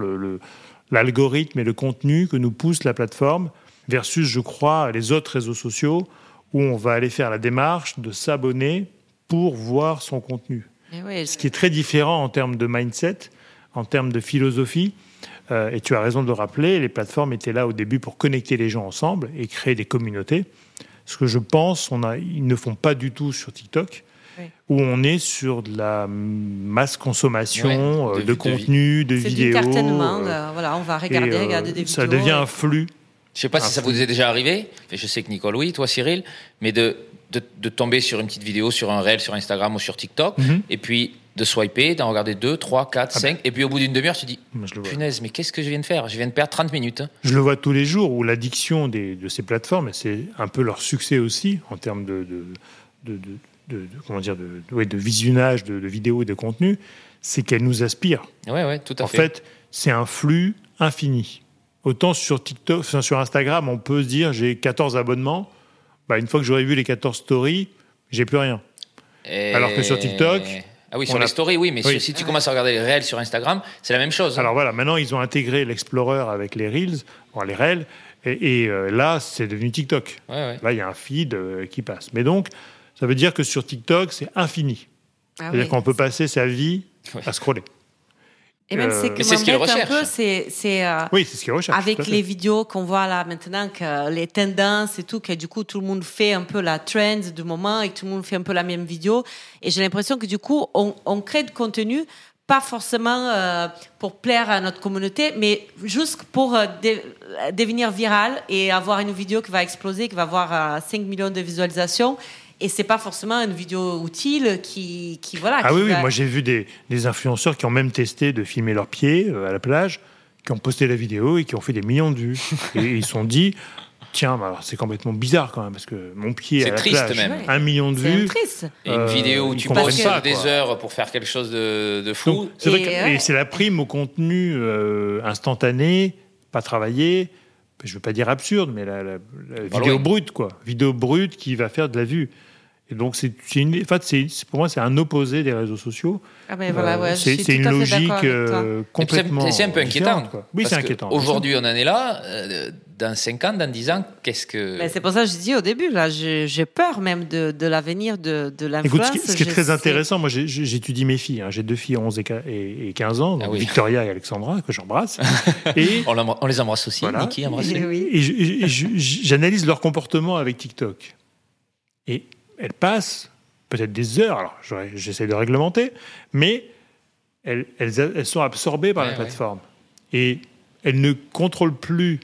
l'algorithme 0.91 1.57
le, 1.57 1.61
et 1.63 1.65
le 1.65 1.73
contenu 1.73 2.27
que 2.27 2.37
nous 2.37 2.51
pousse 2.51 2.83
la 2.83 2.93
plateforme 2.93 3.49
versus, 3.89 4.27
je 4.27 4.39
crois, 4.39 4.91
les 4.91 5.11
autres 5.11 5.31
réseaux 5.31 5.55
sociaux 5.55 6.07
où 6.53 6.61
on 6.61 6.77
va 6.77 6.93
aller 6.93 7.09
faire 7.09 7.31
la 7.31 7.39
démarche 7.39 7.97
de 7.97 8.11
s'abonner 8.11 8.85
pour 9.27 9.55
voir 9.55 10.03
son 10.03 10.19
contenu. 10.19 10.69
Eh 10.93 11.25
ce 11.25 11.35
qui 11.35 11.47
est 11.47 11.51
très 11.51 11.71
différent 11.71 12.23
en 12.23 12.29
termes 12.29 12.57
de 12.57 12.67
mindset, 12.67 13.17
en 13.73 13.85
termes 13.85 14.11
de 14.11 14.19
philosophie. 14.19 14.93
Euh, 15.51 15.69
et 15.71 15.79
tu 15.81 15.95
as 15.95 16.01
raison 16.01 16.21
de 16.23 16.27
le 16.27 16.33
rappeler, 16.33 16.79
les 16.79 16.89
plateformes 16.89 17.31
étaient 17.33 17.53
là 17.53 17.67
au 17.67 17.73
début 17.73 17.99
pour 17.99 18.17
connecter 18.17 18.57
les 18.57 18.69
gens 18.69 18.85
ensemble 18.85 19.29
et 19.37 19.47
créer 19.47 19.75
des 19.75 19.85
communautés. 19.85 20.45
Ce 21.05 21.15
que 21.17 21.25
je 21.25 21.39
pense, 21.39 21.89
on 21.91 22.03
a, 22.03 22.17
ils 22.17 22.45
ne 22.45 22.55
font 22.55 22.75
pas 22.75 22.93
du 22.95 23.11
tout 23.11 23.31
sur 23.31 23.53
TikTok, 23.53 24.03
Oui. 24.39 24.45
où 24.69 24.81
on 24.81 25.03
est 25.03 25.19
sur 25.19 25.63
de 25.63 25.77
la 25.77 26.05
masse 26.07 26.97
consommation 26.97 28.11
Ouais, 28.11 28.19
euh, 28.19 28.23
de- 28.23 28.33
contenu, 28.33 29.05
de, 29.05 29.17
C'est 29.19 29.29
vidéos. 29.29 29.53
cartonnement. 29.53 30.19
euh, 30.25 30.49
voilà, 30.53 30.75
on 30.77 30.81
va 30.81 30.95
et, 31.01 31.07
regarder, 31.07 31.31
euh, 31.35 31.43
regarder 31.45 31.71
des 31.71 31.79
vidéos. 31.83 31.95
Ça 31.95 32.07
devient 32.07 32.31
un 32.31 32.45
flux. 32.45 32.87
Je 33.33 33.41
sais 33.41 33.49
pas 33.49 33.59
si 33.59 33.71
ça 33.71 33.81
vous 33.81 34.01
est 34.01 34.07
déjà 34.07 34.29
arrivé, 34.29 34.67
et 34.91 34.97
je 34.97 35.07
sais 35.07 35.21
que 35.23 35.29
Nicole, 35.29 35.55
oui, 35.55 35.71
toi 35.71 35.87
Cyril, 35.87 36.23
mais 36.59 36.71
de, 36.71 36.97
de, 37.31 37.41
de 37.61 37.69
tomber 37.69 38.01
sur 38.01 38.19
une 38.19 38.25
petite 38.27 38.43
vidéo, 38.43 38.71
sur 38.71 38.91
un 38.91 38.99
réel, 39.01 39.19
sur 39.19 39.33
Instagram 39.35 39.75
ou 39.75 39.79
sur 39.79 39.95
TikTok, 39.95 40.37
Mhm. 40.39 40.61
et 40.69 40.77
puis 40.77 41.15
de 41.37 41.43
swiper, 41.45 41.95
d'en 41.95 42.09
regarder 42.09 42.35
deux, 42.35 42.57
trois, 42.57 42.89
quatre, 42.89 43.13
Ah 43.15 43.19
cinq, 43.19 43.39
et 43.43 43.51
puis 43.51 43.63
au 43.63 43.69
bout 43.69 43.79
d'une 43.79 43.93
demi-heure, 43.93 44.15
tu 44.17 44.25
dis, 44.25 44.39
Moi, 44.53 44.65
je 44.67 44.75
le 44.75 44.81
vois. 44.81 44.89
punaise, 44.89 45.21
mais 45.21 45.29
qu'est-ce 45.29 45.53
que 45.53 45.61
je 45.61 45.69
viens 45.69 45.79
de 45.79 45.85
faire? 45.85 46.09
Je 46.09 46.17
viens 46.17 46.27
de 46.27 46.31
perdre 46.31 46.49
30 46.49 46.73
minutes. 46.73 47.01
hein. 47.01 47.09
Je 47.23 47.33
le 47.33 47.39
vois 47.39 47.55
tous 47.55 47.71
les 47.71 47.85
jours 47.85 48.11
où 48.11 48.23
l'addiction 48.23 48.87
des- 48.87 49.15
de 49.15 49.27
ces 49.29 49.43
plateformes, 49.43 49.89
et 49.89 49.93
c'est 49.93 50.25
un 50.39 50.47
peu 50.47 50.61
leur 50.63 50.81
succès 50.81 51.19
aussi 51.19 51.59
en 51.69 51.77
termes 51.77 52.03
de, 52.05 52.25
de, 53.03 53.13
de- 53.13 53.19
de- 53.69 53.87
comment 54.07 54.19
dire, 54.19 54.35
de, 54.35 54.61
ouais, 54.71 54.85
de 54.85 54.97
visionnage 54.97 55.63
de, 55.63 55.75
vidéos 55.75 56.21
et 56.23 56.25
de 56.25 56.33
contenu, 56.33 56.79
c'est 57.21 57.43
qu'elles 57.43 57.63
nous 57.63 57.83
aspirent. 57.83 58.23
Ouais, 58.47 58.63
ouais, 58.65 58.79
tout 58.79 58.95
à 58.99 59.03
En 59.03 59.07
fait. 59.07 59.17
fait, 59.17 59.43
c'est 59.71 59.91
un 59.91 60.05
flux 60.05 60.55
infini. 60.79 61.41
Autant 61.83 62.13
sur 62.13 62.43
TikTok, 62.43 62.79
enfin, 62.79 63.01
sur 63.01 63.19
Instagram, 63.19 63.69
on 63.69 63.77
peut 63.77 64.01
se 64.03 64.07
dire 64.07 64.33
j'ai 64.33 64.55
14 64.57 64.97
abonnements. 64.97 65.49
Bah, 66.09 66.17
une 66.17 66.27
fois 66.27 66.39
que 66.39 66.45
j'aurai 66.45 66.63
vu 66.63 66.75
les 66.75 66.83
14 66.83 67.17
stories, 67.17 67.67
j'ai 68.11 68.25
plus 68.25 68.37
rien. 68.37 68.61
Et- 69.25 69.53
alors 69.53 69.73
que 69.75 69.83
sur 69.83 69.99
TikTok, 69.99 70.41
Ah 70.91 70.97
oui, 70.97 71.05
on 71.07 71.11
sur 71.11 71.17
a- 71.17 71.21
les 71.21 71.27
stories, 71.27 71.57
oui, 71.57 71.71
mais 71.71 71.85
Oui. 71.85 71.93
si- 71.99 72.07
si 72.07 72.13
tu 72.13 72.23
commences 72.23 72.47
à 72.47 72.51
regarder 72.51 72.71
les 72.71 72.79
réels 72.79 73.03
sur 73.03 73.19
Instagram, 73.19 73.61
c'est 73.81 73.93
la 73.93 73.99
même 73.99 74.11
chose. 74.11 74.37
hein. 74.37 74.41
Alors 74.41 74.53
voilà, 74.53 74.71
maintenant 74.71 74.95
ils 74.97 75.13
ont 75.13 75.19
intégré 75.19 75.65
l'Explorer 75.65 76.19
avec 76.33 76.55
les 76.55 76.67
Reels, 76.69 76.99
enfin, 77.33 77.45
les 77.45 77.55
Reels, 77.55 77.85
et, 78.25 78.63
et, 78.63 78.67
euh, 78.69 78.89
là 78.89 79.19
c'est 79.19 79.47
devenu 79.47 79.71
TikTok. 79.71 80.15
Ouais, 80.29 80.35
ouais. 80.35 80.59
Là 80.63 80.71
il 80.71 80.77
y 80.77 80.81
a 80.81 80.87
un 80.87 80.93
feed 80.93 81.33
euh, 81.33 81.65
qui 81.65 81.81
passe. 81.81 82.11
Mais 82.13 82.23
donc, 82.23 82.47
ça 82.99 83.05
veut 83.05 83.15
dire 83.15 83.33
que 83.33 83.43
sur 83.43 83.65
TikTok 83.65 84.13
c'est 84.13 84.29
infini. 84.35 84.87
Ah 85.39 85.43
C'est-à-dire 85.51 85.63
oui. 85.63 85.67
qu'on 85.69 85.81
peut 85.81 85.93
passer 85.93 86.27
sa 86.27 86.45
vie 86.47 86.83
à 87.25 87.33
scroller. 87.33 87.63
Et 88.69 88.75
même 88.75 88.89
Euh, 88.89 89.01
ce 89.01 89.07
Mais 89.07 89.13
qui 89.13 89.23
c'est 89.23 89.37
ce 89.37 89.51
un 89.51 89.57
recherchent. 89.57 89.87
peu, 89.89 90.03
c'est 90.03 90.47
c'est, 90.49 90.85
euh, 90.85 91.05
Oui, 91.13 91.25
c'est 91.29 91.37
ce 91.37 91.43
qu'ils 91.45 91.53
recherchent. 91.53 91.79
avec 91.79 92.05
les 92.07 92.21
vidéos 92.21 92.65
qu'on 92.65 92.83
voit 92.83 93.07
là 93.07 93.23
maintenant, 93.23 93.69
que 93.69 94.09
les 94.09 94.27
tendances 94.27 94.99
et 94.99 95.03
tout, 95.03 95.21
que 95.21 95.31
du 95.33 95.47
coup 95.47 95.63
tout 95.63 95.79
le 95.79 95.87
monde 95.87 96.03
fait 96.03 96.33
un 96.33 96.41
peu 96.43 96.59
la 96.59 96.77
trend 96.77 97.21
du 97.33 97.43
moment 97.43 97.81
et 97.81 97.89
que 97.89 97.99
tout 97.99 98.05
le 98.05 98.11
monde 98.11 98.25
fait 98.25 98.35
un 98.35 98.41
peu 98.41 98.51
la 98.53 98.63
même 98.63 98.83
vidéo. 98.83 99.23
Et 99.61 99.71
j'ai 99.71 99.81
l'impression 99.81 100.17
que 100.17 100.25
du 100.25 100.37
coup 100.37 100.65
on, 100.73 100.93
on 101.05 101.21
crée 101.21 101.43
de 101.43 101.51
contenu 101.51 102.03
pas 102.45 102.61
forcément 102.61 103.29
euh, 103.29 103.67
pour 103.99 104.15
plaire 104.17 104.49
à 104.49 104.59
notre 104.61 104.79
communauté, 104.79 105.33
mais 105.37 105.67
juste 105.83 106.23
pour 106.31 106.55
euh, 106.55 106.65
dé- 106.81 107.01
euh, 107.41 107.51
devenir 107.51 107.91
viral 107.91 108.41
et 108.47 108.71
avoir 108.71 108.99
une 108.99 109.11
vidéo 109.11 109.41
qui 109.41 109.51
va 109.51 109.63
exploser, 109.63 110.07
qui 110.09 110.15
va 110.15 110.21
avoir 110.23 110.75
euh, 110.75 110.79
5 110.85 111.01
millions 111.01 111.29
de 111.29 111.41
visualisations. 111.41 112.17
Et 112.59 112.69
c'est 112.69 112.83
pas 112.83 112.97
forcément 112.97 113.35
une 113.43 113.53
vidéo 113.53 114.03
utile 114.05 114.59
qui, 114.63 115.19
qui 115.21 115.37
voilà. 115.37 115.59
Ah 115.63 115.69
qui 115.69 115.75
oui, 115.75 115.81
oui, 115.85 115.93
moi 115.99 116.09
j'ai 116.09 116.25
vu 116.25 116.41
des, 116.41 116.65
des 116.89 117.05
influenceurs 117.05 117.55
qui 117.55 117.65
ont 117.65 117.69
même 117.69 117.91
testé 117.91 118.33
de 118.33 118.43
filmer 118.43 118.73
leurs 118.73 118.87
pieds 118.87 119.27
euh, 119.29 119.47
à 119.47 119.51
la 119.51 119.59
plage, 119.59 119.99
qui 120.45 120.51
ont 120.53 120.57
posté 120.57 120.87
la 120.87 120.95
vidéo 120.95 121.37
et 121.37 121.43
qui 121.45 121.55
ont 121.55 121.61
fait 121.61 121.73
des 121.73 121.81
millions 121.83 122.09
de 122.11 122.17
vues. 122.19 122.39
et 122.75 122.79
ils 122.81 123.03
se 123.05 123.11
sont 123.11 123.23
dit, 123.25 123.53
tiens, 124.11 124.33
alors, 124.35 124.63
c'est 124.63 124.75
complètement 124.75 125.13
bizarre 125.13 125.51
quand 125.51 125.61
même, 125.63 125.71
parce 125.73 125.85
que 125.85 126.13
mon 126.15 126.33
pied 126.33 126.61
C'est 126.61 126.69
à 126.69 126.71
la 126.71 126.77
triste 126.77 127.05
plage, 127.05 127.17
même. 127.29 127.41
Un 127.47 127.59
million 127.59 127.91
de 127.91 127.99
c'est 127.99 128.09
vues. 128.09 128.25
triste. 128.25 128.65
Et 128.85 128.89
une 128.91 129.01
Euh, 129.01 129.05
vidéo 129.05 129.49
où 129.49 129.53
ils 129.53 129.57
tu 129.59 129.67
passes 129.69 130.01
pas, 130.01 130.19
des 130.21 130.45
heures 130.47 130.79
pour 130.79 130.91
faire 130.93 131.11
quelque 131.11 131.27
chose 131.27 131.51
de, 131.51 132.01
de 132.03 132.13
fou. 132.15 132.31
Donc, 132.31 132.49
c'est 132.57 132.71
vrai 132.71 132.79
Et 132.81 132.83
que- 132.85 132.89
ouais. 132.89 133.13
et 133.15 133.19
c'est 133.19 133.33
la 133.33 133.45
prime 133.45 133.79
au 133.79 133.85
contenu 133.85 134.53
euh, 134.55 135.21
instantané, 135.23 136.15
pas 136.51 136.63
travaillé. 136.63 137.29
Je 137.83 137.93
veux 137.93 137.99
pas 137.99 138.13
dire 138.13 138.27
absurde, 138.29 138.71
mais 138.73 138.83
la, 138.85 139.03
la- 139.03 139.17
la 139.55 139.61
vidéo 139.71 139.99
brute, 139.99 140.31
quoi. 140.31 140.47
Vidéo 140.65 140.93
brute 140.93 141.37
qui 141.37 141.53
va 141.55 141.69
faire 141.69 141.87
de 141.89 141.99
la 141.99 142.05
vue. 142.05 142.31
Et 142.89 142.95
donc, 142.95 143.17
c'est 143.17 143.33
une, 143.55 143.75
en 143.81 143.85
fait, 143.85 144.03
c'est- 144.03 144.45
pour 144.45 144.59
moi, 144.59 144.69
c'est 144.69 144.79
un 144.79 144.95
opposé 144.95 145.43
des 145.43 145.51
réseaux 145.51 145.75
sociaux. 145.75 146.21
Ah 146.47 146.55
ben 146.55 146.71
voilà, 146.71 146.95
Euh, 146.97 147.01
ouais, 147.01 147.15
c'est 147.17 147.35
une 147.55 147.69
logique 147.69 148.09
euh, 148.23 148.79
Et 148.81 148.85
complètement. 148.93 149.41
c'est- 149.41 149.51
C'est 149.51 149.63
un 149.63 149.69
peu 149.71 149.81
inquiétant. 149.81 150.21
quoi. 150.23 150.47
Oui, 150.53 150.65
c'est 150.65 150.75
inquiétant. 150.75 151.09
Aujourd'hui, 151.11 151.53
on 151.55 151.59
en 151.59 151.65
est 151.65 151.83
là. 151.83 152.21
euh, 152.23 152.71
Dans 152.97 153.13
5 153.15 153.43
ans, 153.43 153.53
dans 153.53 153.69
10 153.69 153.91
ans, 153.91 154.03
qu'est-ce 154.23 154.47
que. 154.47 154.79
Mais 154.79 154.89
c'est 154.89 155.01
pour 155.01 155.11
ça 155.11 155.23
que 155.25 155.29
je 155.29 155.37
dis 155.37 155.53
au 155.53 155.61
début, 155.61 155.91
là, 155.91 156.09
j'ai 156.09 156.65
peur 156.65 156.99
même 156.99 157.25
de, 157.25 157.51
de 157.51 157.67
l'avenir 157.67 158.17
de, 158.17 158.51
de 158.57 158.65
l'influence. 158.65 159.09
Écoute, 159.09 159.19
ce 159.19 159.21
qui, 159.21 159.27
ce 159.33 159.35
qui 159.37 159.43
est 159.43 159.45
très 159.51 159.65
sais- 159.65 159.69
intéressant, 159.69 160.17
moi 160.17 160.29
j'étudie 160.29 161.05
mes 161.05 161.17
filles. 161.19 161.41
hein. 161.41 161.51
J'ai 161.51 161.61
deux 161.61 161.75
filles 161.75 161.97
11 161.97 162.17
et 162.17 162.23
qua- 162.23 162.41
et, 162.47 162.87
et 162.89 162.93
15 162.93 163.21
ans, 163.21 163.33
donc 163.37 163.43
Ah 163.45 163.51
oui. 163.51 163.59
Victoria 163.59 164.03
et 164.03 164.09
Alexandra, 164.09 164.61
que 164.63 164.73
j'embrasse. 164.73 165.19
et 165.75 166.03
On, 166.07 166.47
les 166.47 166.59
embrasse 166.59 166.87
aussi. 166.87 167.01
Voilà. 167.01 167.19
Niki, 167.19 167.45
embrasse 167.45 167.67
Eh 167.75 167.85
oui. 167.85 168.07
Et 168.11 168.63
et 168.63 168.67
j'analyse 168.67 169.67
leur 169.67 169.79
comportement 169.79 170.37
avec 170.37 170.57
TikTok. 170.57 171.15
Et 172.07 172.23
elles 172.57 172.73
passent 172.73 173.31
peut-être 173.69 173.91
des 173.91 174.19
heures, 174.19 174.37
alors 174.39 174.57
j'essaie 174.95 175.27
de 175.27 175.33
réglementer, 175.33 175.91
mais 176.33 176.65
elles, 177.43 177.65
elles, 177.79 177.99
elles 178.15 178.25
sont 178.25 178.41
absorbées 178.41 178.93
par 178.93 179.03
Ouais, 179.03 179.11
la 179.11 179.17
ouais. 179.17 179.23
plateforme. 179.25 179.59
Et 180.13 180.39
elles 180.83 181.01
ne 181.01 181.11
contrôlent 181.13 181.75
plus 181.75 182.19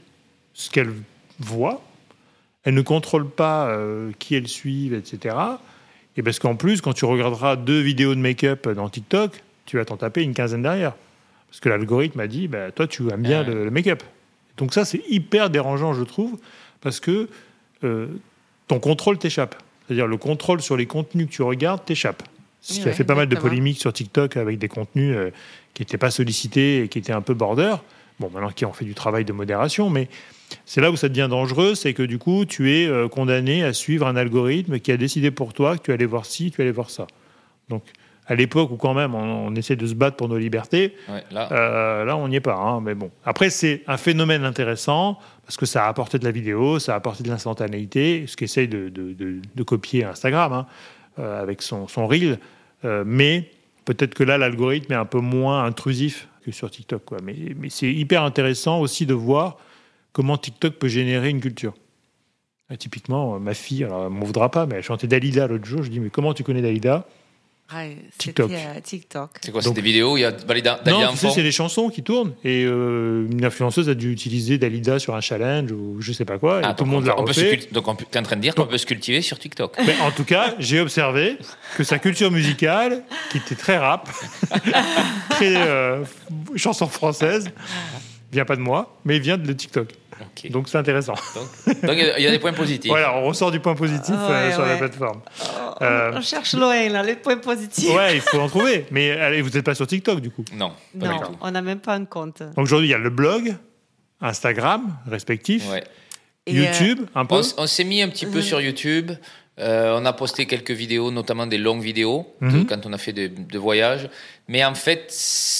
ce 0.54 0.70
qu'elles 0.70 0.94
voient, 1.40 1.82
elles 2.64 2.74
ne 2.74 2.82
contrôlent 2.82 3.30
pas 3.30 3.68
euh, 3.70 4.12
qui 4.20 4.36
elles 4.36 4.48
suivent, 4.48 4.94
etc. 4.94 5.36
Et 6.16 6.24
parce 6.24 6.40
qu'en 6.40 6.56
plus, 6.56 6.80
quand 6.82 6.94
tu 6.94 7.06
regarderas 7.06 7.56
deux 7.56 7.82
vidéos 7.82 8.16
de 8.16 8.20
make-up 8.20 8.70
dans 8.70 8.88
TikTok, 8.90 9.44
tu 9.66 9.78
vas 9.78 9.86
t'en 9.86 9.98
taper 9.98 10.22
une 10.24 10.34
quinzaine 10.34 10.62
derrière. 10.62 10.94
Parce 11.50 11.60
que 11.60 11.70
l'algorithme 11.70 12.20
a 12.20 12.28
dit, 12.28 12.48
bah, 12.48 12.72
toi, 12.72 12.88
tu 12.88 13.10
aimes 13.12 13.22
bien 13.24 13.44
Ouais. 13.44 13.54
le, 13.54 13.66
le 13.66 13.72
make-up. 13.72 14.02
Donc 14.58 14.74
ça, 14.74 14.86
c'est 14.86 15.02
hyper 15.10 15.50
dérangeant, 15.50 15.94
je 15.94 16.04
trouve, 16.04 16.40
parce 16.82 17.00
que 17.00 17.28
euh, 17.84 18.08
ton 18.68 18.80
contrôle 18.80 19.18
t'échappe. 19.18 19.56
C'est-à-dire 19.88 20.08
le 20.08 20.18
contrôle 20.18 20.62
sur 20.62 20.78
les 20.78 20.86
contenus 20.86 21.28
que 21.28 21.32
tu 21.32 21.42
regardes 21.42 21.84
t'échappe. 21.86 22.24
Ce 22.62 22.76
qui 22.76 22.84
Oui, 22.84 22.90
a 22.90 22.94
fait 22.94 23.04
pas 23.04 23.16
mal 23.16 23.28
de 23.28 23.36
polémiques 23.36 23.80
sur 23.80 23.92
TikTok 23.92 24.38
avec 24.38 24.58
des 24.58 24.70
contenus 24.70 25.14
euh, 25.16 25.32
qui 25.74 25.82
n'étaient 25.82 25.98
pas 25.98 26.12
sollicités 26.12 26.84
et 26.84 26.88
qui 26.88 27.00
étaient 27.00 27.12
un 27.12 27.22
peu 27.22 27.34
border. 27.34 27.76
Bon, 28.20 28.30
maintenant 28.30 28.52
qui 28.52 28.64
ont 28.66 28.72
fait 28.72 28.86
du 28.86 28.94
travail 28.94 29.26
de 29.26 29.34
modération, 29.34 29.90
mais 29.90 30.08
c'est 30.66 30.80
là 30.80 30.92
où 30.92 30.96
ça 30.96 31.10
devient 31.10 31.28
dangereux, 31.30 31.76
c'est 31.76 31.94
que 31.94 32.04
du 32.04 32.20
coup, 32.20 32.46
tu 32.46 32.72
es 32.72 32.88
euh, 32.88 33.10
condamné 33.10 33.64
à 33.64 33.74
suivre 33.74 34.08
un 34.08 34.16
algorithme 34.16 34.80
qui 34.80 34.92
a 34.92 34.98
décidé 34.98 35.32
pour 35.32 35.54
toi 35.54 35.78
que 35.78 35.84
tu 35.84 35.92
allais 35.92 36.06
voir 36.06 36.26
ci, 36.26 36.52
tu 36.52 36.62
allais 36.62 36.72
voir 36.72 36.90
ça. 36.90 37.08
Donc, 37.70 37.84
à 38.28 38.36
l'époque 38.36 38.72
où 38.72 38.78
quand 38.78 38.94
même 38.94 39.16
on, 39.16 39.48
on 39.48 39.56
essaie 39.56 39.76
de 39.76 39.86
se 39.86 39.94
battre 39.94 40.16
pour 40.18 40.30
nos 40.30 40.38
libertés, 40.38 40.96
Ouais, 41.10 41.24
là, 41.32 41.52
euh, 41.52 42.06
là, 42.06 42.16
on 42.18 42.28
n'y 42.28 42.38
est 42.38 42.42
pas. 42.42 42.56
hein, 42.56 42.80
mais 42.82 42.96
bon. 42.96 43.12
Après, 43.26 43.50
c'est 43.50 43.82
un 43.88 43.98
phénomène 43.98 44.46
intéressant 44.46 45.20
parce 45.46 45.58
que 45.58 45.66
ça 45.66 45.86
a 45.86 45.90
apporté 45.90 46.20
de 46.20 46.24
la 46.24 46.32
vidéo, 46.32 46.80
ça 46.80 46.94
a 46.94 46.96
apporté 46.98 47.24
de 47.24 47.30
l'instantanéité, 47.30 48.26
ce 48.28 48.38
qu'essaye 48.38 48.68
de, 48.68 48.90
de, 48.90 49.14
de- 49.14 49.42
de 49.54 49.64
copier 49.64 50.06
Instagram 50.06 50.54
hein, 50.54 50.66
euh, 51.20 51.42
avec 51.42 51.62
son, 51.62 51.88
son 51.88 52.08
reel. 52.08 52.40
Euh, 52.86 53.04
mais 53.06 53.50
peut-être 53.86 54.14
que 54.14 54.24
là, 54.24 54.38
l'algorithme 54.38 54.94
est 54.94 54.98
un 54.98 55.06
peu 55.06 55.20
moins 55.20 55.66
intrusif 55.66 56.28
que 56.46 56.52
sur 56.52 56.72
TikTok. 56.72 57.04
Quoi. 57.06 57.18
Mais, 57.24 57.36
mais 57.60 57.70
c'est 57.70 57.92
hyper 57.92 58.24
intéressant 58.24 58.80
aussi 58.80 59.06
de 59.06 59.14
voir 59.14 59.58
comment 60.14 60.38
TikTok 60.38 60.76
peut 60.76 60.88
générer 60.88 61.30
une 61.30 61.42
culture. 61.42 61.74
Typiquement, 62.80 63.40
ma 63.40 63.54
fille, 63.54 63.84
alors 63.84 64.06
elle 64.06 64.10
m'en 64.10 64.26
voudra 64.26 64.50
pas, 64.50 64.66
mais 64.66 64.76
elle 64.78 64.84
chantait 64.84 65.06
Dalida 65.06 65.46
l'autre 65.48 65.66
jour. 65.66 65.84
Je 65.84 65.90
dis, 65.90 66.00
mais 66.00 66.10
comment 66.10 66.34
tu 66.34 66.44
connais 66.44 66.62
Dalida? 66.62 67.06
Ouais, 67.76 67.98
TikTok. 68.18 68.52
euh, 68.52 68.80
TikTok. 68.84 69.30
c'est 69.42 69.52
quoi 69.52 69.62
C'est 69.62 69.74
des 69.74 69.82
vidéos 69.82 70.14
où 70.14 70.18
il 70.18 70.22
y 70.22 70.26
a 70.26 70.32
Dalida, 70.32 70.80
Dalida 70.84 71.06
Non, 71.08 71.12
tu 71.14 71.18
sais, 71.18 71.30
c'est 71.32 71.44
des 71.44 71.52
chansons 71.52 71.90
qui 71.90 72.04
tournent 72.04 72.34
et 72.44 72.64
euh, 72.66 73.28
une 73.32 73.44
influenceuse 73.46 73.90
a 73.90 73.96
dû 73.96 74.12
utiliser 74.12 74.58
Dalida 74.58 75.00
sur 75.00 75.16
un 75.16 75.22
challenge 75.22 75.72
ou 75.72 75.98
je 76.00 76.12
sais 76.12 76.26
pas 76.26 76.38
quoi 76.38 76.60
et 76.62 76.64
Ah, 76.66 76.74
tout 76.74 76.84
le 76.84 76.92
monde 76.92 77.04
on 77.18 77.24
l'a 77.26 77.34
se 77.34 77.40
refait. 77.40 77.60
Donc, 77.72 77.86
tu 77.98 78.06
es 78.14 78.20
en 78.20 78.24
train 78.24 78.36
de 78.36 78.42
dire 78.42 78.54
qu'on 78.56 78.68
peut 78.68 78.78
se 78.78 78.86
cultiver 78.86 79.22
sur 79.22 79.40
TikTok. 79.40 79.76
Mais 79.86 79.96
en 80.02 80.12
tout 80.12 80.24
cas, 80.26 80.56
j'ai 80.60 80.80
observé 80.80 81.38
que 81.78 81.84
sa 81.84 82.00
culture 82.00 82.32
musicale, 82.32 83.04
qui 83.32 83.38
était 83.38 83.56
très 83.56 83.78
rap, 83.78 84.10
très 85.32 85.56
euh, 85.56 86.04
chanson 86.56 86.88
française, 86.88 87.50
vient 88.32 88.46
pas 88.46 88.56
de 88.56 88.62
moi, 88.62 88.98
mais 89.06 89.20
vient 89.20 89.38
de 89.38 89.54
TikTok. 89.54 89.90
Donc 90.50 90.70
c'est 90.70 90.78
intéressant. 90.78 91.14
Donc, 91.66 91.98
il 92.18 92.24
y 92.24 92.28
a- 92.28 92.32
des 92.32 92.40
points 92.40 92.54
positifs. 92.54 92.90
Voilà, 92.90 93.16
on 93.16 93.26
ressort 93.26 93.52
du 93.52 93.60
point 93.60 93.76
positif 93.76 94.16
Ah 94.18 94.32
euh, 94.32 94.48
ouais, 94.48 94.54
sur 94.54 94.66
la 94.66 94.78
plateforme. 94.78 95.22
On, 95.80 95.84
Euh, 95.84 96.12
on 96.16 96.22
cherche 96.22 96.54
loin, 96.54 96.90
là, 96.90 97.04
les 97.04 97.16
points 97.16 97.38
positifs. 97.38 97.94
Ouais, 97.94 98.16
il 98.16 98.22
faut 98.22 98.40
en 98.40 98.48
trouver. 98.48 98.86
Mais 98.92 99.12
allez, 99.12 99.42
vous 99.42 99.50
n'êtes 99.50 99.66
pas 99.66 99.76
sur 99.76 99.88
TikTok 99.88 100.20
du 100.22 100.30
coup. 100.32 100.46
Non, 100.54 100.72
pas 101.00 101.08
non, 101.08 101.18
du 101.18 101.24
tout. 101.26 101.38
on 101.42 101.52
n'a 101.52 101.62
même 101.62 101.80
pas 101.80 101.94
un 101.96 102.06
compte. 102.06 102.40
Donc 102.42 102.58
aujourd'hui, 102.66 102.88
il 102.88 102.92
y 102.92 102.96
a 102.96 102.98
le 103.00 103.10
blog, 103.10 103.56
Instagram, 104.22 104.96
respectif, 105.08 105.70
Ouais. 105.70 105.84
Euh, 106.50 106.52
YouTube, 106.52 107.00
un 107.16 107.26
peu. 107.26 107.42
On, 107.58 107.68
s'est 107.68 107.86
mis 107.86 108.02
un 108.02 108.10
petit 108.10 108.26
peu 108.26 108.42
sur 108.42 108.60
YouTube. 108.60 109.12
Euh, 109.60 110.00
on 110.02 110.04
a 110.06 110.14
posté 110.14 110.48
quelques 110.48 110.72
vidéos, 110.72 111.12
notamment 111.12 111.46
des 111.46 111.60
longues 111.60 111.84
vidéos, 111.84 112.26
de- 112.42 112.48
Mhm. 112.48 112.66
quand 112.66 112.88
on 112.88 112.94
a 112.94 112.98
fait 112.98 113.14
des 113.14 113.30
de 113.30 113.60
voyages. 113.60 114.10
Mais 114.48 114.66
en 114.66 114.74
fait, 114.74 115.14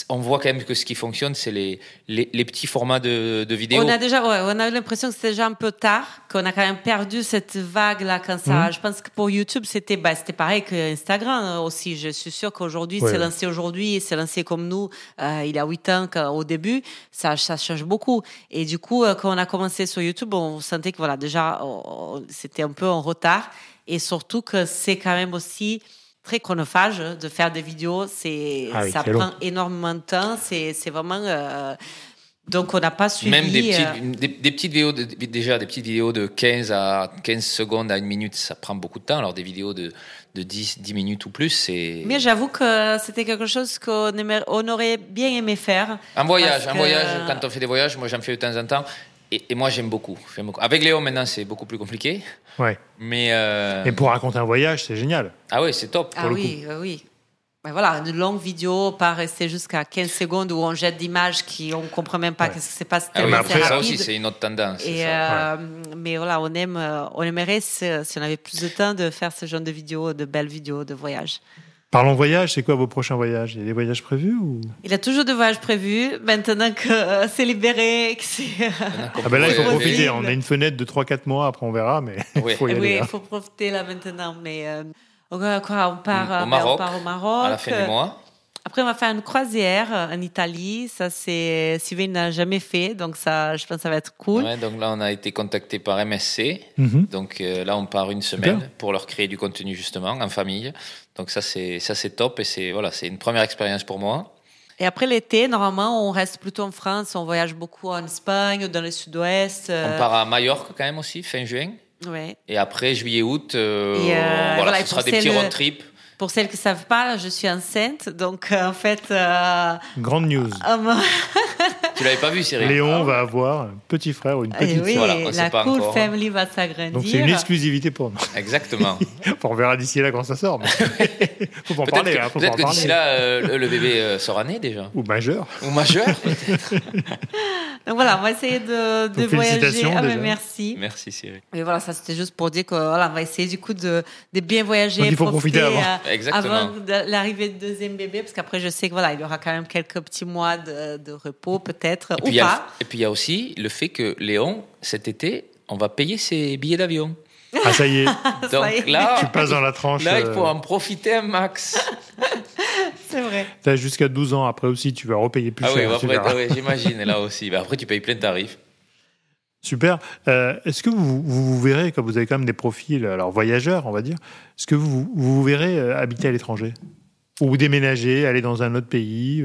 on 0.10 0.18
voit 0.18 0.40
quand 0.40 0.50
même 0.50 0.64
que 0.64 0.74
ce 0.74 0.84
qui 0.84 0.96
fonctionne, 0.96 1.36
c'est 1.36 1.52
les, 1.52 1.80
les, 2.08 2.28
les, 2.34 2.44
petits 2.44 2.66
formats 2.68 3.00
de, 3.00 3.46
de 3.48 3.56
vidéos. 3.56 3.82
On 3.84 3.88
a 3.88 3.98
déjà, 4.00 4.22
ouais, 4.28 4.40
on 4.56 4.60
a 4.60 4.70
l'impression 4.72 5.10
que 5.10 5.14
c'était 5.14 5.30
déjà 5.30 5.46
un 5.46 5.54
peu 5.54 5.72
tard, 5.72 6.06
qu'on 6.30 6.44
a 6.46 6.52
quand 6.52 6.62
même 6.66 6.82
perdu 6.84 7.22
cette 7.24 7.56
vague-là 7.56 8.20
quand 8.20 8.40
ça. 8.40 8.72
Je 8.72 8.80
pense 8.80 9.00
que 9.02 9.10
pour 9.12 9.30
YouTube, 9.30 9.64
c'était, 9.66 9.96
bah, 9.96 10.16
c'était 10.16 10.34
pareil 10.34 10.64
que 10.64 10.92
Instagram 10.94 11.44
euh, 11.46 11.60
aussi. 11.60 11.96
Je 11.96 12.10
suis 12.10 12.32
sûre 12.32 12.52
qu'aujourd'hui, 12.52 13.00
c'est 13.00 13.18
lancé 13.20 13.46
aujourd'hui, 13.46 14.02
c'est 14.02 14.16
lancé 14.16 14.44
comme 14.44 14.68
nous, 14.68 14.90
euh, 15.22 15.44
il 15.46 15.56
y 15.56 15.60
a 15.60 15.66
huit 15.66 15.88
ans 15.88 16.08
au 16.34 16.44
début. 16.44 16.82
Ça, 17.12 17.38
ça 17.38 17.56
change 17.58 17.84
beaucoup. 17.86 18.22
Et 18.52 18.66
du 18.66 18.80
coup, 18.80 19.06
quand 19.22 19.34
on 19.34 19.38
a 19.38 19.46
commencé 19.46 19.86
sur 19.86 20.02
YouTube, 20.02 20.34
on 20.34 20.60
sentait 20.60 20.92
que 20.92 20.98
voilà, 20.98 21.16
déjà, 21.16 21.62
c'était 22.28 22.64
un 22.64 22.72
peu 22.72 22.88
en 22.88 23.02
retard. 23.02 23.50
Et 23.88 24.00
surtout 24.00 24.42
que 24.42 24.66
c'est 24.66 24.98
quand 24.98 25.14
même 25.14 25.34
aussi 25.34 25.82
très 26.24 26.40
chronophage 26.40 27.00
de 27.00 27.30
faire 27.30 27.52
des 27.52 27.62
vidéos. 27.62 28.08
C'est, 28.08 28.70
ah 28.74 28.88
ça 28.90 29.04
prend 29.04 29.32
énormément 29.42 29.94
de 29.94 30.00
temps. 30.00 30.38
C'est, 30.42 30.74
c'est 30.74 30.90
vraiment. 30.90 31.20
Euh, 31.20 31.76
donc, 32.48 32.74
on 32.74 32.80
n'a 32.80 32.92
pas 32.92 33.08
suivi. 33.08 33.32
Même 33.32 33.50
des 33.50 33.62
petites, 33.62 33.80
euh, 33.80 34.12
des, 34.42 34.52
petites 34.52 34.72
vidéos, 34.74 34.92
de, 34.92 35.04
déjà 35.04 35.58
des 35.58 35.66
petites 35.66 35.86
vidéos 35.86 36.12
de 36.12 36.28
15 36.28 36.74
à 36.74 37.10
15 37.24 37.46
secondes 37.46 37.92
à 37.92 37.98
une 37.98 38.06
minute, 38.06 38.36
ça 38.36 38.54
prend 38.54 38.76
beaucoup 38.76 39.00
de 39.00 39.06
temps. 39.06 39.18
Alors, 39.18 39.34
des 39.34 39.44
vidéos 39.44 39.74
de, 39.74 39.94
de 40.36 40.44
10, 40.44 40.80
10 40.80 40.94
minutes 40.94 41.26
ou 41.26 41.30
plus, 41.30 41.50
c'est. 41.50 42.04
Mais 42.06 42.20
j'avoue 42.20 42.50
que 42.50 42.98
c'était 43.00 43.24
quelque 43.24 43.46
chose 43.46 43.80
qu'on 43.80 44.12
on 44.48 44.68
aurait 44.68 44.98
bien 44.98 45.30
aimé 45.30 45.56
faire. 45.56 46.00
Un 46.18 46.26
voyage, 46.26 46.68
un 46.68 46.74
voyage, 46.74 47.08
quand 47.28 47.46
on 47.46 47.50
fait 47.50 47.62
des 47.62 47.66
voyages, 47.66 47.96
moi 47.96 48.10
j'en 48.10 48.20
fais 48.20 48.36
de 48.36 48.42
temps 48.42 48.58
en 48.58 48.66
temps. 48.66 48.86
Et, 49.50 49.56
moi, 49.56 49.70
j'aime 49.70 49.90
beaucoup, 49.90 50.18
beaucoup, 50.38 50.62
Avec 50.62 50.84
Léo, 50.84 51.00
maintenant, 51.00 51.26
c'est 51.26 51.46
beaucoup 51.46 51.66
plus 51.66 51.78
compliqué. 51.78 52.22
Ouais. 52.60 52.78
Mais. 53.00 53.30
Euh... 53.32 53.92
pour 53.94 54.10
raconter 54.10 54.38
un 54.38 54.44
voyage, 54.44 54.84
c'est 54.86 54.96
génial. 54.96 55.32
Ah 55.50 55.62
oui, 55.62 55.74
c'est 55.74 55.88
top. 55.88 56.14
ah 56.18 56.28
oui, 56.28 56.66
oui. 56.80 57.06
Ben 57.64 57.72
voilà, 57.72 58.04
une 58.06 58.18
longue 58.18 58.42
vidéo, 58.42 58.92
pas 58.92 59.14
rester 59.14 59.48
jusqu'à 59.48 59.86
15 59.86 60.12
secondes 60.12 60.52
où 60.52 60.58
on 60.58 60.74
jette 60.74 60.98
d'images 60.98 61.46
qui 61.46 61.74
on 61.74 61.84
comprend 61.84 62.20
même 62.20 62.36
pas 62.36 62.50
qu'est-ce 62.50 62.68
qui 62.68 62.74
s'est 62.74 62.84
passé. 62.84 63.08
Ah 63.14 63.22
oui, 63.26 63.34
après, 63.34 63.62
ça 63.62 63.78
aussi, 63.78 63.98
c'est 63.98 64.18
une 64.18 64.26
autre 64.26 64.40
tendance. 64.40 64.86
Et 64.86 65.06
euh, 65.06 65.56
Mais 65.96 66.18
voilà, 66.18 66.42
on 66.42 66.54
aime, 66.56 66.76
euh, 66.76 67.06
on 67.14 67.24
aimerait 67.24 67.62
si, 67.62 67.86
on 68.18 68.22
avait 68.22 68.36
plus 68.36 68.60
de 68.60 68.68
temps 68.68 68.94
de 68.94 69.10
faire 69.10 69.32
ce 69.32 69.46
genre 69.46 69.62
de 69.62 69.72
vidéos, 69.72 70.12
de 70.12 70.26
belles 70.26 70.50
vidéos 70.50 70.84
de 70.84 70.94
voyage. 70.94 71.40
Parlons 71.94 72.16
voyage, 72.16 72.54
c'est 72.54 72.64
quoi 72.64 72.74
vos 72.74 72.88
prochains 72.88 73.14
voyages? 73.16 73.54
Il 73.54 73.60
y 73.60 73.62
a 73.62 73.66
des 73.66 73.72
voyages 73.72 74.02
prévus 74.02 74.34
ou? 74.34 74.62
Il 74.84 74.92
a 74.96 74.98
toujours 74.98 75.26
des 75.26 75.34
voyages 75.34 75.60
prévus. 75.60 76.10
Maintenant 76.24 76.72
que 76.72 76.90
euh, 76.90 77.28
c'est 77.28 77.46
libéré, 77.46 78.16
que 78.18 78.24
c'est. 78.24 78.48
ah 79.24 79.30
ben 79.30 79.38
là, 79.38 79.50
il 79.50 79.54
faut 79.54 79.62
profiter. 79.62 80.10
On 80.10 80.26
a 80.26 80.32
une 80.32 80.42
fenêtre 80.42 80.76
de 80.76 80.86
3-4 80.86 81.20
mois, 81.28 81.46
après 81.46 81.68
on 81.68 81.72
verra, 81.72 82.02
mais 82.02 82.16
il 82.36 82.56
faut 82.56 82.68
y 82.68 82.72
aller. 82.72 82.80
Oui, 82.80 82.98
il 83.00 83.06
faut 83.06 83.20
profiter 83.20 83.70
là 83.70 83.84
maintenant. 83.84 84.36
Mais 84.42 84.68
euh, 84.68 84.84
on, 85.30 85.38
part, 85.38 86.02
au 86.04 86.10
euh, 86.10 86.46
Maroc, 86.48 86.74
on 86.74 86.78
part 86.78 86.98
au 86.98 87.04
Maroc. 87.04 87.46
À 87.46 87.50
la 87.52 87.58
fin 87.60 87.84
du 87.84 87.88
mois. 87.88 88.20
Après, 88.66 88.82
on 88.82 88.86
va 88.86 88.96
faire 88.96 89.12
une 89.12 89.22
croisière 89.22 89.90
en 89.92 90.20
Italie. 90.20 90.88
Ça, 90.88 91.12
c'est 91.12 91.78
Sylvain 91.80 92.08
n'a 92.08 92.32
jamais 92.32 92.62
fait, 92.62 92.96
donc 92.96 93.18
ça, 93.18 93.56
je 93.58 93.68
pense 93.68 93.76
que 93.76 93.84
ça 93.84 93.90
va 93.90 93.98
être 93.98 94.16
cool. 94.18 94.46
Ouais, 94.46 94.56
donc 94.56 94.80
là, 94.80 94.90
on 94.94 95.02
a 95.02 95.12
été 95.12 95.32
contacté 95.34 95.80
par 95.80 96.04
MSC. 96.04 96.62
Mhm. 96.78 97.08
Donc 97.12 97.40
là, 97.40 97.78
on 97.78 97.86
part 97.86 98.10
une 98.10 98.22
semaine 98.24 98.68
pour 98.80 98.94
leur 98.94 99.06
créer 99.06 99.28
du 99.28 99.38
contenu 99.38 99.76
justement 99.76 100.12
en 100.12 100.30
famille. 100.30 100.74
Donc 101.16 101.30
ça 101.30 101.42
c'est 101.42 101.80
ça 101.80 101.96
c'est 101.96 102.12
top 102.12 102.40
et 102.40 102.44
c'est 102.44 102.72
voilà 102.72 102.92
c'est 102.92 103.08
une 103.08 103.18
première 103.18 103.44
expérience 103.44 103.84
pour 103.84 104.00
moi. 104.00 104.34
Et 104.80 104.86
après 104.86 105.06
l'été, 105.06 105.48
normalement, 105.48 106.08
on 106.08 106.12
reste 106.12 106.40
plutôt 106.40 106.64
en 106.64 106.72
France, 106.72 107.16
on 107.16 107.26
voyage 107.26 107.54
beaucoup 107.54 107.90
en 107.90 108.04
Espagne, 108.04 108.68
dans 108.68 108.82
le 108.82 108.90
sud-ouest. 108.90 109.70
Euh. 109.70 109.96
On 109.96 109.98
part 110.00 110.14
à 110.14 110.26
Majorque 110.26 110.70
quand 110.76 110.84
même 110.84 110.98
aussi, 110.98 111.22
fin 111.22 111.46
juin. 111.46 111.74
Ouais. 112.08 112.36
Et 112.48 112.58
après, 112.58 112.96
juillet-août, 112.96 113.56
euh, 113.56 113.96
euh, 113.96 114.54
voilà, 114.58 114.82
ce 114.82 114.88
sera 114.88 115.04
des 115.04 115.12
petits 115.12 115.30
road 115.30 115.50
trips. 115.50 115.84
Pour 116.18 116.32
celles 116.32 116.48
qui 116.48 116.56
ne 116.56 116.62
savent 116.62 116.86
pas, 116.86 117.18
je 117.18 117.28
suis 117.28 117.50
enceinte, 117.50 118.10
donc 118.10 118.50
en 118.52 118.74
fait... 118.74 119.14
Grande 119.98 120.28
news. 120.28 120.50
Tu 121.96 122.04
l'avais 122.04 122.18
pas 122.18 122.30
vu, 122.30 122.44
Cyril 122.44 122.68
Léon 122.68 123.04
va 123.04 123.20
avoir 123.20 123.62
un 123.64 123.74
petit 123.88 124.14
frère 124.14 124.38
ou 124.38 124.46
une 124.46 124.52
petite 124.52 124.82
oui, 124.84 124.96
Voilà, 124.96 125.16
la 125.32 125.50
cool 125.50 125.82
family 125.94 126.30
va 126.30 126.48
s'agrandir. 126.48 126.92
Donc 126.92 127.04
c'est 127.06 127.20
une 127.20 127.30
exclusivité 127.30 127.92
pour 127.92 128.10
nous. 128.10 128.18
Exactement. 128.36 128.98
on 129.44 129.54
verra 129.54 129.78
d'ici 129.78 130.02
là 130.02 130.12
quand 130.12 130.24
ça 130.24 130.36
sort. 130.36 130.60
faut 131.66 131.82
en 131.82 131.86
parler. 131.86 132.18
Hein, 132.18 132.30
peut-être 132.34 132.58
que 132.58 132.64
d'ici 132.64 132.88
là, 132.88 133.08
euh, 133.08 133.58
le 133.58 133.68
bébé 133.68 134.00
euh, 134.00 134.20
sera 134.20 134.44
né 134.44 134.60
déjà. 134.60 134.90
Ou 134.96 135.04
majeur. 135.04 135.48
Ou 135.62 135.70
majeur, 135.70 136.06
peut-être. 136.24 136.74
Donc 137.86 137.96
voilà, 137.96 138.18
on 138.18 138.22
va 138.22 138.32
essayer 138.32 138.60
de, 138.60 139.08
de 139.08 139.26
voyager. 139.26 139.86
Ah, 139.96 140.02
mais 140.02 140.16
merci. 140.16 140.76
Merci 140.80 141.12
Cyril. 141.12 141.42
Mais 141.54 141.64
voilà, 141.64 141.80
ça 141.80 141.94
c'était 141.94 142.16
juste 142.16 142.34
pour 142.34 142.50
dire 142.50 142.66
qu'on 142.66 142.78
voilà, 142.78 143.10
va 143.10 143.22
essayer 143.22 143.48
du 143.48 143.58
coup 143.58 143.74
de, 143.74 144.04
de 144.34 144.40
bien 144.40 144.64
voyager. 144.64 145.02
Donc 145.02 145.12
il 145.12 145.18
faut 145.18 145.26
profiter, 145.28 145.62
avant. 145.62 145.82
Avant 146.32 146.72
l'arrivée 147.08 147.50
du 147.50 147.60
deuxième 147.60 147.96
bébé, 147.96 148.22
parce 148.22 148.34
qu'après 148.34 148.60
je 148.60 148.70
sais 148.70 148.88
que 148.88 148.94
voilà, 148.94 149.14
il 149.14 149.20
y 149.20 149.24
aura 149.24 149.38
quand 149.38 149.52
même 149.52 149.68
quelques 149.68 150.00
petits 150.02 150.26
mois 150.26 150.58
de, 150.58 150.98
de 150.98 151.12
repos 151.12 151.60
peut-être 151.60 152.14
ou 152.24 152.32
pas. 152.32 152.68
et 152.80 152.86
puis 152.86 153.00
il 153.00 153.02
y 153.02 153.06
a 153.06 153.12
aussi 153.12 153.54
le 153.58 153.70
fait 153.70 153.90
que 153.90 154.16
Léon, 154.20 154.64
cet 154.82 155.08
été, 155.08 155.46
on 155.70 155.78
va 155.78 155.90
payer 155.90 156.18
ses 156.18 156.58
billets 156.58 156.78
d'avion. 156.78 157.16
Ah, 157.64 157.74
ça 157.74 157.86
y 157.86 158.00
est. 158.00 158.06
Donc 158.52 158.88
là, 158.88 159.18
tu 159.20 159.28
passes 159.28 159.52
dans 159.52 159.62
la 159.62 159.72
tranche. 159.72 160.04
Là, 160.04 160.20
il 160.20 160.26
faut 160.26 160.46
euh, 160.46 160.50
en 160.50 160.60
profiter 160.60 161.16
un 161.16 161.22
max. 161.22 161.78
C'est 163.10 163.22
vrai. 163.22 163.46
Tu 163.64 163.70
as 163.70 163.76
jusqu'à 163.76 164.08
12 164.08 164.34
ans. 164.34 164.46
Après 164.46 164.68
aussi, 164.68 164.94
tu 164.94 165.08
vas 165.08 165.16
repayer 165.16 165.52
plus 165.52 165.66
ah 165.66 165.74
cher. 165.74 166.00
Oui, 166.04 166.16
après, 166.16 166.50
j'imagine. 166.50 167.04
là 167.04 167.20
aussi. 167.20 167.50
Bah, 167.50 167.60
après, 167.62 167.78
tu 167.78 167.86
payes 167.86 168.00
plein 168.00 168.16
de 168.16 168.20
tarifs. 168.20 168.58
Super. 169.64 169.98
Euh, 170.28 170.60
est-ce 170.66 170.84
que 170.84 170.90
vous, 170.90 171.24
vous, 171.24 171.60
verrez, 171.60 171.92
comme 171.92 172.06
vous 172.06 172.18
avez 172.18 172.28
quand 172.28 172.38
même 172.38 172.46
des 172.46 172.54
profils, 172.54 173.06
alors 173.06 173.32
voyageurs, 173.32 173.88
on 173.88 173.92
va 173.92 174.02
dire, 174.02 174.18
est-ce 174.58 174.68
que 174.68 174.76
vous 174.76 175.10
vous, 175.16 175.44
verrez 175.44 175.80
euh, 175.80 175.98
habiter 175.98 176.28
à 176.28 176.32
l'étranger? 176.32 176.74
Ou 177.42 177.58
déménager, 177.58 178.28
aller 178.28 178.42
dans 178.42 178.62
un 178.62 178.76
autre 178.76 178.88
pays 178.88 179.44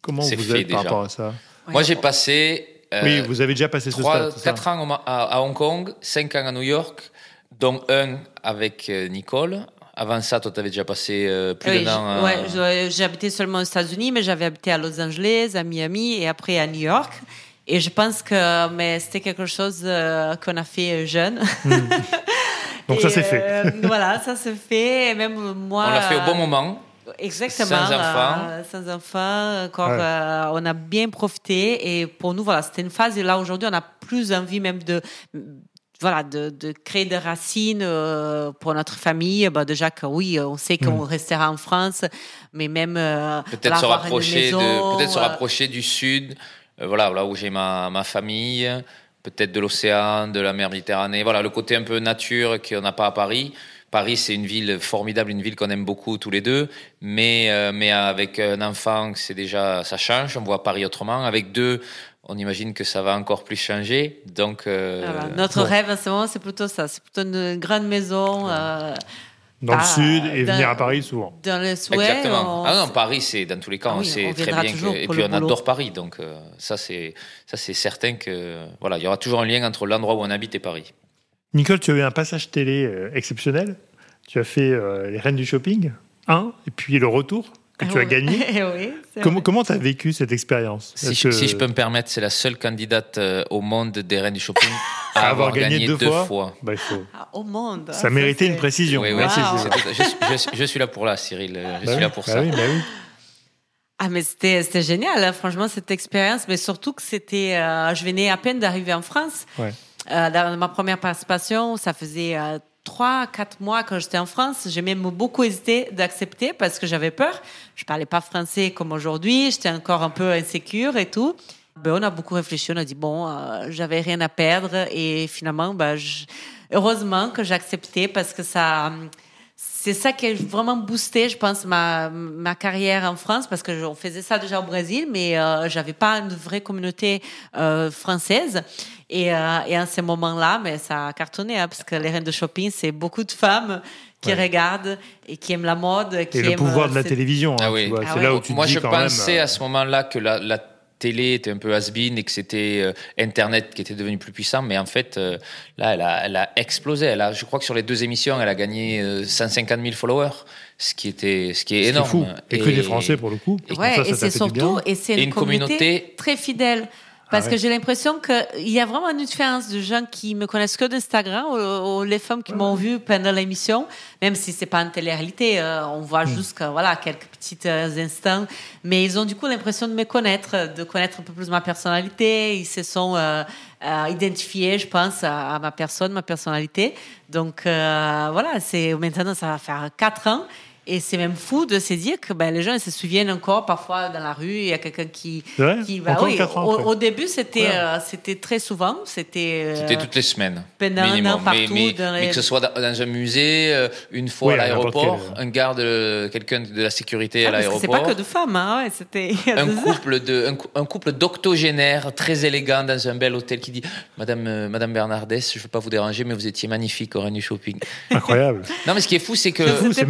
Comment 0.00 0.22
vous 0.22 0.54
êtes 0.54 0.68
par 0.68 0.82
rapport 0.82 1.02
à 1.02 1.08
ça? 1.08 1.34
Moi, 1.66 1.82
j'ai 1.82 1.96
passé 1.96 2.68
oui, 3.02 3.20
vous 3.22 3.40
avez 3.40 3.54
déjà 3.54 3.68
passé 3.68 3.90
3, 3.90 4.30
ce 4.32 4.38
stade. 4.38 4.54
4 4.54 4.68
ans 4.68 5.02
à, 5.06 5.40
Hong 5.40 5.54
Kong, 5.54 5.92
5 6.00 6.34
ans 6.34 6.46
à 6.46 6.52
New 6.52 6.62
York, 6.62 7.10
dont 7.58 7.82
un 7.88 8.18
avec 8.42 8.88
euh, 8.88 9.08
Nicole. 9.08 9.66
Avant 9.96 10.20
ça, 10.20 10.40
toi, 10.40 10.50
tu 10.50 10.58
avais 10.58 10.70
déjà 10.70 10.84
passé 10.84 11.26
euh, 11.28 11.54
plus 11.54 11.84
d'un 11.84 11.96
an. 11.96 12.24
Ouais, 12.24 12.88
j'ai 12.90 13.04
habité 13.04 13.30
seulement 13.30 13.58
aux 13.58 13.64
États-Unis, 13.64 14.10
mais 14.10 14.22
j'avais 14.22 14.44
habité 14.44 14.72
à 14.72 14.78
Los 14.78 15.00
Angeles, 15.00 15.52
à 15.54 15.62
Miami 15.62 16.14
et 16.14 16.28
après 16.28 16.58
à 16.58 16.66
New 16.66 16.80
York. 16.80 17.12
Et 17.66 17.80
je 17.80 17.90
pense 17.90 18.22
que 18.22 18.68
mais 18.68 19.00
c'était 19.00 19.20
quelque 19.20 19.46
chose 19.46 19.82
euh, 19.84 20.36
qu'on 20.36 20.56
a 20.56 20.64
fait 20.64 21.06
jeune. 21.06 21.40
Hmm. 21.64 21.88
Donc 22.88 23.00
ça 23.00 23.10
s'est 23.10 23.22
fait. 23.22 23.74
voilà, 23.82 24.20
ça 24.20 24.36
s'est 24.36 24.54
fait. 24.54 25.10
Et 25.10 25.14
même 25.14 25.54
moi. 25.54 25.86
On 25.88 25.90
l'a 25.90 26.02
fait 26.02 26.16
au 26.16 26.20
bon 26.20 26.34
moment. 26.34 26.80
Exactement. 27.18 27.68
Sans 27.68 27.92
enfants. 27.92 28.46
Euh, 28.48 28.62
sans 28.70 28.88
enfants. 28.88 29.64
Encore, 29.64 29.90
euh, 29.90 30.50
on 30.52 30.64
a 30.64 30.72
bien 30.72 31.08
profité. 31.08 32.00
Et 32.00 32.06
pour 32.06 32.34
nous, 32.34 32.44
voilà, 32.44 32.62
c'était 32.62 32.82
une 32.82 32.90
phase. 32.90 33.18
Et 33.18 33.22
là, 33.22 33.38
aujourd'hui, 33.38 33.68
on 33.70 33.74
a 33.74 33.82
plus 33.82 34.32
envie 34.32 34.60
même 34.60 34.82
de 34.82 35.00
voilà, 36.00 36.22
de, 36.22 36.50
de, 36.50 36.72
créer 36.72 37.04
des 37.06 37.16
racines 37.16 37.80
euh, 37.82 38.52
pour 38.52 38.74
notre 38.74 38.94
famille. 38.94 39.48
Bah, 39.48 39.64
déjà 39.64 39.90
que 39.90 40.06
oui, 40.06 40.38
on 40.40 40.56
sait 40.56 40.76
qu'on 40.76 41.04
mm. 41.04 41.08
restera 41.08 41.50
en 41.50 41.56
France, 41.56 42.04
mais 42.52 42.68
même 42.68 42.94
peut-être 43.50 43.78
se 43.78 43.86
rapprocher 43.86 44.50
de, 44.50 44.96
peut-être 44.96 45.12
se 45.12 45.18
rapprocher 45.18 45.68
du 45.68 45.82
sud, 45.82 46.36
voilà, 46.80 47.10
là 47.10 47.24
où 47.24 47.34
j'ai 47.34 47.50
ma, 47.50 47.90
ma 47.90 48.04
famille, 48.04 48.68
peut-être 49.22 49.52
de 49.52 49.60
l'océan, 49.60 50.28
de 50.28 50.40
la 50.40 50.52
mer 50.52 50.70
Méditerranée. 50.70 51.22
Voilà, 51.22 51.42
le 51.42 51.50
côté 51.50 51.76
un 51.76 51.82
peu 51.82 51.98
nature 51.98 52.60
qu'on 52.60 52.80
n'a 52.80 52.92
pas 52.92 53.06
à 53.06 53.12
Paris. 53.12 53.54
Paris, 53.90 54.16
c'est 54.16 54.34
une 54.34 54.46
ville 54.46 54.80
formidable, 54.80 55.30
une 55.30 55.40
ville 55.40 55.54
qu'on 55.54 55.70
aime 55.70 55.84
beaucoup 55.84 56.18
tous 56.18 56.30
les 56.30 56.40
deux, 56.40 56.68
mais, 57.00 57.48
euh, 57.50 57.70
mais 57.72 57.92
avec 57.92 58.40
un 58.40 58.60
enfant, 58.60 59.12
c'est 59.14 59.34
déjà, 59.34 59.84
ça 59.84 59.96
change, 59.96 60.36
on 60.36 60.42
voit 60.42 60.64
Paris 60.64 60.84
autrement. 60.84 61.24
Avec 61.24 61.52
deux, 61.52 61.80
on 62.24 62.36
imagine 62.36 62.74
que 62.74 62.82
ça 62.82 63.02
va 63.02 63.16
encore 63.16 63.44
plus 63.44 63.54
changer. 63.54 64.20
Donc, 64.26 64.66
euh, 64.66 65.06
notre 65.36 65.62
rêve 65.62 65.88
à 65.90 65.96
ce 65.96 66.10
moment, 66.10 66.26
c'est 66.26 66.40
plutôt 66.40 66.66
ça, 66.66 66.88
c'est 66.88 67.02
plutôt 67.04 67.22
une 67.22 67.56
grande 67.60 67.86
maison. 67.86 68.48
Euh, 68.48 68.94
dans 69.64 69.76
le 69.76 69.82
sud 69.82 70.24
et 70.34 70.44
venir 70.44 70.68
à 70.68 70.76
Paris 70.76 71.02
souvent. 71.02 71.38
Dans 71.42 71.60
le 71.60 71.76
souhait, 71.76 71.96
Exactement. 71.96 72.64
Ah 72.64 72.74
non, 72.74 72.88
Paris, 72.92 73.20
c'est 73.20 73.46
dans 73.46 73.58
tous 73.58 73.70
les 73.70 73.78
cas, 73.78 73.90
ah 73.92 73.98
on 73.98 74.04
sait 74.04 74.32
très 74.34 74.52
bien 74.52 74.72
que, 74.72 74.96
et 74.96 75.08
puis 75.08 75.22
on 75.22 75.32
adore 75.32 75.64
Paris, 75.64 75.90
donc 75.90 76.18
ça 76.58 76.76
c'est 76.76 77.14
ça 77.46 77.56
c'est 77.56 77.74
certain 77.74 78.14
que 78.14 78.66
voilà, 78.80 78.98
il 78.98 79.04
y 79.04 79.06
aura 79.06 79.16
toujours 79.16 79.40
un 79.40 79.46
lien 79.46 79.66
entre 79.66 79.86
l'endroit 79.86 80.14
où 80.14 80.20
on 80.20 80.30
habite 80.30 80.54
et 80.54 80.60
Paris. 80.60 80.92
Nicole, 81.54 81.78
tu 81.78 81.92
as 81.92 81.94
eu 81.94 82.02
un 82.02 82.10
passage 82.10 82.50
télé 82.50 82.84
euh, 82.84 83.10
exceptionnel. 83.14 83.76
Tu 84.26 84.40
as 84.40 84.44
fait 84.44 84.70
euh, 84.70 85.10
Les 85.10 85.18
Reines 85.18 85.36
du 85.36 85.46
Shopping, 85.46 85.92
un, 86.26 86.52
et 86.66 86.70
puis 86.72 86.98
le 86.98 87.06
retour 87.06 87.52
que 87.78 87.84
tu 87.86 87.98
as 87.98 88.04
gagné. 88.04 88.46
comment 89.44 89.64
tu 89.64 89.72
as 89.72 89.78
vécu 89.78 90.12
cette 90.12 90.32
expérience 90.32 90.92
si, 90.96 91.14
je 91.14 91.56
peux 91.56 91.66
me 91.66 91.72
permettre, 91.72 92.08
c'est 92.08 92.20
la 92.20 92.30
seule 92.30 92.56
candidate 92.56 93.18
euh, 93.18 93.44
au 93.50 93.60
monde 93.60 93.92
des 93.92 94.20
Reines 94.20 94.34
du 94.34 94.40
Shopping 94.40 94.70
à, 95.14 95.30
avoir, 95.30 95.52
gagné, 95.52 95.86
deux, 95.86 95.96
fois. 95.96 96.54
Bah, 96.62 96.72
ah, 97.14 97.28
au 97.32 97.44
monde. 97.44 97.90
Ça 97.92 98.10
méritait 98.10 98.46
une 98.46 98.56
précision. 98.56 99.02
Oui, 99.02 99.10
je, 99.10 100.64
suis 100.64 100.78
là 100.78 100.86
pour 100.86 101.04
là, 101.06 101.16
Cyril. 101.16 101.60
Je 101.80 101.86
bah 101.86 101.92
suis 101.92 102.00
là 102.00 102.10
pour 102.10 102.24
bah 102.24 102.32
ça. 102.32 102.40
Oui, 102.42 102.50
ah 103.98 104.08
mais 104.08 104.22
c'était 104.22 104.82
génial, 104.82 105.22
hein, 105.22 105.32
franchement 105.32 105.68
cette 105.68 105.92
expérience, 105.92 106.48
mais 106.48 106.56
surtout 106.56 106.92
que 106.92 107.00
c'était, 107.00 107.54
je 107.94 108.04
venais 108.04 108.28
à 108.28 108.36
peine 108.36 108.58
d'arriver 108.58 108.92
en 108.92 109.02
France. 109.02 109.46
Ouais. 109.56 109.72
Euh, 110.10 110.30
dans 110.30 110.56
ma 110.56 110.68
première 110.68 110.98
participation, 110.98 111.76
ça 111.76 111.92
faisait 111.92 112.36
euh, 112.36 112.58
trois, 112.84 113.26
quatre 113.26 113.60
mois 113.60 113.82
quand 113.82 113.98
j'étais 113.98 114.18
en 114.18 114.26
France, 114.26 114.68
j'ai 114.68 114.82
même 114.82 115.02
beaucoup 115.02 115.42
hésité 115.42 115.88
d'accepter 115.92 116.52
parce 116.52 116.78
que 116.78 116.86
j'avais 116.86 117.10
peur. 117.10 117.40
Je 117.74 117.84
parlais 117.84 118.06
pas 118.06 118.20
français 118.20 118.70
comme 118.70 118.92
aujourd'hui, 118.92 119.50
j'étais 119.50 119.70
encore 119.70 120.02
un 120.02 120.10
peu 120.10 120.30
insécure 120.30 120.96
et 120.96 121.10
tout. 121.10 121.34
Ben, 121.82 121.92
on 121.92 122.02
a 122.02 122.10
beaucoup 122.10 122.34
réfléchi, 122.34 122.70
on 122.70 122.76
a 122.76 122.84
dit 122.84 122.94
bon, 122.94 123.26
euh, 123.26 123.66
j'avais 123.70 124.00
rien 124.00 124.20
à 124.20 124.28
perdre 124.28 124.86
et 124.92 125.26
finalement, 125.26 125.74
ben, 125.74 125.98
heureusement 126.70 127.30
que 127.30 127.42
j'ai 127.42 127.54
accepté 127.54 128.06
parce 128.06 128.32
que 128.32 128.44
ça, 128.44 128.92
c'est 129.84 129.92
ça 129.92 130.12
qui 130.12 130.26
a 130.26 130.32
vraiment 130.34 130.76
boosté, 130.76 131.28
je 131.28 131.36
pense, 131.36 131.66
ma, 131.66 132.08
ma 132.08 132.54
carrière 132.54 133.04
en 133.10 133.16
France 133.16 133.46
parce 133.46 133.62
que 133.62 133.84
on 133.84 133.94
faisait 133.94 134.22
ça 134.22 134.38
déjà 134.38 134.58
au 134.60 134.62
Brésil, 134.62 135.06
mais 135.10 135.38
euh, 135.38 135.68
j'avais 135.68 135.92
pas 135.92 136.18
une 136.20 136.28
vraie 136.28 136.62
communauté 136.62 137.20
euh, 137.56 137.90
française. 137.90 138.62
Et, 139.10 139.30
euh, 139.34 139.58
et 139.68 139.76
à 139.76 139.84
ce 139.84 140.00
moment-là, 140.00 140.58
mais 140.64 140.78
ça 140.78 141.08
a 141.08 141.12
cartonné 141.12 141.58
hein, 141.58 141.68
parce 141.68 141.82
que 141.84 141.96
les 141.96 142.08
reines 142.10 142.24
de 142.24 142.30
shopping, 142.30 142.70
c'est 142.74 142.92
beaucoup 142.92 143.24
de 143.24 143.32
femmes 143.32 143.82
qui 144.22 144.30
Ouais. 144.32 144.42
regardent 144.42 144.96
et 145.28 145.36
qui 145.36 145.52
aiment 145.52 145.66
la 145.66 145.74
mode. 145.74 146.28
Qui 146.30 146.38
Et 146.38 146.42
le 146.42 146.50
aiment, 146.52 146.56
pouvoir 146.58 146.88
de 146.88 146.94
la 146.94 147.04
télévision, 147.04 147.52
hein, 147.60 147.64
Ah 147.66 147.70
oui. 147.72 147.92
Ah 147.94 148.12
c'est 148.14 148.22
là 148.22 148.34
où 148.34 148.40
tu 148.40 148.48
te 148.48 148.52
Moi, 148.54 148.64
dis 148.64 148.72
je 148.72 148.78
quand 148.78 148.88
pensais 148.88 149.32
même. 149.32 149.40
euh, 149.40 149.44
à 149.44 149.46
ce 149.46 149.60
moment-là 149.60 150.04
que 150.04 150.18
la, 150.18 150.38
la 150.38 150.56
télé 151.04 151.34
était 151.34 151.50
un 151.50 151.58
peu 151.58 151.74
has-been 151.74 152.16
et 152.16 152.22
que 152.24 152.30
c'était 152.30 152.80
euh, 152.82 152.92
Internet 153.18 153.74
qui 153.74 153.82
était 153.82 153.94
devenu 153.94 154.16
plus 154.16 154.32
puissant. 154.32 154.62
Mais 154.62 154.78
en 154.78 154.86
fait, 154.86 155.16
euh, 155.18 155.36
là, 155.76 155.92
elle 155.94 156.00
a, 156.00 156.24
elle 156.26 156.36
a 156.36 156.50
explosé. 156.56 157.06
Elle 157.06 157.20
a, 157.20 157.32
je 157.32 157.44
crois 157.44 157.58
que 157.58 157.64
sur 157.66 157.74
les 157.74 157.82
deux 157.82 158.02
émissions, 158.04 158.40
elle 158.40 158.48
a 158.48 158.54
gagné 158.54 159.00
euh, 159.02 159.24
150 159.24 159.80
000 159.82 159.92
followers, 159.94 160.30
ce 160.78 160.94
qui, 160.94 161.08
était, 161.08 161.52
ce 161.54 161.64
qui 161.64 161.76
est 161.76 161.84
énorme. 161.88 162.08
fou. 162.08 162.24
Et, 162.50 162.58
que 162.58 162.70
des 162.70 162.82
Français 162.82 163.16
pour 163.18 163.28
le 163.30 163.36
coup. 163.36 163.58
et- 163.68 163.74
Ouais, 163.74 163.96
Donc 163.96 164.06
ça, 164.06 164.10
et 164.12 164.14
c'est 164.14 164.30
surtout, 164.30 164.78
et 164.86 164.94
c'est 164.94 165.14
une, 165.14 165.24
une 165.24 165.30
communauté, 165.34 165.76
communauté- 165.76 166.14
très 166.16 166.36
fidèle. 166.36 166.88
Parce 167.30 167.46
Ah 167.46 167.50
que 167.50 167.56
j'ai 167.56 167.68
l'impression 167.68 168.20
qu'il 168.20 168.68
y 168.68 168.78
a 168.78 168.86
vraiment 168.86 169.08
une 169.10 169.24
différence 169.24 169.68
de 169.68 169.80
gens 169.80 170.02
qui 170.08 170.34
me 170.34 170.46
connaissent 170.46 170.76
que 170.76 170.84
d'Instagram 170.84 171.46
ou, 171.50 171.56
ou 172.00 172.02
les 172.04 172.18
femmes 172.18 172.42
qui 172.42 172.52
m'ont 172.52 172.74
vu 172.74 173.00
pendant 173.00 173.32
l'émission, 173.32 173.86
même 174.22 174.34
si 174.34 174.52
c'est 174.52 174.66
pas 174.66 174.80
une 174.82 174.90
télé-réalité, 174.92 175.58
euh, 175.58 175.86
on 175.88 176.00
voit 176.02 176.24
Hmm. 176.24 176.34
juste 176.36 176.56
que, 176.58 176.64
voilà, 176.64 176.96
quelques 176.96 177.24
petits 177.26 177.58
euh, 177.66 178.04
instants, 178.04 178.46
mais 178.84 179.04
ils 179.04 179.18
ont 179.18 179.24
du 179.24 179.34
coup 179.34 179.46
l'impression 179.46 179.88
de 179.88 179.94
me 179.94 180.04
connaître, 180.04 180.72
de 180.74 180.84
connaître 180.84 181.20
un 181.20 181.22
peu 181.22 181.32
plus 181.32 181.48
ma 181.50 181.60
personnalité, 181.60 182.56
ils 182.58 182.66
se 182.66 182.82
sont 182.82 183.16
euh, 183.16 183.42
identifiés, 184.08 184.78
je 184.78 184.86
pense, 184.86 185.24
à, 185.24 185.54
à 185.56 185.58
ma 185.58 185.72
personne, 185.72 186.12
ma 186.12 186.22
personnalité. 186.22 186.94
Donc 187.28 187.62
voilà, 187.64 188.60
c'est 188.60 188.94
maintenant 188.94 189.34
ça 189.34 189.46
va 189.48 189.58
faire 189.58 189.88
quatre 189.96 190.26
ans. 190.28 190.44
Et 190.86 191.00
c'est 191.00 191.16
même 191.16 191.34
fou 191.34 191.64
de 191.64 191.78
se 191.78 191.94
dire 191.94 192.16
que 192.20 192.34
ben, 192.34 192.52
les 192.52 192.62
gens 192.62 192.74
ils 192.74 192.80
se 192.80 192.90
souviennent 192.90 193.30
encore 193.30 193.64
parfois 193.64 194.10
dans 194.10 194.18
la 194.20 194.34
rue, 194.34 194.52
il 194.54 194.64
y 194.66 194.72
a 194.72 194.78
quelqu'un 194.78 195.06
qui, 195.06 195.42
qui 195.86 195.98
va. 196.00 196.22
Oui, 196.22 196.38
au, 196.56 196.58
au 196.60 196.94
début, 196.94 197.26
c'était 197.26 197.62
Ouais. 197.62 197.68
euh, 197.74 197.98
c'était 198.06 198.34
très 198.34 198.58
souvent. 198.58 198.96
C'était. 199.06 199.62
euh, 199.64 199.76
C'était 199.76 199.96
toutes 199.96 200.14
les 200.14 200.20
semaines. 200.22 200.62
pendant 200.78 201.02
un 201.02 201.24
an 201.24 201.38
mais, 201.38 201.44
partout 201.44 201.72
mais, 201.74 201.92
dans 201.92 202.14
les- 202.14 202.20
mais 202.22 202.28
que 202.28 202.34
ce 202.34 202.42
soit 202.42 202.60
dans, 202.60 203.00
un 203.02 203.06
musée, 203.06 203.72
euh, 203.72 203.88
une 204.10 204.28
fois 204.28 204.48
Oui, 204.48 204.54
à 204.54 204.56
l'aéroport, 204.58 205.20
un 205.38 205.46
garde, 205.46 205.78
quelqu'un 206.30 206.60
de 206.60 206.82
la 206.82 206.90
sécurité 206.90 207.46
ah, 207.46 207.48
à 207.48 207.52
parce 207.52 207.66
que 207.66 207.72
c'est 207.80 207.86
l'aéroport. 207.86 208.02
pas 208.08 208.12
que 208.12 208.18
de 208.18 208.22
femmes, 208.24 208.56
hein, 208.56 208.82
ouais, 208.84 208.90
c'était. 208.94 209.32
un 209.56 209.66
couple 209.68 210.20
de 210.20 210.46
un, 210.48 210.54
cou- 210.54 210.68
un 210.74 210.84
couple 210.84 211.12
d'octogénaires 211.12 212.14
très 212.14 212.44
élégant 212.44 212.84
dans 212.84 213.08
un 213.08 213.14
bel 213.14 213.34
hôtel 213.34 213.60
qui 213.60 213.70
dit 213.70 213.82
Madame 214.18 214.46
euh, 214.46 214.68
Madame 214.68 214.92
Bernardès, 214.92 215.40
je 215.52 215.58
ne 215.58 215.62
veux 215.62 215.68
pas 215.68 215.78
vous 215.78 215.90
déranger, 215.90 216.24
mais 216.24 216.34
vous 216.34 216.46
étiez 216.46 216.68
magnifique 216.68 217.14
au 217.16 217.20
Reine 217.22 217.34
du 217.34 217.42
Shopping. 217.42 217.78
Incroyable. 218.10 218.62
Non, 218.86 218.94
mais 218.94 219.00
ce 219.00 219.08
qui 219.08 219.16
est 219.16 219.18
fou, 219.18 219.34
c'est 219.34 219.52
que 219.52 219.64
C'est 219.92 220.04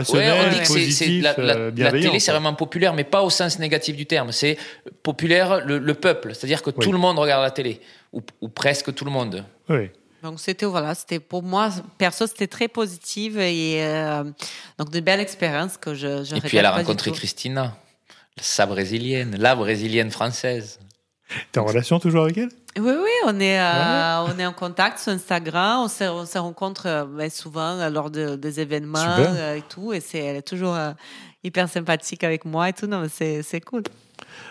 Ouais, 0.00 0.30
on 0.32 0.48
dit 0.52 0.58
que 0.60 0.64
c'est- 0.66 0.72
c'est 0.90 1.04
positif, 1.06 1.22
la, 1.22 1.34
la- 1.38 1.56
euh, 1.56 1.70
la 1.76 1.90
télé, 1.92 2.18
c'est 2.20 2.30
vraiment 2.32 2.54
populaire, 2.54 2.94
mais 2.94 3.04
pas 3.04 3.22
au 3.22 3.30
sens 3.30 3.58
négatif 3.58 3.96
du 3.96 4.06
terme. 4.06 4.32
C'est 4.32 4.56
populaire 5.02 5.64
le, 5.64 5.78
le 5.78 5.94
peuple, 5.94 6.34
c'est-à-dire 6.34 6.62
que 6.62 6.70
Oui. 6.70 6.76
tout 6.80 6.92
le 6.92 6.98
monde 6.98 7.18
regarde 7.18 7.42
la 7.42 7.50
télé, 7.50 7.80
ou, 8.12 8.20
ou 8.40 8.48
presque 8.48 8.94
tout 8.94 9.04
le 9.04 9.10
monde. 9.10 9.44
Oui. 9.68 9.90
Donc 10.22 10.40
c'était 10.40 10.66
voilà, 10.66 10.94
c'était 10.96 11.20
pour 11.20 11.44
moi 11.44 11.70
perso 11.96 12.26
c'était 12.26 12.48
très 12.48 12.66
positif 12.66 13.36
et 13.36 13.84
euh, 13.84 14.24
donc 14.76 14.90
de 14.90 14.98
belles 14.98 15.20
expériences 15.20 15.76
que 15.76 15.94
je. 15.94 16.24
je 16.24 16.34
Et 16.34 16.40
puis 16.40 16.56
elle 16.58 16.66
a 16.66 16.72
rencontré. 16.72 17.12
Christina, 17.12 17.76
sa 18.40 18.66
brésilienne, 18.66 19.36
la 19.38 19.54
brésilienne 19.54 20.10
française. 20.10 20.80
T'es 21.52 21.60
en 21.60 21.64
relation 21.64 21.98
toujours 21.98 22.24
avec 22.24 22.36
elle? 22.38 22.50
Oui, 22.78 22.92
oui, 22.92 23.10
on 23.26 23.40
est, 23.40 23.58
euh, 23.58 24.24
on 24.28 24.38
est 24.38 24.46
en 24.46 24.52
contact 24.52 24.98
sur 24.98 25.12
Instagram. 25.12 25.80
On 25.84 25.88
se, 25.88 26.04
on 26.04 26.26
se 26.26 26.38
rencontre 26.38 26.86
euh, 26.86 27.04
ben, 27.06 27.30
souvent 27.30 27.78
euh, 27.78 27.90
lors 27.90 28.10
de- 28.10 28.36
des 28.36 28.60
événements 28.60 28.98
Super. 29.16 29.32
euh, 29.34 29.56
et 29.56 29.62
tout. 29.62 29.92
Et 29.92 30.00
c'est, 30.00 30.18
elle 30.18 30.36
est 30.36 30.42
toujours 30.46 30.74
euh, 30.74 30.92
hyper 31.42 31.68
sympathique 31.68 32.22
avec 32.22 32.44
moi 32.44 32.68
et 32.68 32.72
tout. 32.72 32.86
Non, 32.86 33.04
c'est, 33.12 33.42
c'est 33.42 33.60
cool. 33.60 33.82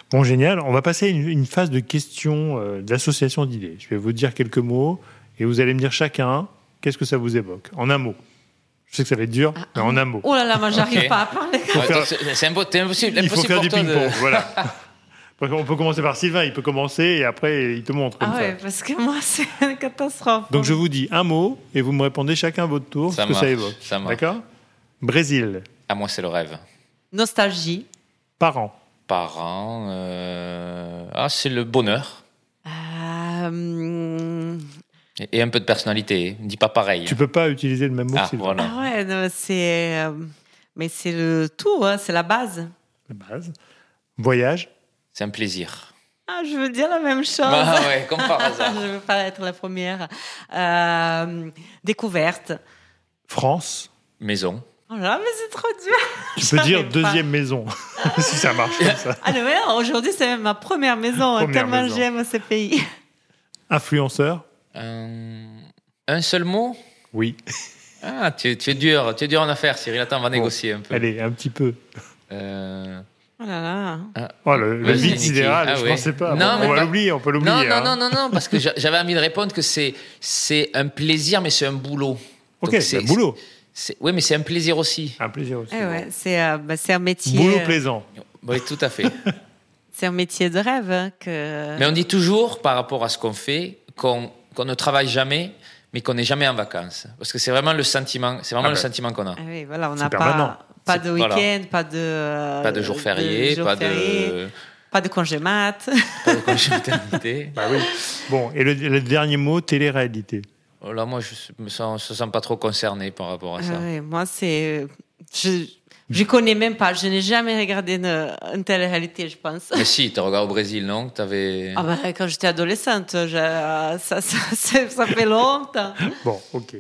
Bon, 0.10 0.24
génial. 0.24 0.60
On 0.60 0.72
va 0.74 0.82
passer 0.82 1.06
à 1.06 1.10
une, 1.10 1.28
une 1.28 1.46
phase 1.46 1.70
de 1.70 1.80
questions 1.80 2.60
euh, 2.60 2.82
d'association 2.82 3.46
d'idées. 3.46 3.76
Je 3.80 3.88
vais 3.90 3.98
vous 3.98 4.12
dire 4.12 4.34
quelques 4.34 4.58
mots 4.58 5.00
et 5.40 5.46
vous 5.46 5.60
allez 5.62 5.74
me 5.74 5.80
dire 5.80 5.92
chacun 5.92 6.48
qu'est-ce 6.82 6.98
que 6.98 7.06
ça 7.06 7.18
vous 7.18 7.38
évoque? 7.38 7.70
En 7.78 7.90
un 7.90 7.98
mot. 7.98 8.16
Je 8.88 8.96
sais 8.96 9.04
que 9.04 9.10
ça 9.10 9.16
va 9.16 9.24
être 9.24 9.30
dur, 9.32 9.54
mais 9.76 9.82
en 9.82 9.96
un 9.98 10.06
mot. 10.06 10.22
Oh 10.24 10.34
là 10.34 10.46
là, 10.46 10.58
moi, 10.58 10.70
j'arrive 10.72 11.00
Ok. 11.02 11.10
pas 11.10 11.22
à 11.22 11.26
parler. 11.26 11.60
Faire- 11.60 12.06
c'est 12.06 12.18
c'est 12.36 12.48
impo- 12.50 12.66
c'est 12.72 12.80
impossible, 12.80 13.18
Il 13.22 13.30
faut 13.30 13.36
impossible 13.36 13.54
faire 13.54 13.62
du 13.62 13.68
de- 13.70 13.74
ping-pong, 13.76 14.12
voilà. 14.20 14.48
Qu'on 15.40 15.64
peut 15.64 15.76
commencer 15.76 16.02
par 16.02 16.16
Sylvain, 16.16 16.44
il 16.46 16.52
peut 16.54 16.64
commencer 16.64 17.04
et 17.04 17.24
après 17.26 17.76
il 17.76 17.84
te 17.84 17.92
montre 17.92 18.18
comme 18.18 18.30
Ah 18.34 18.38
ça. 18.38 18.42
ouais, 18.42 18.58
parce 18.60 18.82
que 18.82 18.94
moi, 19.00 19.18
c'est 19.22 19.46
une 19.62 19.78
catastrophe. 19.78 20.52
Donc 20.52 20.64
je 20.64 20.74
vous 20.74 20.90
dis 20.90 21.08
un 21.12 21.24
mot 21.24 21.60
et 21.76 21.82
vous 21.82 21.92
me 21.92 22.02
répondez 22.04 22.36
chacun 22.36 22.64
à 22.64 22.66
votre 22.66 22.90
tour 22.90 23.14
Ça 23.14 23.24
ce 23.24 23.28
que 23.28 23.34
ça 23.36 23.42
marche, 23.42 23.52
évoque. 23.52 23.76
ça 23.80 24.00
marche. 24.00 24.10
D'accord? 24.20 24.42
Brésil, 25.02 25.62
À 25.88 25.94
moi, 25.96 26.08
c'est 26.08 26.24
le 26.24 26.28
rêve. 26.30 26.58
Nostalgie. 27.14 27.86
parents, 28.40 28.74
Parents, 29.06 29.88
euh, 29.92 31.06
ah, 31.14 31.30
c'est 31.30 31.50
le 31.50 31.64
bonheur. 31.64 32.24
Euh, 32.68 34.58
Et- 35.32 35.42
un 35.42 35.48
peu 35.50 35.60
de 35.60 35.66
personnalité. 35.66 36.36
Ne 36.42 36.48
dis 36.48 36.58
pas 36.58 36.70
pareil. 36.70 37.06
tu 37.06 37.16
peux 37.16 37.28
pas 37.28 37.50
utiliser 37.50 37.88
le 37.88 37.94
même 37.94 38.08
mot 38.10 38.18
Ah, 38.18 38.24
que 38.24 38.30
Sylvain. 38.30 38.44
voilà. 38.46 38.70
ah 38.76 38.82
ouais, 38.82 39.06
non, 39.06 39.28
c'est. 39.32 40.00
euh, 40.06 40.12
mais 40.76 40.90
c'est 40.90 41.12
le 41.12 41.48
tout, 41.56 41.80
hein, 41.84 41.98
c'est 41.98 42.12
la 42.14 42.24
base. 42.24 42.68
La 43.10 43.16
base. 43.16 43.54
Voyage, 44.18 44.70
C'est 45.18 45.24
un 45.24 45.30
plaisir. 45.30 45.96
Ah, 46.28 46.44
je 46.48 46.56
veux 46.56 46.70
dire 46.70 46.88
la 46.90 47.00
même 47.00 47.26
chose. 47.26 47.40
Ah 47.42 47.80
ouais, 47.88 48.06
comme 48.08 48.20
par 48.20 48.40
hasard. 48.44 48.72
je 48.76 48.86
ne 48.86 48.92
veux 48.94 49.00
pas 49.00 49.24
être 49.24 49.42
la 49.42 49.52
première. 49.52 50.08
Euh, 50.54 51.50
découverte. 51.84 52.54
France. 53.26 53.90
Maison. 54.20 54.62
Oh 54.92 54.94
là 54.94 55.02
là, 55.02 55.20
mais 55.20 55.30
c'est 55.36 55.50
trop 55.50 55.70
dur. 55.84 55.96
Tu 56.38 56.46
peux 56.46 56.62
dire 56.62 56.84
pas. 56.84 56.92
deuxième 56.92 57.30
maison, 57.32 57.66
si 58.20 58.36
ça 58.36 58.54
marche 58.54 58.78
comme 58.78 58.96
ça. 58.96 59.18
Ah, 59.24 59.32
mais 59.32 59.56
aujourd'hui, 59.76 60.12
c'est 60.16 60.38
ma 60.38 60.54
première 60.54 60.98
maison, 60.98 61.38
Première 61.38 61.52
tellement 61.52 61.88
j'aime 61.88 62.24
ce 62.24 62.38
pays. 62.38 62.80
Influenceur, 63.72 64.46
Un, 64.76 65.48
un 66.08 66.22
seul 66.22 66.44
mot? 66.44 66.78
Oui. 67.12 67.36
Ah, 68.04 68.30
tu, 68.30 68.56
tu 68.56 68.70
es 68.70 68.76
dur. 68.76 69.16
Tu 69.16 69.24
es 69.24 69.28
dur 69.28 69.42
en 69.42 69.50
affaires, 69.50 69.80
Cyril. 69.80 70.00
Attends, 70.00 70.20
on 70.20 70.22
va 70.22 70.30
négocier 70.30 70.74
un 70.74 70.82
peu. 70.82 70.94
Allez, 70.94 71.20
un 71.20 71.32
petit 71.32 71.50
peu. 71.50 71.74
Euh, 72.32 73.02
Oh 73.40 73.44
là 73.46 73.62
là. 73.62 74.00
Oh, 74.46 74.56
le, 74.56 74.82
le 74.82 74.94
Niki. 74.96 75.20
sidéral, 75.20 75.68
Ah 75.70 75.76
je 75.76 75.84
ouais. 75.84 75.90
pensais 75.90 76.14
pas. 76.14 76.34
Non, 76.34 76.54
Bon, 76.56 76.60
mais 76.60 76.66
on 76.66 76.70
va 76.70 76.76
pas- 76.78 76.84
l'oublier, 76.86 77.12
on 77.12 77.20
peut 77.20 77.30
l'oublier. 77.32 77.54
Non, 77.54 77.64
non, 77.64 77.76
hein. 77.76 77.82
non, 77.82 77.96
non, 77.96 78.10
non, 78.16 78.30
parce 78.32 78.48
que 78.48 78.58
j'a- 78.58 78.74
j'avais 78.78 78.98
envie 78.98 79.14
de 79.14 79.20
répondre 79.20 79.54
que 79.54 79.62
c'est 79.62 79.94
c'est 80.20 80.72
un 80.74 80.88
plaisir, 80.88 81.40
mais 81.42 81.52
c'est 81.52 81.68
un 81.68 81.74
boulot. 81.74 82.18
Ok, 82.62 82.72
Donc, 82.72 82.82
c'est 82.82 82.98
bah, 82.98 83.04
boulot. 83.08 83.36
c'est- 83.74 83.96
Oui, 84.00 84.12
mais 84.12 84.22
c'est 84.22 84.34
un 84.36 84.40
plaisir 84.42 84.78
aussi. 84.80 85.16
Un 85.20 85.30
plaisir 85.30 85.60
aussi. 85.60 85.74
Eh 85.80 85.86
ouais, 85.86 86.08
c'est 86.10 86.42
euh, 86.42 86.58
bah, 86.58 86.76
c'est 86.78 86.94
un 86.94 87.00
métier. 87.00 87.38
Boulot 87.38 87.58
euh, 87.60 87.66
plaisant. 87.66 88.04
Oui, 88.48 88.60
tout 88.66 88.78
à 88.82 88.90
fait. 88.90 89.06
C'est 89.92 90.06
un 90.06 90.12
métier 90.12 90.52
de 90.52 90.60
rêve. 90.60 90.92
hein, 90.92 91.10
que... 91.20 91.76
mais 91.80 91.86
on 91.88 91.92
dit 91.92 92.06
toujours, 92.06 92.62
par 92.62 92.76
rapport 92.76 93.04
à 93.04 93.10
ce 93.10 93.18
qu'on 93.18 93.34
fait, 93.34 93.80
qu'on 93.96 94.30
qu'on 94.54 94.64
ne 94.66 94.76
travaille 94.76 95.08
jamais, 95.08 95.54
mais 95.92 96.02
qu'on 96.02 96.14
n'est 96.14 96.24
jamais 96.24 96.48
en 96.48 96.54
vacances. 96.54 97.08
Parce 97.18 97.32
que 97.34 97.40
c'est 97.40 97.50
vraiment 97.50 97.74
le 97.74 97.82
sentiment, 97.82 98.38
c'est 98.44 98.54
vraiment 98.54 98.68
Ah 98.68 98.72
le 98.72 98.76
ben. 98.76 98.82
sentiment 98.82 99.12
qu'on 99.12 99.26
a. 99.26 99.32
Ah 99.36 99.42
oui, 99.48 99.66
voilà, 99.66 99.90
on 99.92 99.96
C'est 99.98 100.04
n'a 100.04 100.10
permanent. 100.12 100.48
pas, 100.50 100.67
pas 100.88 100.98
de 101.00 101.10
voilà. 101.12 101.36
week-end, 101.36 101.62
pas 101.70 101.84
de. 101.84 101.92
euh, 101.96 102.64
Pas 102.64 102.72
de 102.72 102.82
jours 102.82 103.00
fériés, 103.00 103.56
jours 103.56 103.66
pas 103.66 103.78
fériés, 103.78 104.28
de, 104.32 104.48
pas 104.92 105.02
de 105.02 105.08
congé 105.10 105.38
mat. 105.40 105.90
pas 106.26 106.34
de 106.36 106.40
congé 106.42 106.70
maternité. 106.72 107.52
Bah 107.56 107.64
oui. 107.72 107.78
Bon, 108.30 108.50
et 108.56 108.64
le, 108.64 108.74
le 108.74 109.02
dernier 109.02 109.38
mot, 109.38 109.62
télé-réalité. 109.62 110.42
Oh 110.82 110.92
Là, 110.94 111.06
moi, 111.06 111.20
je 111.20 111.30
me 111.62 111.70
sens, 111.70 112.08
je 112.08 112.14
me 112.14 112.18
sens 112.18 112.32
pas 112.32 112.42
trop 112.42 112.56
concerné 112.58 113.12
par 113.12 113.28
rapport 113.28 113.58
à 113.58 113.64
ça. 113.64 113.74
Ah 113.76 114.02
moi, 114.02 114.26
c'est. 114.26 114.88
Je 115.34 115.66
je 116.10 116.24
connais 116.24 116.56
même 116.56 116.78
pas. 116.78 116.94
Je 116.94 117.06
n'ai 117.08 117.20
jamais 117.20 117.60
regardé 117.60 117.96
une, 117.96 118.06
une 118.54 118.64
telle 118.64 118.80
réalité, 118.80 119.28
je 119.28 119.36
pense. 119.38 119.64
Mais 119.76 119.84
si, 119.84 120.14
tu 120.14 120.20
regardes 120.22 120.46
au 120.46 120.54
Brésil, 120.54 120.86
non? 120.86 121.10
T'avais... 121.10 121.74
Ah 121.76 121.84
bah, 121.84 121.98
quand 122.14 122.28
j'étais 122.28 122.48
adolescente, 122.48 123.10
je- 123.12 123.28
ça, 123.36 123.98
ça, 124.00 124.22
ça, 124.22 124.90
ça 124.90 125.06
fait 125.06 125.26
longtemps. 125.26 125.94
Bon, 126.24 126.40
ok. 126.54 126.78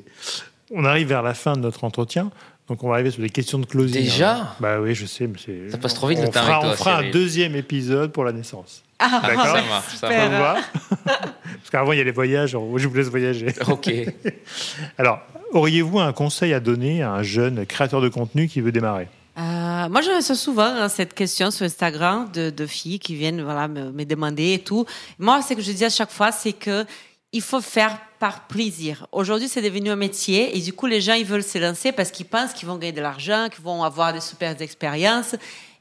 On 0.71 0.85
arrive 0.85 1.09
vers 1.09 1.23
la 1.23 1.33
fin 1.33 1.53
de 1.57 1.59
notre 1.59 1.83
entretien. 1.83 2.31
Donc, 2.67 2.83
on 2.83 2.89
va 2.89 2.95
arriver 2.95 3.11
sur 3.11 3.21
les 3.21 3.29
questions 3.29 3.59
de 3.59 3.65
closing. 3.65 4.01
Déjà 4.01 4.35
hein. 4.35 4.47
Bah 4.59 4.79
oui, 4.81 4.93
je 4.93 5.05
sais, 5.05 5.25
mais 5.27 5.39
c'est. 5.43 5.71
Ça 5.71 5.77
passe 5.77 5.93
trop 5.93 6.07
vite, 6.07 6.19
on 6.19 6.23
le 6.23 6.27
temps 6.27 6.41
fera, 6.41 6.57
avec 6.57 6.61
toi, 6.61 6.71
On 6.71 6.75
fera 6.75 6.97
un 6.97 7.09
deuxième 7.11 7.55
épisode 7.55 8.11
pour 8.11 8.25
la 8.25 8.33
naissance. 8.33 8.83
Ah, 8.99 9.21
D'accord. 9.25 9.57
Ça 9.95 10.09
va 10.09 10.57
Parce 11.05 11.69
qu'avant, 11.71 11.93
il 11.93 11.99
y 11.99 12.01
a 12.01 12.03
les 12.03 12.11
voyages. 12.11 12.51
Je 12.51 12.87
vous 12.87 12.95
laisse 12.95 13.07
voyager. 13.07 13.47
Ok. 13.67 13.89
Alors, 14.97 15.19
auriez-vous 15.51 15.99
un 15.99 16.11
conseil 16.13 16.53
à 16.53 16.59
donner 16.59 17.03
à 17.03 17.11
un 17.11 17.23
jeune 17.23 17.65
créateur 17.65 18.01
de 18.01 18.09
contenu 18.09 18.47
qui 18.47 18.59
veut 18.59 18.71
démarrer? 18.71 19.07
Euh, 19.37 19.87
moi, 19.89 20.01
je 20.01 20.15
reçois 20.15 20.35
souvent 20.35 20.63
hein, 20.63 20.89
cette 20.89 21.13
question 21.13 21.51
sur 21.51 21.65
Instagram 21.65 22.29
de, 22.33 22.49
de 22.49 22.65
filles 22.65 22.99
qui 22.99 23.15
viennent 23.15 23.43
voilà, 23.43 23.67
me, 23.67 23.91
me 23.91 24.03
demander 24.03 24.53
et 24.53 24.59
tout. 24.59 24.85
Moi, 25.19 25.41
ce 25.41 25.53
que 25.53 25.61
je 25.61 25.71
dis 25.71 25.85
à 25.85 25.89
chaque 25.89 26.11
fois, 26.11 26.31
c'est 26.31 26.53
que 26.53 26.85
il 27.37 27.43
faut 27.43 27.61
faire 27.61 27.99
par 28.17 28.47
plaisir. 28.47 29.05
Aujourd'hui, 29.11 29.47
c'est 29.47 29.61
devenu 29.61 29.91
un 29.91 29.95
métier 29.95 30.57
et 30.57 30.59
du 30.59 30.73
coup, 30.73 30.87
les 30.87 31.01
gens, 31.01 31.13
ils 31.13 31.25
veulent 31.25 31.43
se 31.43 31.59
lancer 31.59 31.91
parce 31.91 32.09
qu'ils 32.09 32.25
pensent 32.25 32.51
qu'ils 32.51 32.67
vont 32.67 32.77
gagner 32.77 32.93
de 32.93 33.01
l'argent, 33.01 33.47
qu'ils 33.53 33.63
vont 33.63 33.83
avoir 33.83 34.11
des 34.11 34.21
super 34.21 34.59
expériences. 34.59 35.35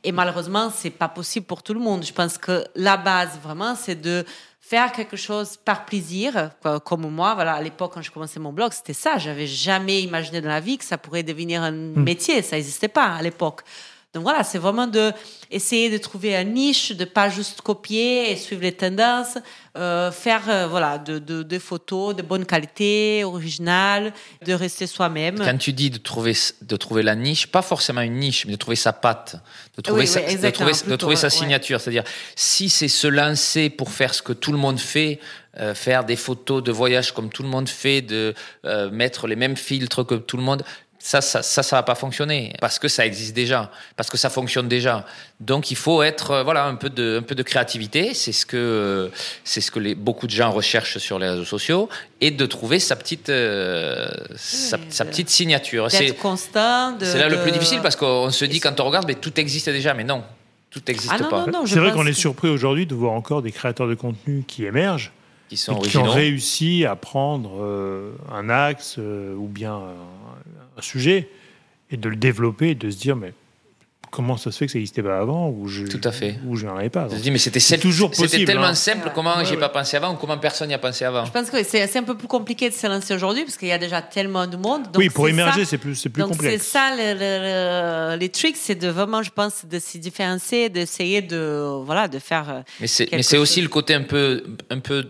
Et 0.04 0.12
malheureusement, 0.12 0.70
c'est 0.70 0.90
pas 0.90 1.09
possible 1.09 1.46
pour 1.46 1.62
tout 1.62 1.72
le 1.72 1.80
monde. 1.80 2.04
Je 2.04 2.12
pense 2.12 2.36
que 2.36 2.66
la 2.74 2.98
base, 2.98 3.38
vraiment, 3.42 3.74
c'est 3.74 3.98
de 3.98 4.26
faire 4.61 4.92
quelque 4.92 5.16
chose 5.16 5.57
par 5.57 5.86
plaisir, 5.86 6.50
comme 6.84 7.09
moi. 7.09 7.34
Voilà, 7.34 7.54
à 7.54 7.62
l'époque, 7.62 7.92
quand 7.94 8.02
je 8.02 8.11
commençais 8.11 8.38
mon 8.38 8.52
blog, 8.52 8.72
c'était 8.72 8.92
ça. 8.92 9.16
J'avais 9.16 9.46
jamais 9.46 10.02
imaginé 10.02 10.42
dans 10.42 10.50
la 10.50 10.61
vie 10.61 10.76
que 10.76 10.84
ça 10.84 10.98
pourrait 10.98 11.22
devenir 11.22 11.62
un 11.62 11.72
hmm. 11.72 12.02
métier. 12.02 12.42
Ça 12.42 12.57
n'existait 12.57 12.88
pas 12.88 13.14
à 13.14 13.22
l'époque. 13.22 13.62
Donc 14.16 14.24
voilà, 14.24 14.44
c'est 14.44 14.56
vraiment 14.56 14.86
de 14.86 15.12
essayer 15.50 15.90
de 15.90 15.98
trouver 15.98 16.34
un 16.34 16.44
niche, 16.44 16.92
de 16.92 17.04
pas 17.04 17.28
juste 17.28 17.60
copier 17.60 18.32
et 18.32 18.36
suivre 18.36 18.62
les 18.62 18.72
tendances, 18.72 19.36
euh, 19.76 20.10
faire 20.10 20.48
euh, 20.48 20.66
voilà 20.68 20.96
de, 20.96 21.18
de, 21.18 21.58
photos 21.58 22.16
de 22.16 22.22
bonne 22.22 22.46
qualité, 22.46 23.24
originales, 23.24 24.14
de 24.42 24.54
rester 24.54 24.86
soi-même. 24.86 25.38
Quand 25.38 25.58
tu 25.58 25.74
dis 25.74 25.90
de 25.90 25.98
trouver 25.98 26.32
de 26.62 26.76
trouver 26.76 27.02
la 27.02 27.14
niche, 27.14 27.48
pas 27.48 27.60
forcément 27.60 28.00
une 28.00 28.14
niche, 28.14 28.46
mais 28.46 28.52
de 28.52 28.56
trouver 28.56 28.76
sa 28.76 28.94
patte, 28.94 29.36
de 29.76 29.82
trouver 29.82 30.06
sa, 30.06 30.22
de 30.22 30.50
trouver, 30.50 30.72
de 30.86 30.96
trouver 30.96 31.16
sa 31.16 31.28
signature, 31.28 31.78
c'est-à-dire 31.78 32.04
si 32.36 32.70
c'est 32.70 32.88
se 32.88 33.06
lancer 33.06 33.68
pour 33.68 33.90
faire 33.90 34.14
ce 34.14 34.22
que 34.22 34.32
tout 34.32 34.50
le 34.50 34.58
monde 34.58 34.80
fait, 34.80 35.20
euh, 35.58 35.74
faire 35.74 36.04
des 36.06 36.16
photos 36.16 36.62
de 36.62 36.72
voyage 36.72 37.12
comme 37.12 37.28
tout 37.28 37.42
le 37.42 37.50
monde 37.50 37.68
fait, 37.68 38.00
de 38.00 38.32
mettre 38.90 39.26
les 39.26 39.36
mêmes 39.36 39.58
filtres 39.58 40.06
que 40.06 40.14
tout 40.14 40.38
le 40.38 40.42
monde 40.42 40.64
ça, 41.07 41.20
ça, 41.20 41.40
ça, 41.40 41.62
ça 41.62 41.76
va 41.76 41.84
pas 41.84 41.94
fonctionner 41.94 42.52
parce 42.61 42.80
que 42.80 42.88
ça 42.88 43.07
existe 43.07 43.32
déjà, 43.32 43.70
parce 43.94 44.11
que 44.11 44.16
ça 44.16 44.28
fonctionne 44.28 44.66
déjà. 44.66 45.07
Donc 45.38 45.70
il 45.70 45.76
faut 45.76 46.02
être, 46.02 46.32
euh, 46.32 46.42
voilà, 46.42 46.64
un 46.64 46.74
peu 46.74 46.90
de, 46.90 47.18
un 47.20 47.22
peu 47.22 47.36
de 47.36 47.44
créativité. 47.44 48.12
C'est 48.12 48.32
ce 48.32 48.44
que, 48.44 49.12
c'est 49.44 49.61
ce 49.61 49.70
que 49.70 49.78
les, 49.78 49.94
beaucoup 49.94 50.26
de 50.26 50.32
gens 50.32 50.50
recherchent 50.50 50.98
sur 50.98 51.20
les 51.20 51.28
réseaux 51.28 51.44
sociaux 51.44 51.88
et 52.20 52.32
de 52.32 52.44
trouver 52.44 52.80
sa 52.80 52.96
petite, 52.96 53.28
euh, 53.28 54.09
sa, 54.34 54.78
petite 55.04 55.30
signature. 55.30 55.88
C'est 55.92 56.11
constant. 56.16 56.98
C'est 56.98 57.20
là 57.20 57.28
le 57.28 57.40
plus 57.40 57.52
difficile 57.52 57.78
parce 57.82 57.94
qu'on 57.94 58.30
se 58.30 58.44
dit 58.44 58.59
quand 58.59 58.80
on 58.80 58.84
regarde, 58.86 59.07
mais 59.07 59.14
tout 59.14 59.38
existe 59.38 59.70
déjà, 59.70 59.94
mais 59.94 60.02
non, 60.02 60.24
tout 60.70 60.82
n'existe 60.88 61.12
ah 61.14 61.22
pas. 61.22 61.46
C'est 61.66 61.78
vrai 61.78 61.92
qu'on 61.92 62.07
est 62.09 62.14
surpris 62.14 62.48
aujourd'hui 62.48 62.84
de 62.84 62.96
voir 62.96 63.12
encore 63.12 63.42
des 63.42 63.52
créateurs 63.52 63.86
de 63.86 63.94
contenu 63.94 64.42
qui 64.44 64.64
émergent 64.64 65.12
qui, 65.48 65.57
sont 65.57 65.76
qui 65.76 65.98
ont 65.98 66.11
réussi 66.11 66.84
à 66.84 66.96
prendre 66.96 67.62
euh, 67.62 68.11
un 68.34 68.50
axe 68.50 68.98
ou 68.98 69.46
bien 69.46 69.80
un 70.77 70.83
sujet 70.83 71.29
et 71.91 71.97
de 71.97 72.09
le 72.09 72.16
développer 72.16 72.70
et 72.70 72.74
de 72.74 72.91
se 72.91 72.99
dire 72.99 73.16
mais 73.16 73.33
comment 74.11 74.37
ça 74.37 74.51
se 74.51 74.59
fait 74.59 74.66
que 74.66 74.72
ça 74.72 74.79
n'existait 74.79 75.03
pas 75.03 75.18
avant 75.18 75.51
ou 75.51 75.68
je 75.68 75.85
tout 75.85 76.01
à 76.05 76.12
fait. 76.12 76.39
ou 76.47 76.57
je 76.57 76.66
n'en 76.66 76.77
avais 76.77 76.91
pas 76.91 77.09
je 77.11 77.16
dis 77.16 77.31
mais 77.31 77.39
c'était 77.39 77.79
toujours 77.79 78.14
c'était 78.14 78.45
tellement 78.45 78.64
hein. 78.64 78.74
simple 78.74 79.11
comment 79.14 79.45
j'ai 79.45 79.57
pas 79.57 79.68
pensé 79.68 79.97
avant 79.97 80.14
ou 80.14 80.16
comment 80.16 80.39
personne 80.39 80.68
n'y 80.68 80.74
a 80.74 80.79
pensé 80.79 81.05
avant. 81.05 81.24
Je 81.24 81.33
pense 81.33 81.51
que 81.51 81.62
c'est 81.62 81.97
un 81.97 82.03
peu 82.03 82.16
plus 82.16 82.29
compliqué 82.29 82.70
de 82.70 82.74
se 82.74 82.87
lancer 82.87 83.14
aujourd'hui 83.14 83.45
parce 83.45 83.57
qu'il 83.57 83.68
y 83.68 83.72
a 83.72 83.79
déjà 83.79 84.03
tellement 84.03 84.47
de 84.47 84.57
monde 84.57 84.87
oui 84.97 85.11
pour 85.11 85.29
émerger 85.29 85.64
c'est 85.64 85.79
plus 85.79 85.97
c'est 85.97 86.09
plus 86.09 86.22
donc 86.22 86.33
complexe. 86.33 86.64
c'est 86.64 86.70
ça 86.70 88.16
les 88.16 88.29
tricks 88.29 88.57
c'est 88.57 88.74
de 88.74 88.89
vraiment 88.89 89.22
je 89.22 89.31
pense 89.31 89.64
de 89.66 89.79
se 89.79 89.99
différencier 89.99 90.68
d'essayer 90.68 91.22
de 91.22 91.83
voilà 91.85 92.09
de 92.09 92.18
faire 92.18 92.51
euh, 92.51 92.61
mais 92.81 92.87
c'est 92.87 93.09
mais 93.12 93.22
c'est 93.22 93.39
aussi 93.39 93.61
le 93.61 93.68
côté 93.68 93.95
un 93.95 94.03
peu 94.03 94.45
un 94.70 94.79
peu 94.79 95.05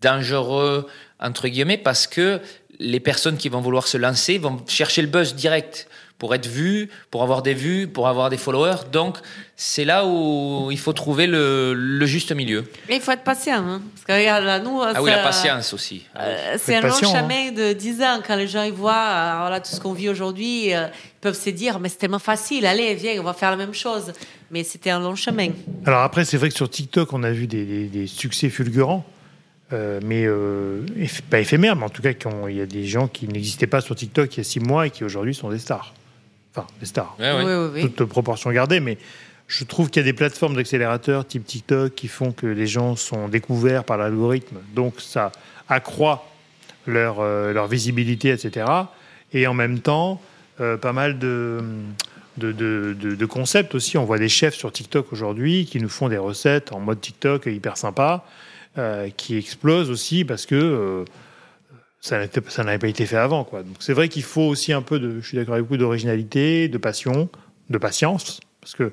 dangereux 0.00 0.86
entre 1.20 1.48
guillemets 1.48 1.78
parce 1.78 2.06
que 2.06 2.40
les 2.80 3.00
personnes 3.00 3.36
qui 3.36 3.48
vont 3.48 3.60
vouloir 3.60 3.86
se 3.86 3.98
lancer 3.98 4.38
vont 4.38 4.60
chercher 4.66 5.02
le 5.02 5.08
buzz 5.08 5.34
direct 5.34 5.86
pour 6.18 6.34
être 6.34 6.46
vues, 6.46 6.90
pour 7.10 7.22
avoir 7.22 7.42
des 7.42 7.54
vues, 7.54 7.88
pour 7.88 8.06
avoir 8.06 8.28
des 8.28 8.36
followers. 8.36 8.84
Donc, 8.92 9.16
c'est 9.56 9.86
là 9.86 10.04
où 10.04 10.70
il 10.70 10.78
faut 10.78 10.92
trouver 10.92 11.26
le, 11.26 12.04
juste 12.04 12.32
milieu. 12.32 12.64
Mais 12.88 12.96
il 12.96 13.00
faut 13.00 13.12
être 13.12 13.24
patient. 13.24 13.66
Hein. 13.66 13.82
Parce 13.94 14.04
que 14.06 14.12
regarde, 14.12 14.64
nous, 14.64 14.82
ah 14.82 15.00
oui, 15.00 15.10
la 15.10 15.22
patience 15.22 15.72
aussi. 15.72 16.04
Euh, 16.18 16.56
c'est 16.58 16.76
un 16.76 16.82
long 16.82 16.88
hein. 16.88 17.00
chemin 17.00 17.52
de 17.52 17.72
10 17.72 18.02
ans. 18.02 18.20
Quand 18.26 18.36
les 18.36 18.48
gens 18.48 18.64
ils 18.64 18.72
voient 18.72 18.92
euh, 18.92 19.36
voilà, 19.40 19.60
tout 19.60 19.70
ce 19.70 19.80
qu'on 19.80 19.94
vit 19.94 20.10
aujourd'hui, 20.10 20.74
euh, 20.74 20.88
ils 20.88 21.20
peuvent 21.22 21.38
se 21.38 21.50
dire, 21.50 21.80
mais 21.80 21.88
c'est 21.88 21.98
tellement 21.98 22.18
facile, 22.18 22.66
allez, 22.66 22.94
viens, 22.94 23.18
on 23.18 23.24
va 23.24 23.32
faire 23.32 23.50
la 23.50 23.56
même 23.56 23.74
chose. 23.74 24.12
Mais 24.50 24.62
c'était 24.62 24.90
un 24.90 25.00
long 25.00 25.16
chemin. 25.16 25.48
Alors 25.86 26.02
après, 26.02 26.26
c'est 26.26 26.36
vrai 26.36 26.50
que 26.50 26.54
sur 26.54 26.68
TikTok, 26.68 27.14
on 27.14 27.22
a 27.22 27.30
vu 27.30 27.46
des 27.46 28.06
succès 28.06 28.50
fulgurants. 28.50 29.06
Euh, 29.72 30.00
mais 30.04 30.24
euh, 30.26 30.84
pas 31.30 31.38
éphémère, 31.38 31.76
mais 31.76 31.84
en 31.84 31.90
tout 31.90 32.02
cas, 32.02 32.10
il 32.48 32.56
y 32.56 32.60
a 32.60 32.66
des 32.66 32.84
gens 32.84 33.06
qui 33.06 33.28
n'existaient 33.28 33.68
pas 33.68 33.80
sur 33.80 33.94
TikTok 33.94 34.34
il 34.34 34.38
y 34.38 34.40
a 34.40 34.44
six 34.44 34.60
mois 34.60 34.86
et 34.86 34.90
qui 34.90 35.04
aujourd'hui 35.04 35.34
sont 35.34 35.48
des 35.50 35.58
stars. 35.58 35.94
Enfin, 36.52 36.66
des 36.80 36.86
stars. 36.86 37.16
Oui, 37.20 37.82
Toute 37.82 38.08
proportion 38.08 38.50
gardée, 38.50 38.80
mais 38.80 38.98
je 39.46 39.62
trouve 39.64 39.88
qu'il 39.88 40.00
y 40.00 40.04
a 40.04 40.10
des 40.10 40.12
plateformes 40.12 40.56
d'accélérateur 40.56 41.24
type 41.24 41.44
TikTok 41.44 41.94
qui 41.94 42.08
font 42.08 42.32
que 42.32 42.46
les 42.46 42.66
gens 42.66 42.96
sont 42.96 43.28
découverts 43.28 43.84
par 43.84 43.96
l'algorithme, 43.96 44.56
donc 44.74 45.00
ça 45.00 45.30
accroît 45.68 46.26
leur, 46.86 47.20
euh, 47.20 47.52
leur 47.52 47.68
visibilité, 47.68 48.30
etc. 48.30 48.66
Et 49.32 49.46
en 49.46 49.54
même 49.54 49.78
temps, 49.78 50.20
pas 50.82 50.92
mal 50.92 51.18
de, 51.18 51.58
de, 52.36 52.52
de, 52.52 52.92
de, 52.92 53.26
concepts 53.26 53.74
aussi. 53.74 53.96
On 53.96 54.04
voit 54.04 54.18
des 54.18 54.28
chefs 54.28 54.54
sur 54.54 54.70
TikTok 54.70 55.10
aujourd'hui 55.10 55.64
qui 55.64 55.80
nous 55.80 55.88
font 55.88 56.10
des 56.10 56.18
recettes 56.18 56.72
en 56.72 56.80
mode 56.80 57.00
TikTok 57.00 57.46
hyper 57.46 57.78
sympa. 57.78 58.26
Euh, 58.78 59.08
qui 59.16 59.36
explose 59.36 59.90
aussi 59.90 60.24
parce 60.24 60.46
que 60.46 60.54
euh, 60.54 61.04
ça 62.00 62.18
n'avait 62.62 62.78
pas 62.78 62.86
été 62.86 63.04
fait 63.04 63.16
avant. 63.16 63.42
Quoi. 63.42 63.64
Donc 63.64 63.74
c'est 63.80 63.92
vrai 63.92 64.08
qu'il 64.08 64.22
faut 64.22 64.42
aussi 64.42 64.72
un 64.72 64.80
peu 64.80 65.00
de, 65.00 65.20
je 65.20 65.26
suis 65.26 65.36
d'accord 65.36 65.54
avec 65.54 65.66
vous, 65.66 65.76
d'originalité, 65.76 66.68
de 66.68 66.78
passion, 66.78 67.28
de 67.68 67.78
patience. 67.78 68.38
Parce 68.60 68.76
que 68.76 68.92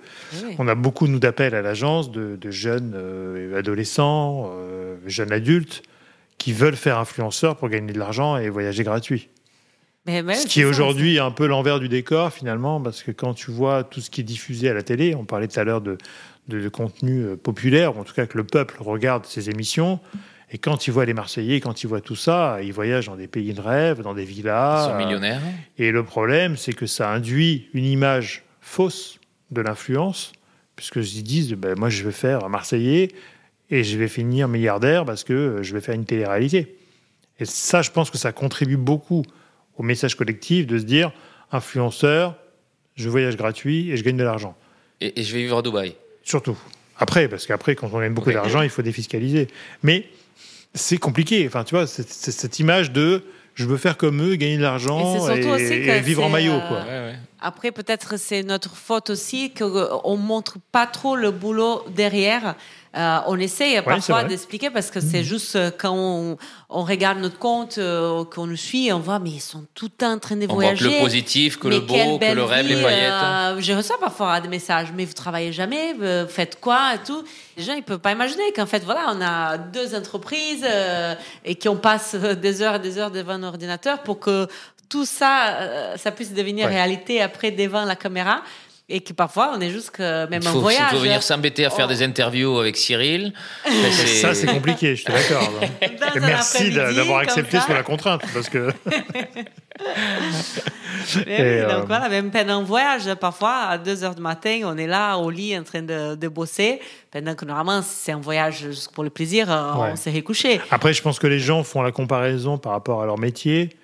on 0.57 0.67
a 0.67 0.73
beaucoup 0.73 1.05
nous 1.07 1.19
d'appels 1.19 1.53
à 1.53 1.61
l'agence 1.61 2.11
de, 2.11 2.39
jeunes 2.49 2.93
euh, 2.95 3.59
adolescents, 3.59 4.51
jeunes 5.05 5.31
adultes 5.31 5.83
qui 6.39 6.53
veulent 6.53 6.75
faire 6.75 6.97
influenceur 6.97 7.55
pour 7.55 7.69
gagner 7.69 7.93
de 7.93 7.99
l'argent 7.99 8.35
et 8.37 8.49
voyager 8.49 8.83
gratuit. 8.83 9.29
ce 10.07 10.47
qui 10.47 10.61
est, 10.61 10.65
aujourd'hui 10.65 11.19
un 11.19 11.29
peu 11.29 11.45
l'envers 11.45 11.79
du 11.79 11.87
décor 11.87 12.33
finalement, 12.33 12.81
parce 12.81 13.03
que 13.03 13.11
quand 13.11 13.35
tu 13.35 13.51
vois 13.51 13.83
tout 13.83 14.01
ce 14.01 14.09
qui 14.09 14.21
est 14.21 14.23
diffusé 14.23 14.69
à 14.69 14.73
la 14.73 14.81
télé, 14.81 15.13
on 15.13 15.23
parlait 15.25 15.47
tout 15.47 15.59
à 15.59 15.63
l'heure 15.63 15.81
de, 15.81 15.99
de, 16.47 16.69
contenu 16.69 17.23
euh, 17.23 17.35
populaire, 17.35 17.97
ou 17.97 18.01
en 18.01 18.03
tout 18.03 18.13
cas 18.13 18.25
que 18.25 18.37
le 18.37 18.43
peuple 18.43 18.77
regarde 18.79 19.25
ces 19.25 19.49
émissions. 19.49 19.99
Et 20.51 20.57
quand 20.57 20.87
il 20.87 20.91
voit 20.91 21.05
les 21.05 21.13
Marseillais, 21.13 21.59
quand 21.59 21.83
il 21.83 21.87
voit 21.87 21.99
tout 21.99 22.15
ça, 22.15 22.59
ils 22.63 22.71
voyagent 22.71 23.07
dans 23.07 23.17
des 23.17 23.27
pays 23.27 23.53
de 23.53 23.59
rêve, 23.59 24.01
dans 24.01 24.13
des 24.13 24.23
villas. 24.23 24.85
Ils 24.85 24.91
sont 24.91 24.97
millionnaires. 24.97 25.41
Et 25.77 25.91
le 25.91 26.03
problème, 26.03 26.55
c'est 26.55 26.73
que 26.73 26.85
ça 26.85 27.11
induit 27.11 27.67
une 27.73 27.83
image 27.83 28.45
fausse 28.61 29.19
de 29.51 29.61
l'influence, 29.61 30.31
puisque 30.75 30.97
ils 30.97 31.23
disent 31.23 31.53
ben, 31.53 31.77
moi, 31.77 31.89
je 31.89 32.03
vais 32.03 32.11
faire 32.11 32.45
un 32.45 32.49
Marseillais 32.49 33.09
et 33.69 33.83
je 33.83 33.97
vais 33.97 34.07
finir 34.07 34.47
milliardaire 34.47 35.03
parce 35.03 35.25
que 35.25 35.59
je 35.61 35.73
vais 35.73 35.81
faire 35.81 35.95
une 35.95 36.05
télé-réalité. 36.05 36.77
Et 37.39 37.45
ça, 37.45 37.81
je 37.81 37.91
pense 37.91 38.09
que 38.09 38.17
ça 38.17 38.31
contribue 38.31 38.77
beaucoup 38.77 39.23
au 39.77 39.83
message 39.83 40.15
collectif 40.15 40.65
de 40.65 40.79
se 40.79 40.85
dire 40.85 41.11
influenceur, 41.51 42.35
je 42.95 43.09
voyage 43.09 43.35
gratuit 43.35 43.91
et 43.91 43.97
je 43.97 44.03
gagne 44.03 44.17
de 44.17 44.23
l'argent. 44.23 44.55
Et, 45.01 45.19
et 45.19 45.23
je 45.23 45.33
vais 45.33 45.41
vivre 45.41 45.57
à 45.57 45.61
Dubaï. 45.61 45.95
Surtout. 46.27 46.57
Après, 46.97 47.29
parce 47.29 47.47
qu'après, 47.47 47.75
quand 47.75 47.89
on 47.93 48.01
gagne 48.01 48.13
beaucoup 48.13 48.33
d'argent, 48.33 48.61
il 48.61 48.69
faut 48.69 48.81
défiscaliser. 48.81 49.47
Mais 49.81 50.03
c'est 50.73 50.97
compliqué. 50.97 51.47
Enfin, 51.47 51.63
tu 51.63 51.73
vois, 51.73 51.87
c'est 51.87 52.05
cette 52.11 52.59
image 52.59 52.91
de 52.91 53.23
je 53.55 53.65
veux 53.65 53.77
faire 53.77 53.95
comme 53.95 54.21
eux, 54.21 54.35
gagner 54.35 54.57
de 54.57 54.61
l'argent 54.61 55.29
et, 55.29 56.01
vivre 56.01 56.25
en 56.25 56.29
maillot. 56.29 56.59
Quoi. 56.67 56.83
Euh, 56.85 57.13
après, 57.39 57.71
peut-être 57.71 58.17
c'est 58.17 58.43
notre 58.43 58.75
faute 58.75 59.11
aussi 59.11 59.53
qu'on 59.53 60.17
ne 60.17 60.21
montre 60.21 60.57
pas 60.71 60.87
trop 60.87 61.15
le 61.15 61.31
boulot 61.31 61.83
derrière. 61.95 62.55
Euh, 62.95 63.19
on 63.27 63.37
essaye 63.37 63.79
parfois 63.83 64.23
d'expliquer 64.23 64.71
parce 64.71 64.89
que 64.89 64.99
c'est 64.99 65.21
mm. 65.21 65.25
juste 65.25 65.55
euh, 65.55 65.69
quand 65.77 65.93
on, 66.69 66.83
regarde 66.83 67.19
notre 67.19 67.37
compte, 67.37 67.77
euh, 67.77 68.23
qu'on 68.25 68.47
nous 68.47 68.55
suit, 68.55 68.91
on 68.91 68.99
voit, 68.99 69.19
mais 69.19 69.29
ils 69.31 69.39
sont 69.39 69.65
tout 69.75 69.85
le 69.85 69.91
temps 69.91 70.13
en 70.13 70.19
train 70.19 70.35
de 70.35 70.47
voyager. 70.47 70.85
On 70.85 70.89
voit 70.89 70.97
que 70.97 71.01
le 71.01 71.03
positif, 71.03 71.59
que 71.59 71.67
le 71.67 71.79
beau, 71.81 72.17
que 72.17 72.33
le 72.33 72.43
rêve, 72.43 72.65
les 72.65 72.81
paillettes. 72.81 73.61
je 73.63 73.73
reçois 73.73 73.99
parfois 73.99 74.39
des 74.39 74.47
messages, 74.47 74.91
mais 74.95 75.05
vous 75.05 75.13
travaillez 75.13 75.53
jamais, 75.53 75.93
vous 75.93 76.27
faites 76.27 76.59
quoi 76.59 76.95
et 76.95 77.05
tout. 77.05 77.23
Les 77.55 77.63
gens, 77.63 77.73
ils 77.73 77.83
peuvent 77.83 77.99
pas 77.99 78.13
imaginer 78.13 78.51
qu'en 78.55 78.65
fait, 78.65 78.83
voilà, 78.83 79.13
on 79.15 79.21
a 79.21 79.57
deux 79.59 79.93
entreprises 79.93 80.65
et 81.45 81.55
qu'on 81.55 81.75
passe 81.75 82.15
des 82.15 82.61
heures 82.63 82.75
et 82.75 82.79
des 82.79 82.97
heures 82.97 83.11
devant 83.11 83.33
un 83.33 83.43
ordinateur 83.43 84.01
pour 84.01 84.19
que 84.19 84.47
tout 84.89 85.05
ça, 85.05 85.95
ça 85.97 86.11
puisse 86.11 86.33
devenir 86.33 86.67
réalité 86.67 87.21
après 87.21 87.51
devant 87.51 87.85
la 87.85 87.95
caméra 87.95 88.41
et 88.89 89.01
que 89.01 89.11
parfois 89.11 89.51
on 89.53 89.59
est 89.59 89.69
juste 89.69 89.91
que 89.91 90.29
même 90.29 90.41
faut, 90.41 90.57
en 90.57 90.61
voyage. 90.61 90.87
Il 90.91 90.95
faut 90.95 91.03
venir 91.03 91.21
s'embêter 91.21 91.65
à 91.65 91.69
faire 91.69 91.87
oh. 91.89 91.93
des 91.93 92.03
interviews 92.03 92.57
avec 92.57 92.77
Cyril. 92.77 93.33
ça 94.21 94.33
c'est 94.33 94.47
compliqué, 94.47 94.95
je 94.95 95.01
suis 95.01 95.11
d'accord. 95.11 95.51
Merci 96.21 96.71
d'avoir 96.71 97.19
accepté 97.19 97.59
sous 97.59 97.73
la 97.73 97.83
contrainte 97.83 98.21
parce 98.33 98.47
que. 98.49 98.69
et, 101.27 101.61
donc 101.61 101.71
euh, 101.71 101.83
voilà, 101.85 102.09
même 102.09 102.31
pendant 102.31 102.61
un 102.61 102.63
voyage, 102.63 103.13
parfois 103.15 103.65
à 103.69 103.77
2 103.77 104.05
heures 104.05 104.15
du 104.15 104.21
matin, 104.21 104.61
on 104.63 104.77
est 104.77 104.87
là 104.87 105.17
au 105.17 105.29
lit 105.29 105.57
en 105.57 105.63
train 105.63 105.81
de, 105.81 106.15
de 106.15 106.27
bosser, 106.29 106.79
pendant 107.11 107.35
que 107.35 107.43
normalement 107.43 107.81
c'est 107.81 108.13
un 108.13 108.21
voyage 108.21 108.59
juste 108.59 108.93
pour 108.93 109.03
le 109.03 109.09
plaisir, 109.09 109.51
euh, 109.51 109.73
on 109.75 109.97
s'est 109.97 110.11
recouché. 110.11 110.61
Après, 110.71 110.93
je 110.93 111.01
pense 111.01 111.19
que 111.19 111.27
les 111.27 111.39
gens 111.39 111.61
font 111.63 111.81
la 111.81 111.91
comparaison 111.91 112.57
par 112.57 112.71
rapport 112.71 113.01
à 113.01 113.05
leur 113.05 113.19
métier, 113.19 113.75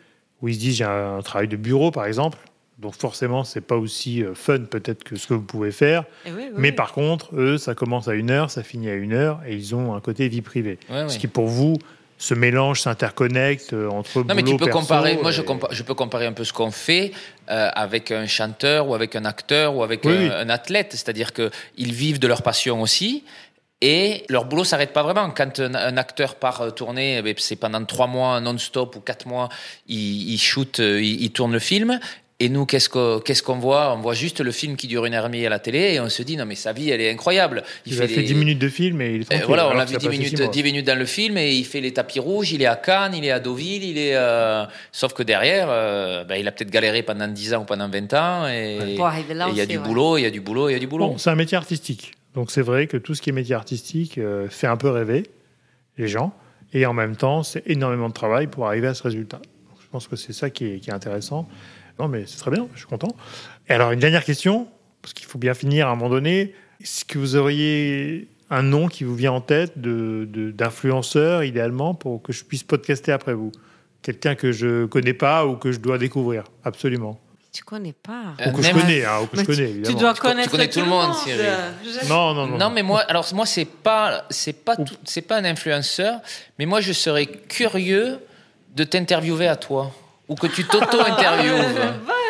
où 0.43 0.47
ils 0.49 0.53
se 0.53 0.59
disent 0.59 0.75
j'ai 0.75 0.83
un 0.83 1.21
travail 1.23 1.47
de 1.47 1.55
bureau 1.57 1.89
par 1.89 2.05
exemple 2.05 2.37
donc 2.79 2.95
forcément, 2.95 3.43
c'est 3.45 3.61
pas 3.61 3.77
aussi 3.77 4.23
euh, 4.23 4.33
fun 4.35 4.59
peut-être 4.69 5.03
que 5.05 5.15
ce 5.15 5.27
que 5.27 5.33
vous 5.35 5.43
pouvez 5.43 5.71
faire. 5.71 6.03
Eh 6.25 6.29
Mais 6.57 6.71
par 6.73 6.91
contre, 6.91 7.29
eux, 7.33 7.57
ça 7.57 7.75
commence 7.75 8.07
à 8.09 8.13
une 8.13 8.29
heure, 8.29 8.51
ça 8.51 8.61
finit 8.61 8.89
à 8.89 8.95
une 8.95 9.13
heure, 9.13 9.39
et 9.47 9.53
ils 9.55 9.73
ont 9.73 9.93
un 9.95 10.01
côté 10.01 10.27
vie 10.27 10.41
privée. 10.41 10.77
Ce 11.07 11.17
qui 11.17 11.27
pour 11.27 11.47
vous 11.47 11.77
se 12.17 12.33
mélangent, 12.33 12.81
s'interconnectent 12.81 13.73
euh, 13.73 13.89
entre 13.89 14.19
Non, 14.23 14.33
mais 14.35 14.37
tu 14.37 14.45
boulot, 14.45 14.57
peux 14.57 14.65
perso 14.65 14.79
comparer. 14.79 15.17
Moi, 15.21 15.31
je, 15.31 15.41
et- 15.41 15.45
compa- 15.45 15.67
je 15.71 15.83
peux 15.83 15.93
comparer 15.93 16.25
un 16.25 16.33
peu 16.33 16.43
ce 16.43 16.51
qu'on 16.53 16.71
fait 16.71 17.11
euh, 17.49 17.69
avec 17.73 18.11
un 18.11 18.27
chanteur 18.27 18.87
ou 18.89 18.95
avec 18.95 19.15
un 19.15 19.25
acteur 19.25 19.75
ou 19.75 19.83
avec 19.83 20.03
Oui, 20.03 20.13
un, 20.13 20.19
oui. 20.19 20.29
un 20.33 20.49
athlète. 20.49 20.87
C'est-à-dire 20.91 21.31
que 21.33 21.51
ils 21.77 21.93
vivent 21.93 22.19
de 22.19 22.27
leur 22.27 22.41
passion 22.41 22.81
aussi. 22.81 23.23
Et 23.85 24.23
leur 24.29 24.45
boulot 24.45 24.63
s'arrête 24.63 24.93
pas 24.93 25.03
vraiment. 25.03 25.29
Quand 25.31 25.59
un, 25.59 25.75
un 25.75 25.97
acteur 25.97 26.35
part 26.35 26.61
euh, 26.61 26.69
tourner, 26.69 27.17
eh 27.17 27.21
ben, 27.21 27.33
c'est 27.37 27.57
pendant 27.57 27.83
trois 27.83 28.07
mois 28.07 28.39
non-stop 28.39 28.95
ou 28.95 29.01
quatre 29.01 29.27
mois, 29.27 29.49
il, 29.89 30.31
il 30.31 30.37
shoot, 30.37 30.79
euh, 30.79 31.01
il, 31.01 31.21
il 31.21 31.31
tourne 31.31 31.51
le 31.51 31.59
film. 31.59 31.99
Et 32.39 32.47
nous, 32.49 32.65
qu'est-ce 32.65 32.89
qu'on 32.89 33.59
voit? 33.59 33.93
On 33.93 34.01
voit 34.01 34.13
juste 34.13 34.39
le 34.39 34.51
film 34.51 34.77
qui 34.77 34.87
dure 34.87 35.05
une 35.05 35.13
heure 35.13 35.25
et 35.25 35.29
demie 35.29 35.45
à 35.45 35.49
la 35.49 35.59
télé 35.59 35.93
et 35.93 35.99
on 35.99 36.09
se 36.09 36.23
dit 36.23 36.35
non 36.35 36.45
mais 36.45 36.55
sa 36.55 36.73
vie 36.73 36.89
elle 36.89 36.99
est 36.99 37.09
incroyable. 37.11 37.63
Il, 37.85 38.01
a 38.01 38.07
fait 38.07 38.23
10 38.23 38.33
minutes 38.35 38.59
de 38.59 38.69
film 38.69 39.01
et 39.01 39.11
il 39.15 39.21
est 39.21 39.23
euh, 39.23 39.25
tranquille. 39.25 39.45
voilà, 39.47 39.69
on 39.69 39.73
l'a 39.73 39.85
vu 39.85 39.93
ça 39.93 39.99
10 39.99 40.05
passe 40.07 40.17
minutes, 40.17 40.37
six 40.37 40.43
mois. 40.43 40.51
10 40.51 40.63
minutes 40.63 40.87
dans 40.87 40.97
le 40.97 41.05
film 41.05 41.37
et 41.37 41.53
il 41.53 41.63
fait 41.65 41.79
les 41.79 41.93
tapis 41.93 42.19
rouges, 42.19 42.51
il 42.51 42.61
est 42.61 42.65
à 42.65 42.75
Cannes, 42.75 43.13
il 43.15 43.23
est 43.23 43.31
à 43.31 43.39
Deauville, 43.39 43.83
il 43.83 43.97
est. 43.97 44.15
euh, 44.15 44.65
Sauf 44.91 45.13
que 45.13 45.23
derrière, 45.23 45.67
euh, 45.69 46.23
ben, 46.25 46.35
il 46.35 46.47
a 46.47 46.51
peut-être 46.51 46.71
galéré 46.71 47.03
pendant 47.03 47.27
10 47.27 47.53
ans 47.53 47.61
ou 47.61 47.65
pendant 47.65 47.87
20 47.87 48.13
ans 48.13 48.47
et 48.49 48.77
il 48.81 49.57
y 49.57 49.61
a 49.61 49.65
du 49.65 49.77
ouais. 49.77 49.83
boulot, 49.83 50.17
il 50.17 50.23
y 50.23 50.25
a 50.25 50.31
du 50.31 50.41
boulot, 50.41 50.69
il 50.69 50.73
y 50.73 50.75
a 50.75 50.79
du 50.79 50.87
boulot. 50.87 51.09
Bon, 51.09 51.17
c'est 51.17 51.29
un 51.29 51.35
métier 51.35 51.57
artistique. 51.57 52.13
Donc 52.33 52.51
c'est 52.51 52.61
vrai 52.61 52.87
que 52.87 52.97
tout 52.97 53.15
ce 53.15 53.21
qui 53.21 53.29
est 53.29 53.33
métier 53.33 53.55
artistique 53.55 54.17
euh, 54.17 54.49
fait 54.49 54.67
un 54.67 54.77
peu 54.77 54.89
rêver 54.89 55.23
les 55.97 56.07
gens. 56.07 56.33
Et 56.73 56.85
en 56.85 56.93
même 56.93 57.15
temps, 57.15 57.43
c'est 57.43 57.63
énormément 57.67 58.07
de 58.09 58.13
travail 58.13 58.47
pour 58.47 58.65
arriver 58.67 58.87
à 58.87 58.93
ce 58.93 59.03
résultat. 59.03 59.41
Je 59.79 59.87
pense 59.91 60.07
que 60.07 60.15
c'est 60.15 60.33
ça 60.33 60.49
qui 60.49 60.65
est, 60.65 60.89
intéressant. 60.89 61.47
Non, 61.99 62.07
mais 62.07 62.23
c'est 62.25 62.37
très 62.37 62.49
bien, 62.49 62.67
je 62.73 62.79
suis 62.79 62.87
content. 62.87 63.15
Et 63.69 63.73
alors, 63.73 63.91
une 63.91 63.99
dernière 63.99 64.23
question, 64.23 64.67
parce 65.03 65.13
qu'il 65.13 65.27
faut 65.27 65.37
bien 65.37 65.53
finir 65.53 65.87
à 65.87 65.91
un 65.91 65.95
moment 65.95 66.09
donné. 66.09 66.55
Est-ce 66.81 67.05
que 67.05 67.19
vous 67.19 67.35
auriez 67.35 68.27
un 68.49 68.63
nom 68.63 68.87
qui 68.87 69.03
vous 69.03 69.15
vient 69.15 69.33
en 69.33 69.41
tête 69.41 69.79
de- 69.79 70.27
de- 70.27 70.49
d'influenceur, 70.49 71.43
idéalement, 71.43 71.93
pour 71.93 72.23
que 72.23 72.33
je 72.33 72.43
puisse 72.43 72.63
podcaster 72.63 73.11
après 73.11 73.35
vous? 73.35 73.51
Quelqu'un 74.01 74.33
que 74.33 74.51
je 74.51 74.85
connais 74.85 75.13
pas 75.13 75.45
ou 75.45 75.55
que 75.55 75.71
je 75.71 75.79
dois 75.79 75.99
découvrir, 75.99 76.43
absolument. 76.63 77.21
Tu 77.53 77.63
connais 77.63 77.93
pas. 77.93 78.33
Euh, 78.41 78.49
ou 78.49 78.53
que 78.57 78.63
je 78.63 78.71
connais, 78.71 79.05
hein, 79.05 79.19
ou 79.21 79.27
que 79.27 79.35
je 79.37 79.41
Mais 79.41 79.45
connais, 79.45 79.71
Tu 79.85 79.93
dois 79.93 80.13
Tu 80.15 80.21
co- 80.21 80.27
tu 80.27 80.33
connaître 80.33 80.49
connais 80.51 80.67
tout 80.69 80.79
le 80.79 80.87
monde, 80.87 81.13
Cyril. 81.13 81.45
Je- 81.83 82.07
Non, 82.09 82.33
non, 82.33 82.47
non. 82.47 82.57
Non, 82.57 82.69
mais 82.71 82.81
moi, 82.81 83.01
alors 83.07 83.27
moi, 83.33 83.45
c'est 83.45 83.65
pas, 83.65 84.25
c'est 84.31 84.53
pas, 84.65 84.75
tout- 84.75 84.97
c'est 85.05 85.21
pas 85.21 85.37
un 85.37 85.45
influenceur, 85.45 86.19
mais 86.57 86.65
moi, 86.65 86.81
je 86.81 86.91
serais 86.93 87.27
curieux 87.27 88.17
de 88.75 88.83
t'interviewer 88.83 89.47
à 89.47 89.55
toi 89.55 89.91
ou 90.27 90.33
que 90.33 90.47
tu 90.47 90.63
t'auto-interviewes 90.67 91.61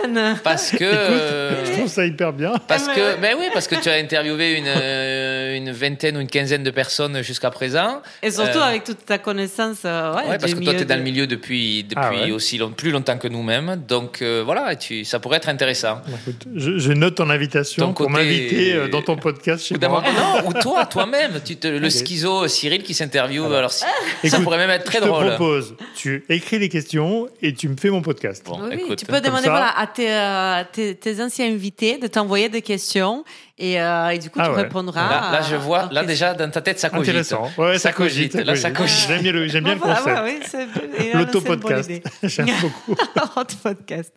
Bonne. 0.03 0.35
parce 0.43 0.71
que. 0.71 0.83
euh, 0.83 1.65
Je 1.67 1.71
trouve 1.71 1.87
ça 1.87 2.05
hyper 2.05 2.33
bien. 2.33 2.55
Parce 2.67 2.89
que, 2.89 3.15
ben 3.21 3.37
oui, 3.39 3.45
parce 3.53 3.67
que 3.69 3.75
tu 3.75 3.87
as 3.89 3.93
interviewé 3.93 4.57
une, 4.57 4.65
euh, 4.67 5.22
une 5.53 5.71
vingtaine 5.71 6.17
ou 6.17 6.19
une 6.19 6.27
quinzaine 6.27 6.63
de 6.63 6.71
personnes 6.71 7.21
jusqu'à 7.21 7.49
présent. 7.51 8.01
Et 8.21 8.31
surtout 8.31 8.57
Euh, 8.59 8.61
avec 8.63 8.83
toute 8.83 9.05
ta 9.05 9.17
connaissance. 9.17 9.77
euh, 9.85 10.13
ouais, 10.15 10.29
Ouais, 10.29 10.37
parce 10.37 10.53
que 10.53 10.59
toi, 10.63 10.73
tu 10.73 10.81
es 10.81 10.85
dans 10.85 10.97
le 10.97 11.03
milieu 11.03 11.27
depuis, 11.27 11.83
depuis 11.83 11.95
Ah 11.97 12.11
ouais. 12.11 12.31
aussi 12.31 12.57
long- 12.57 12.71
plus 12.71 12.91
longtemps 12.91 13.17
que 13.17 13.27
nous-mêmes. 13.27 13.81
Donc 13.87 14.21
euh, 14.21 14.41
voilà, 14.45 14.75
tu, 14.75 15.05
ça 15.05 15.19
pourrait 15.19 15.37
être 15.37 15.49
intéressant. 15.49 16.01
Écoute, 16.07 16.45
je, 16.55 16.77
je 16.79 16.91
note 16.93 17.15
ton 17.15 17.29
invitation 17.29 17.87
Ton 17.87 17.93
pour 17.93 18.07
côté- 18.07 18.17
m'inviter 18.19 18.73
euh, 18.73 18.87
dans 18.87 19.01
ton 19.01 19.15
podcast 19.15 19.65
chez 19.65 19.75
Ou 19.75 19.89
moi. 19.89 20.03
non, 20.03 20.47
ou 20.49 20.53
toi, 20.61 20.85
toi-même, 20.85 21.39
tu 21.45 21.55
te, 21.57 21.67
le 21.67 21.89
schizo 21.89 22.47
Cyril 22.47 22.83
qui 22.83 22.93
s'interviewe. 22.93 23.53
Alors, 23.53 23.71
si- 23.71 23.85
ça 24.29 24.39
pourrait 24.39 24.57
même 24.57 24.69
être 24.69 24.85
très 24.85 24.99
je 24.99 25.03
te 25.03 25.07
drôle. 25.09 25.27
propose, 25.27 25.75
tu 25.95 26.23
écris 26.29 26.59
les 26.59 26.69
questions 26.69 27.27
et 27.41 27.53
tu 27.53 27.67
me 27.69 27.75
fais 27.77 27.89
mon 27.89 28.01
podcast. 28.01 28.43
Bon, 28.45 28.59
Oui, 28.61 28.69
oui, 28.71 28.81
écoute, 28.83 28.99
tu 28.99 29.05
peux 29.05 29.21
demander 29.21 29.43
ça- 29.45 29.49
voilà, 29.51 29.77
à 29.77 29.87
tes, 29.87 30.11
euh, 30.11 30.63
tes, 30.71 30.95
tes 30.95 31.21
anciens 31.21 31.47
invités 31.47 31.97
de 31.97 32.07
t'envoyer 32.07 32.49
des 32.49 32.61
questions 32.61 33.23
et, 33.57 33.79
euh, 33.81 34.09
et 34.09 34.17
du 34.19 34.29
coup 34.29 34.39
Ah 34.41 34.45
tu 34.47 34.51
ouais. 34.55 34.61
répondras. 34.63 35.09
Là, 35.09 35.31
là, 35.31 35.41
je 35.47 35.55
vois, 35.55 35.87
là 35.91 36.03
déjà 36.03 36.33
dans 36.33 36.49
ta 36.49 36.61
tête, 36.61 36.79
ça 36.79 36.89
cogite. 36.89 37.09
Intéressant. 37.09 37.49
Ouais, 37.57 37.73
ça, 37.73 37.79
Ça 37.89 37.93
cogite. 37.93 38.31
cogite, 38.31 38.47
là, 38.47 38.55
ça 38.55 38.71
cogite. 38.71 39.07
J'aime 39.07 39.21
bien 39.21 39.31
le, 39.31 39.47
j'aime 39.47 39.63
bien 39.63 39.73
le 39.75 39.79
Voilà, 39.79 39.95
concept. 40.41 40.69
ouais, 40.75 41.11
L'auto-podcast. 41.13 41.91
J'aime 42.23 42.47
beaucoup. 42.61 42.95
Auto-podcast. 43.39 44.13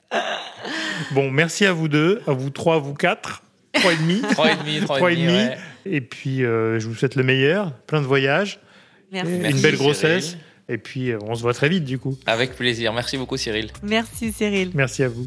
Bon, 1.12 1.30
merci 1.30 1.66
à 1.66 1.72
vous 1.72 1.88
deux, 1.88 2.22
à 2.26 2.32
vous 2.32 2.50
trois, 2.50 2.76
à 2.76 2.78
vous 2.78 2.94
quatre, 2.94 3.42
trois 3.74 3.92
et 3.92 3.96
demi. 3.96 4.20
Trois 4.32 4.52
et 4.52 4.56
demi, 4.56 4.80
trois, 4.80 4.96
Trois 4.96 5.10
et 5.10 5.14
et 5.14 5.16
demi. 5.16 5.26
demi. 5.26 5.38
ouais. 5.38 5.56
Et 5.84 6.00
puis, 6.00 6.42
euh, 6.44 6.80
je 6.80 6.88
vous 6.88 6.94
souhaite 6.94 7.14
le 7.14 7.22
meilleur, 7.22 7.72
plein 7.86 8.00
de 8.00 8.06
voyages, 8.06 8.58
Merci. 9.12 9.32
une 9.32 9.42
Merci, 9.42 9.62
belle 9.62 9.76
grossesse. 9.76 10.24
Cyril. 10.30 10.40
Et 10.68 10.78
puis, 10.78 11.10
euh, 11.12 11.18
on 11.22 11.34
se 11.36 11.42
voit 11.42 11.54
très 11.54 11.68
vite, 11.68 11.84
du 11.84 11.98
coup. 11.98 12.16
Avec 12.26 12.56
plaisir. 12.56 12.92
Merci 12.92 13.16
beaucoup, 13.18 13.36
Cyril. 13.36 13.70
Merci 13.84 14.32
Cyril. 14.32 14.70
Merci 14.74 15.04
à 15.04 15.08
vous. 15.08 15.26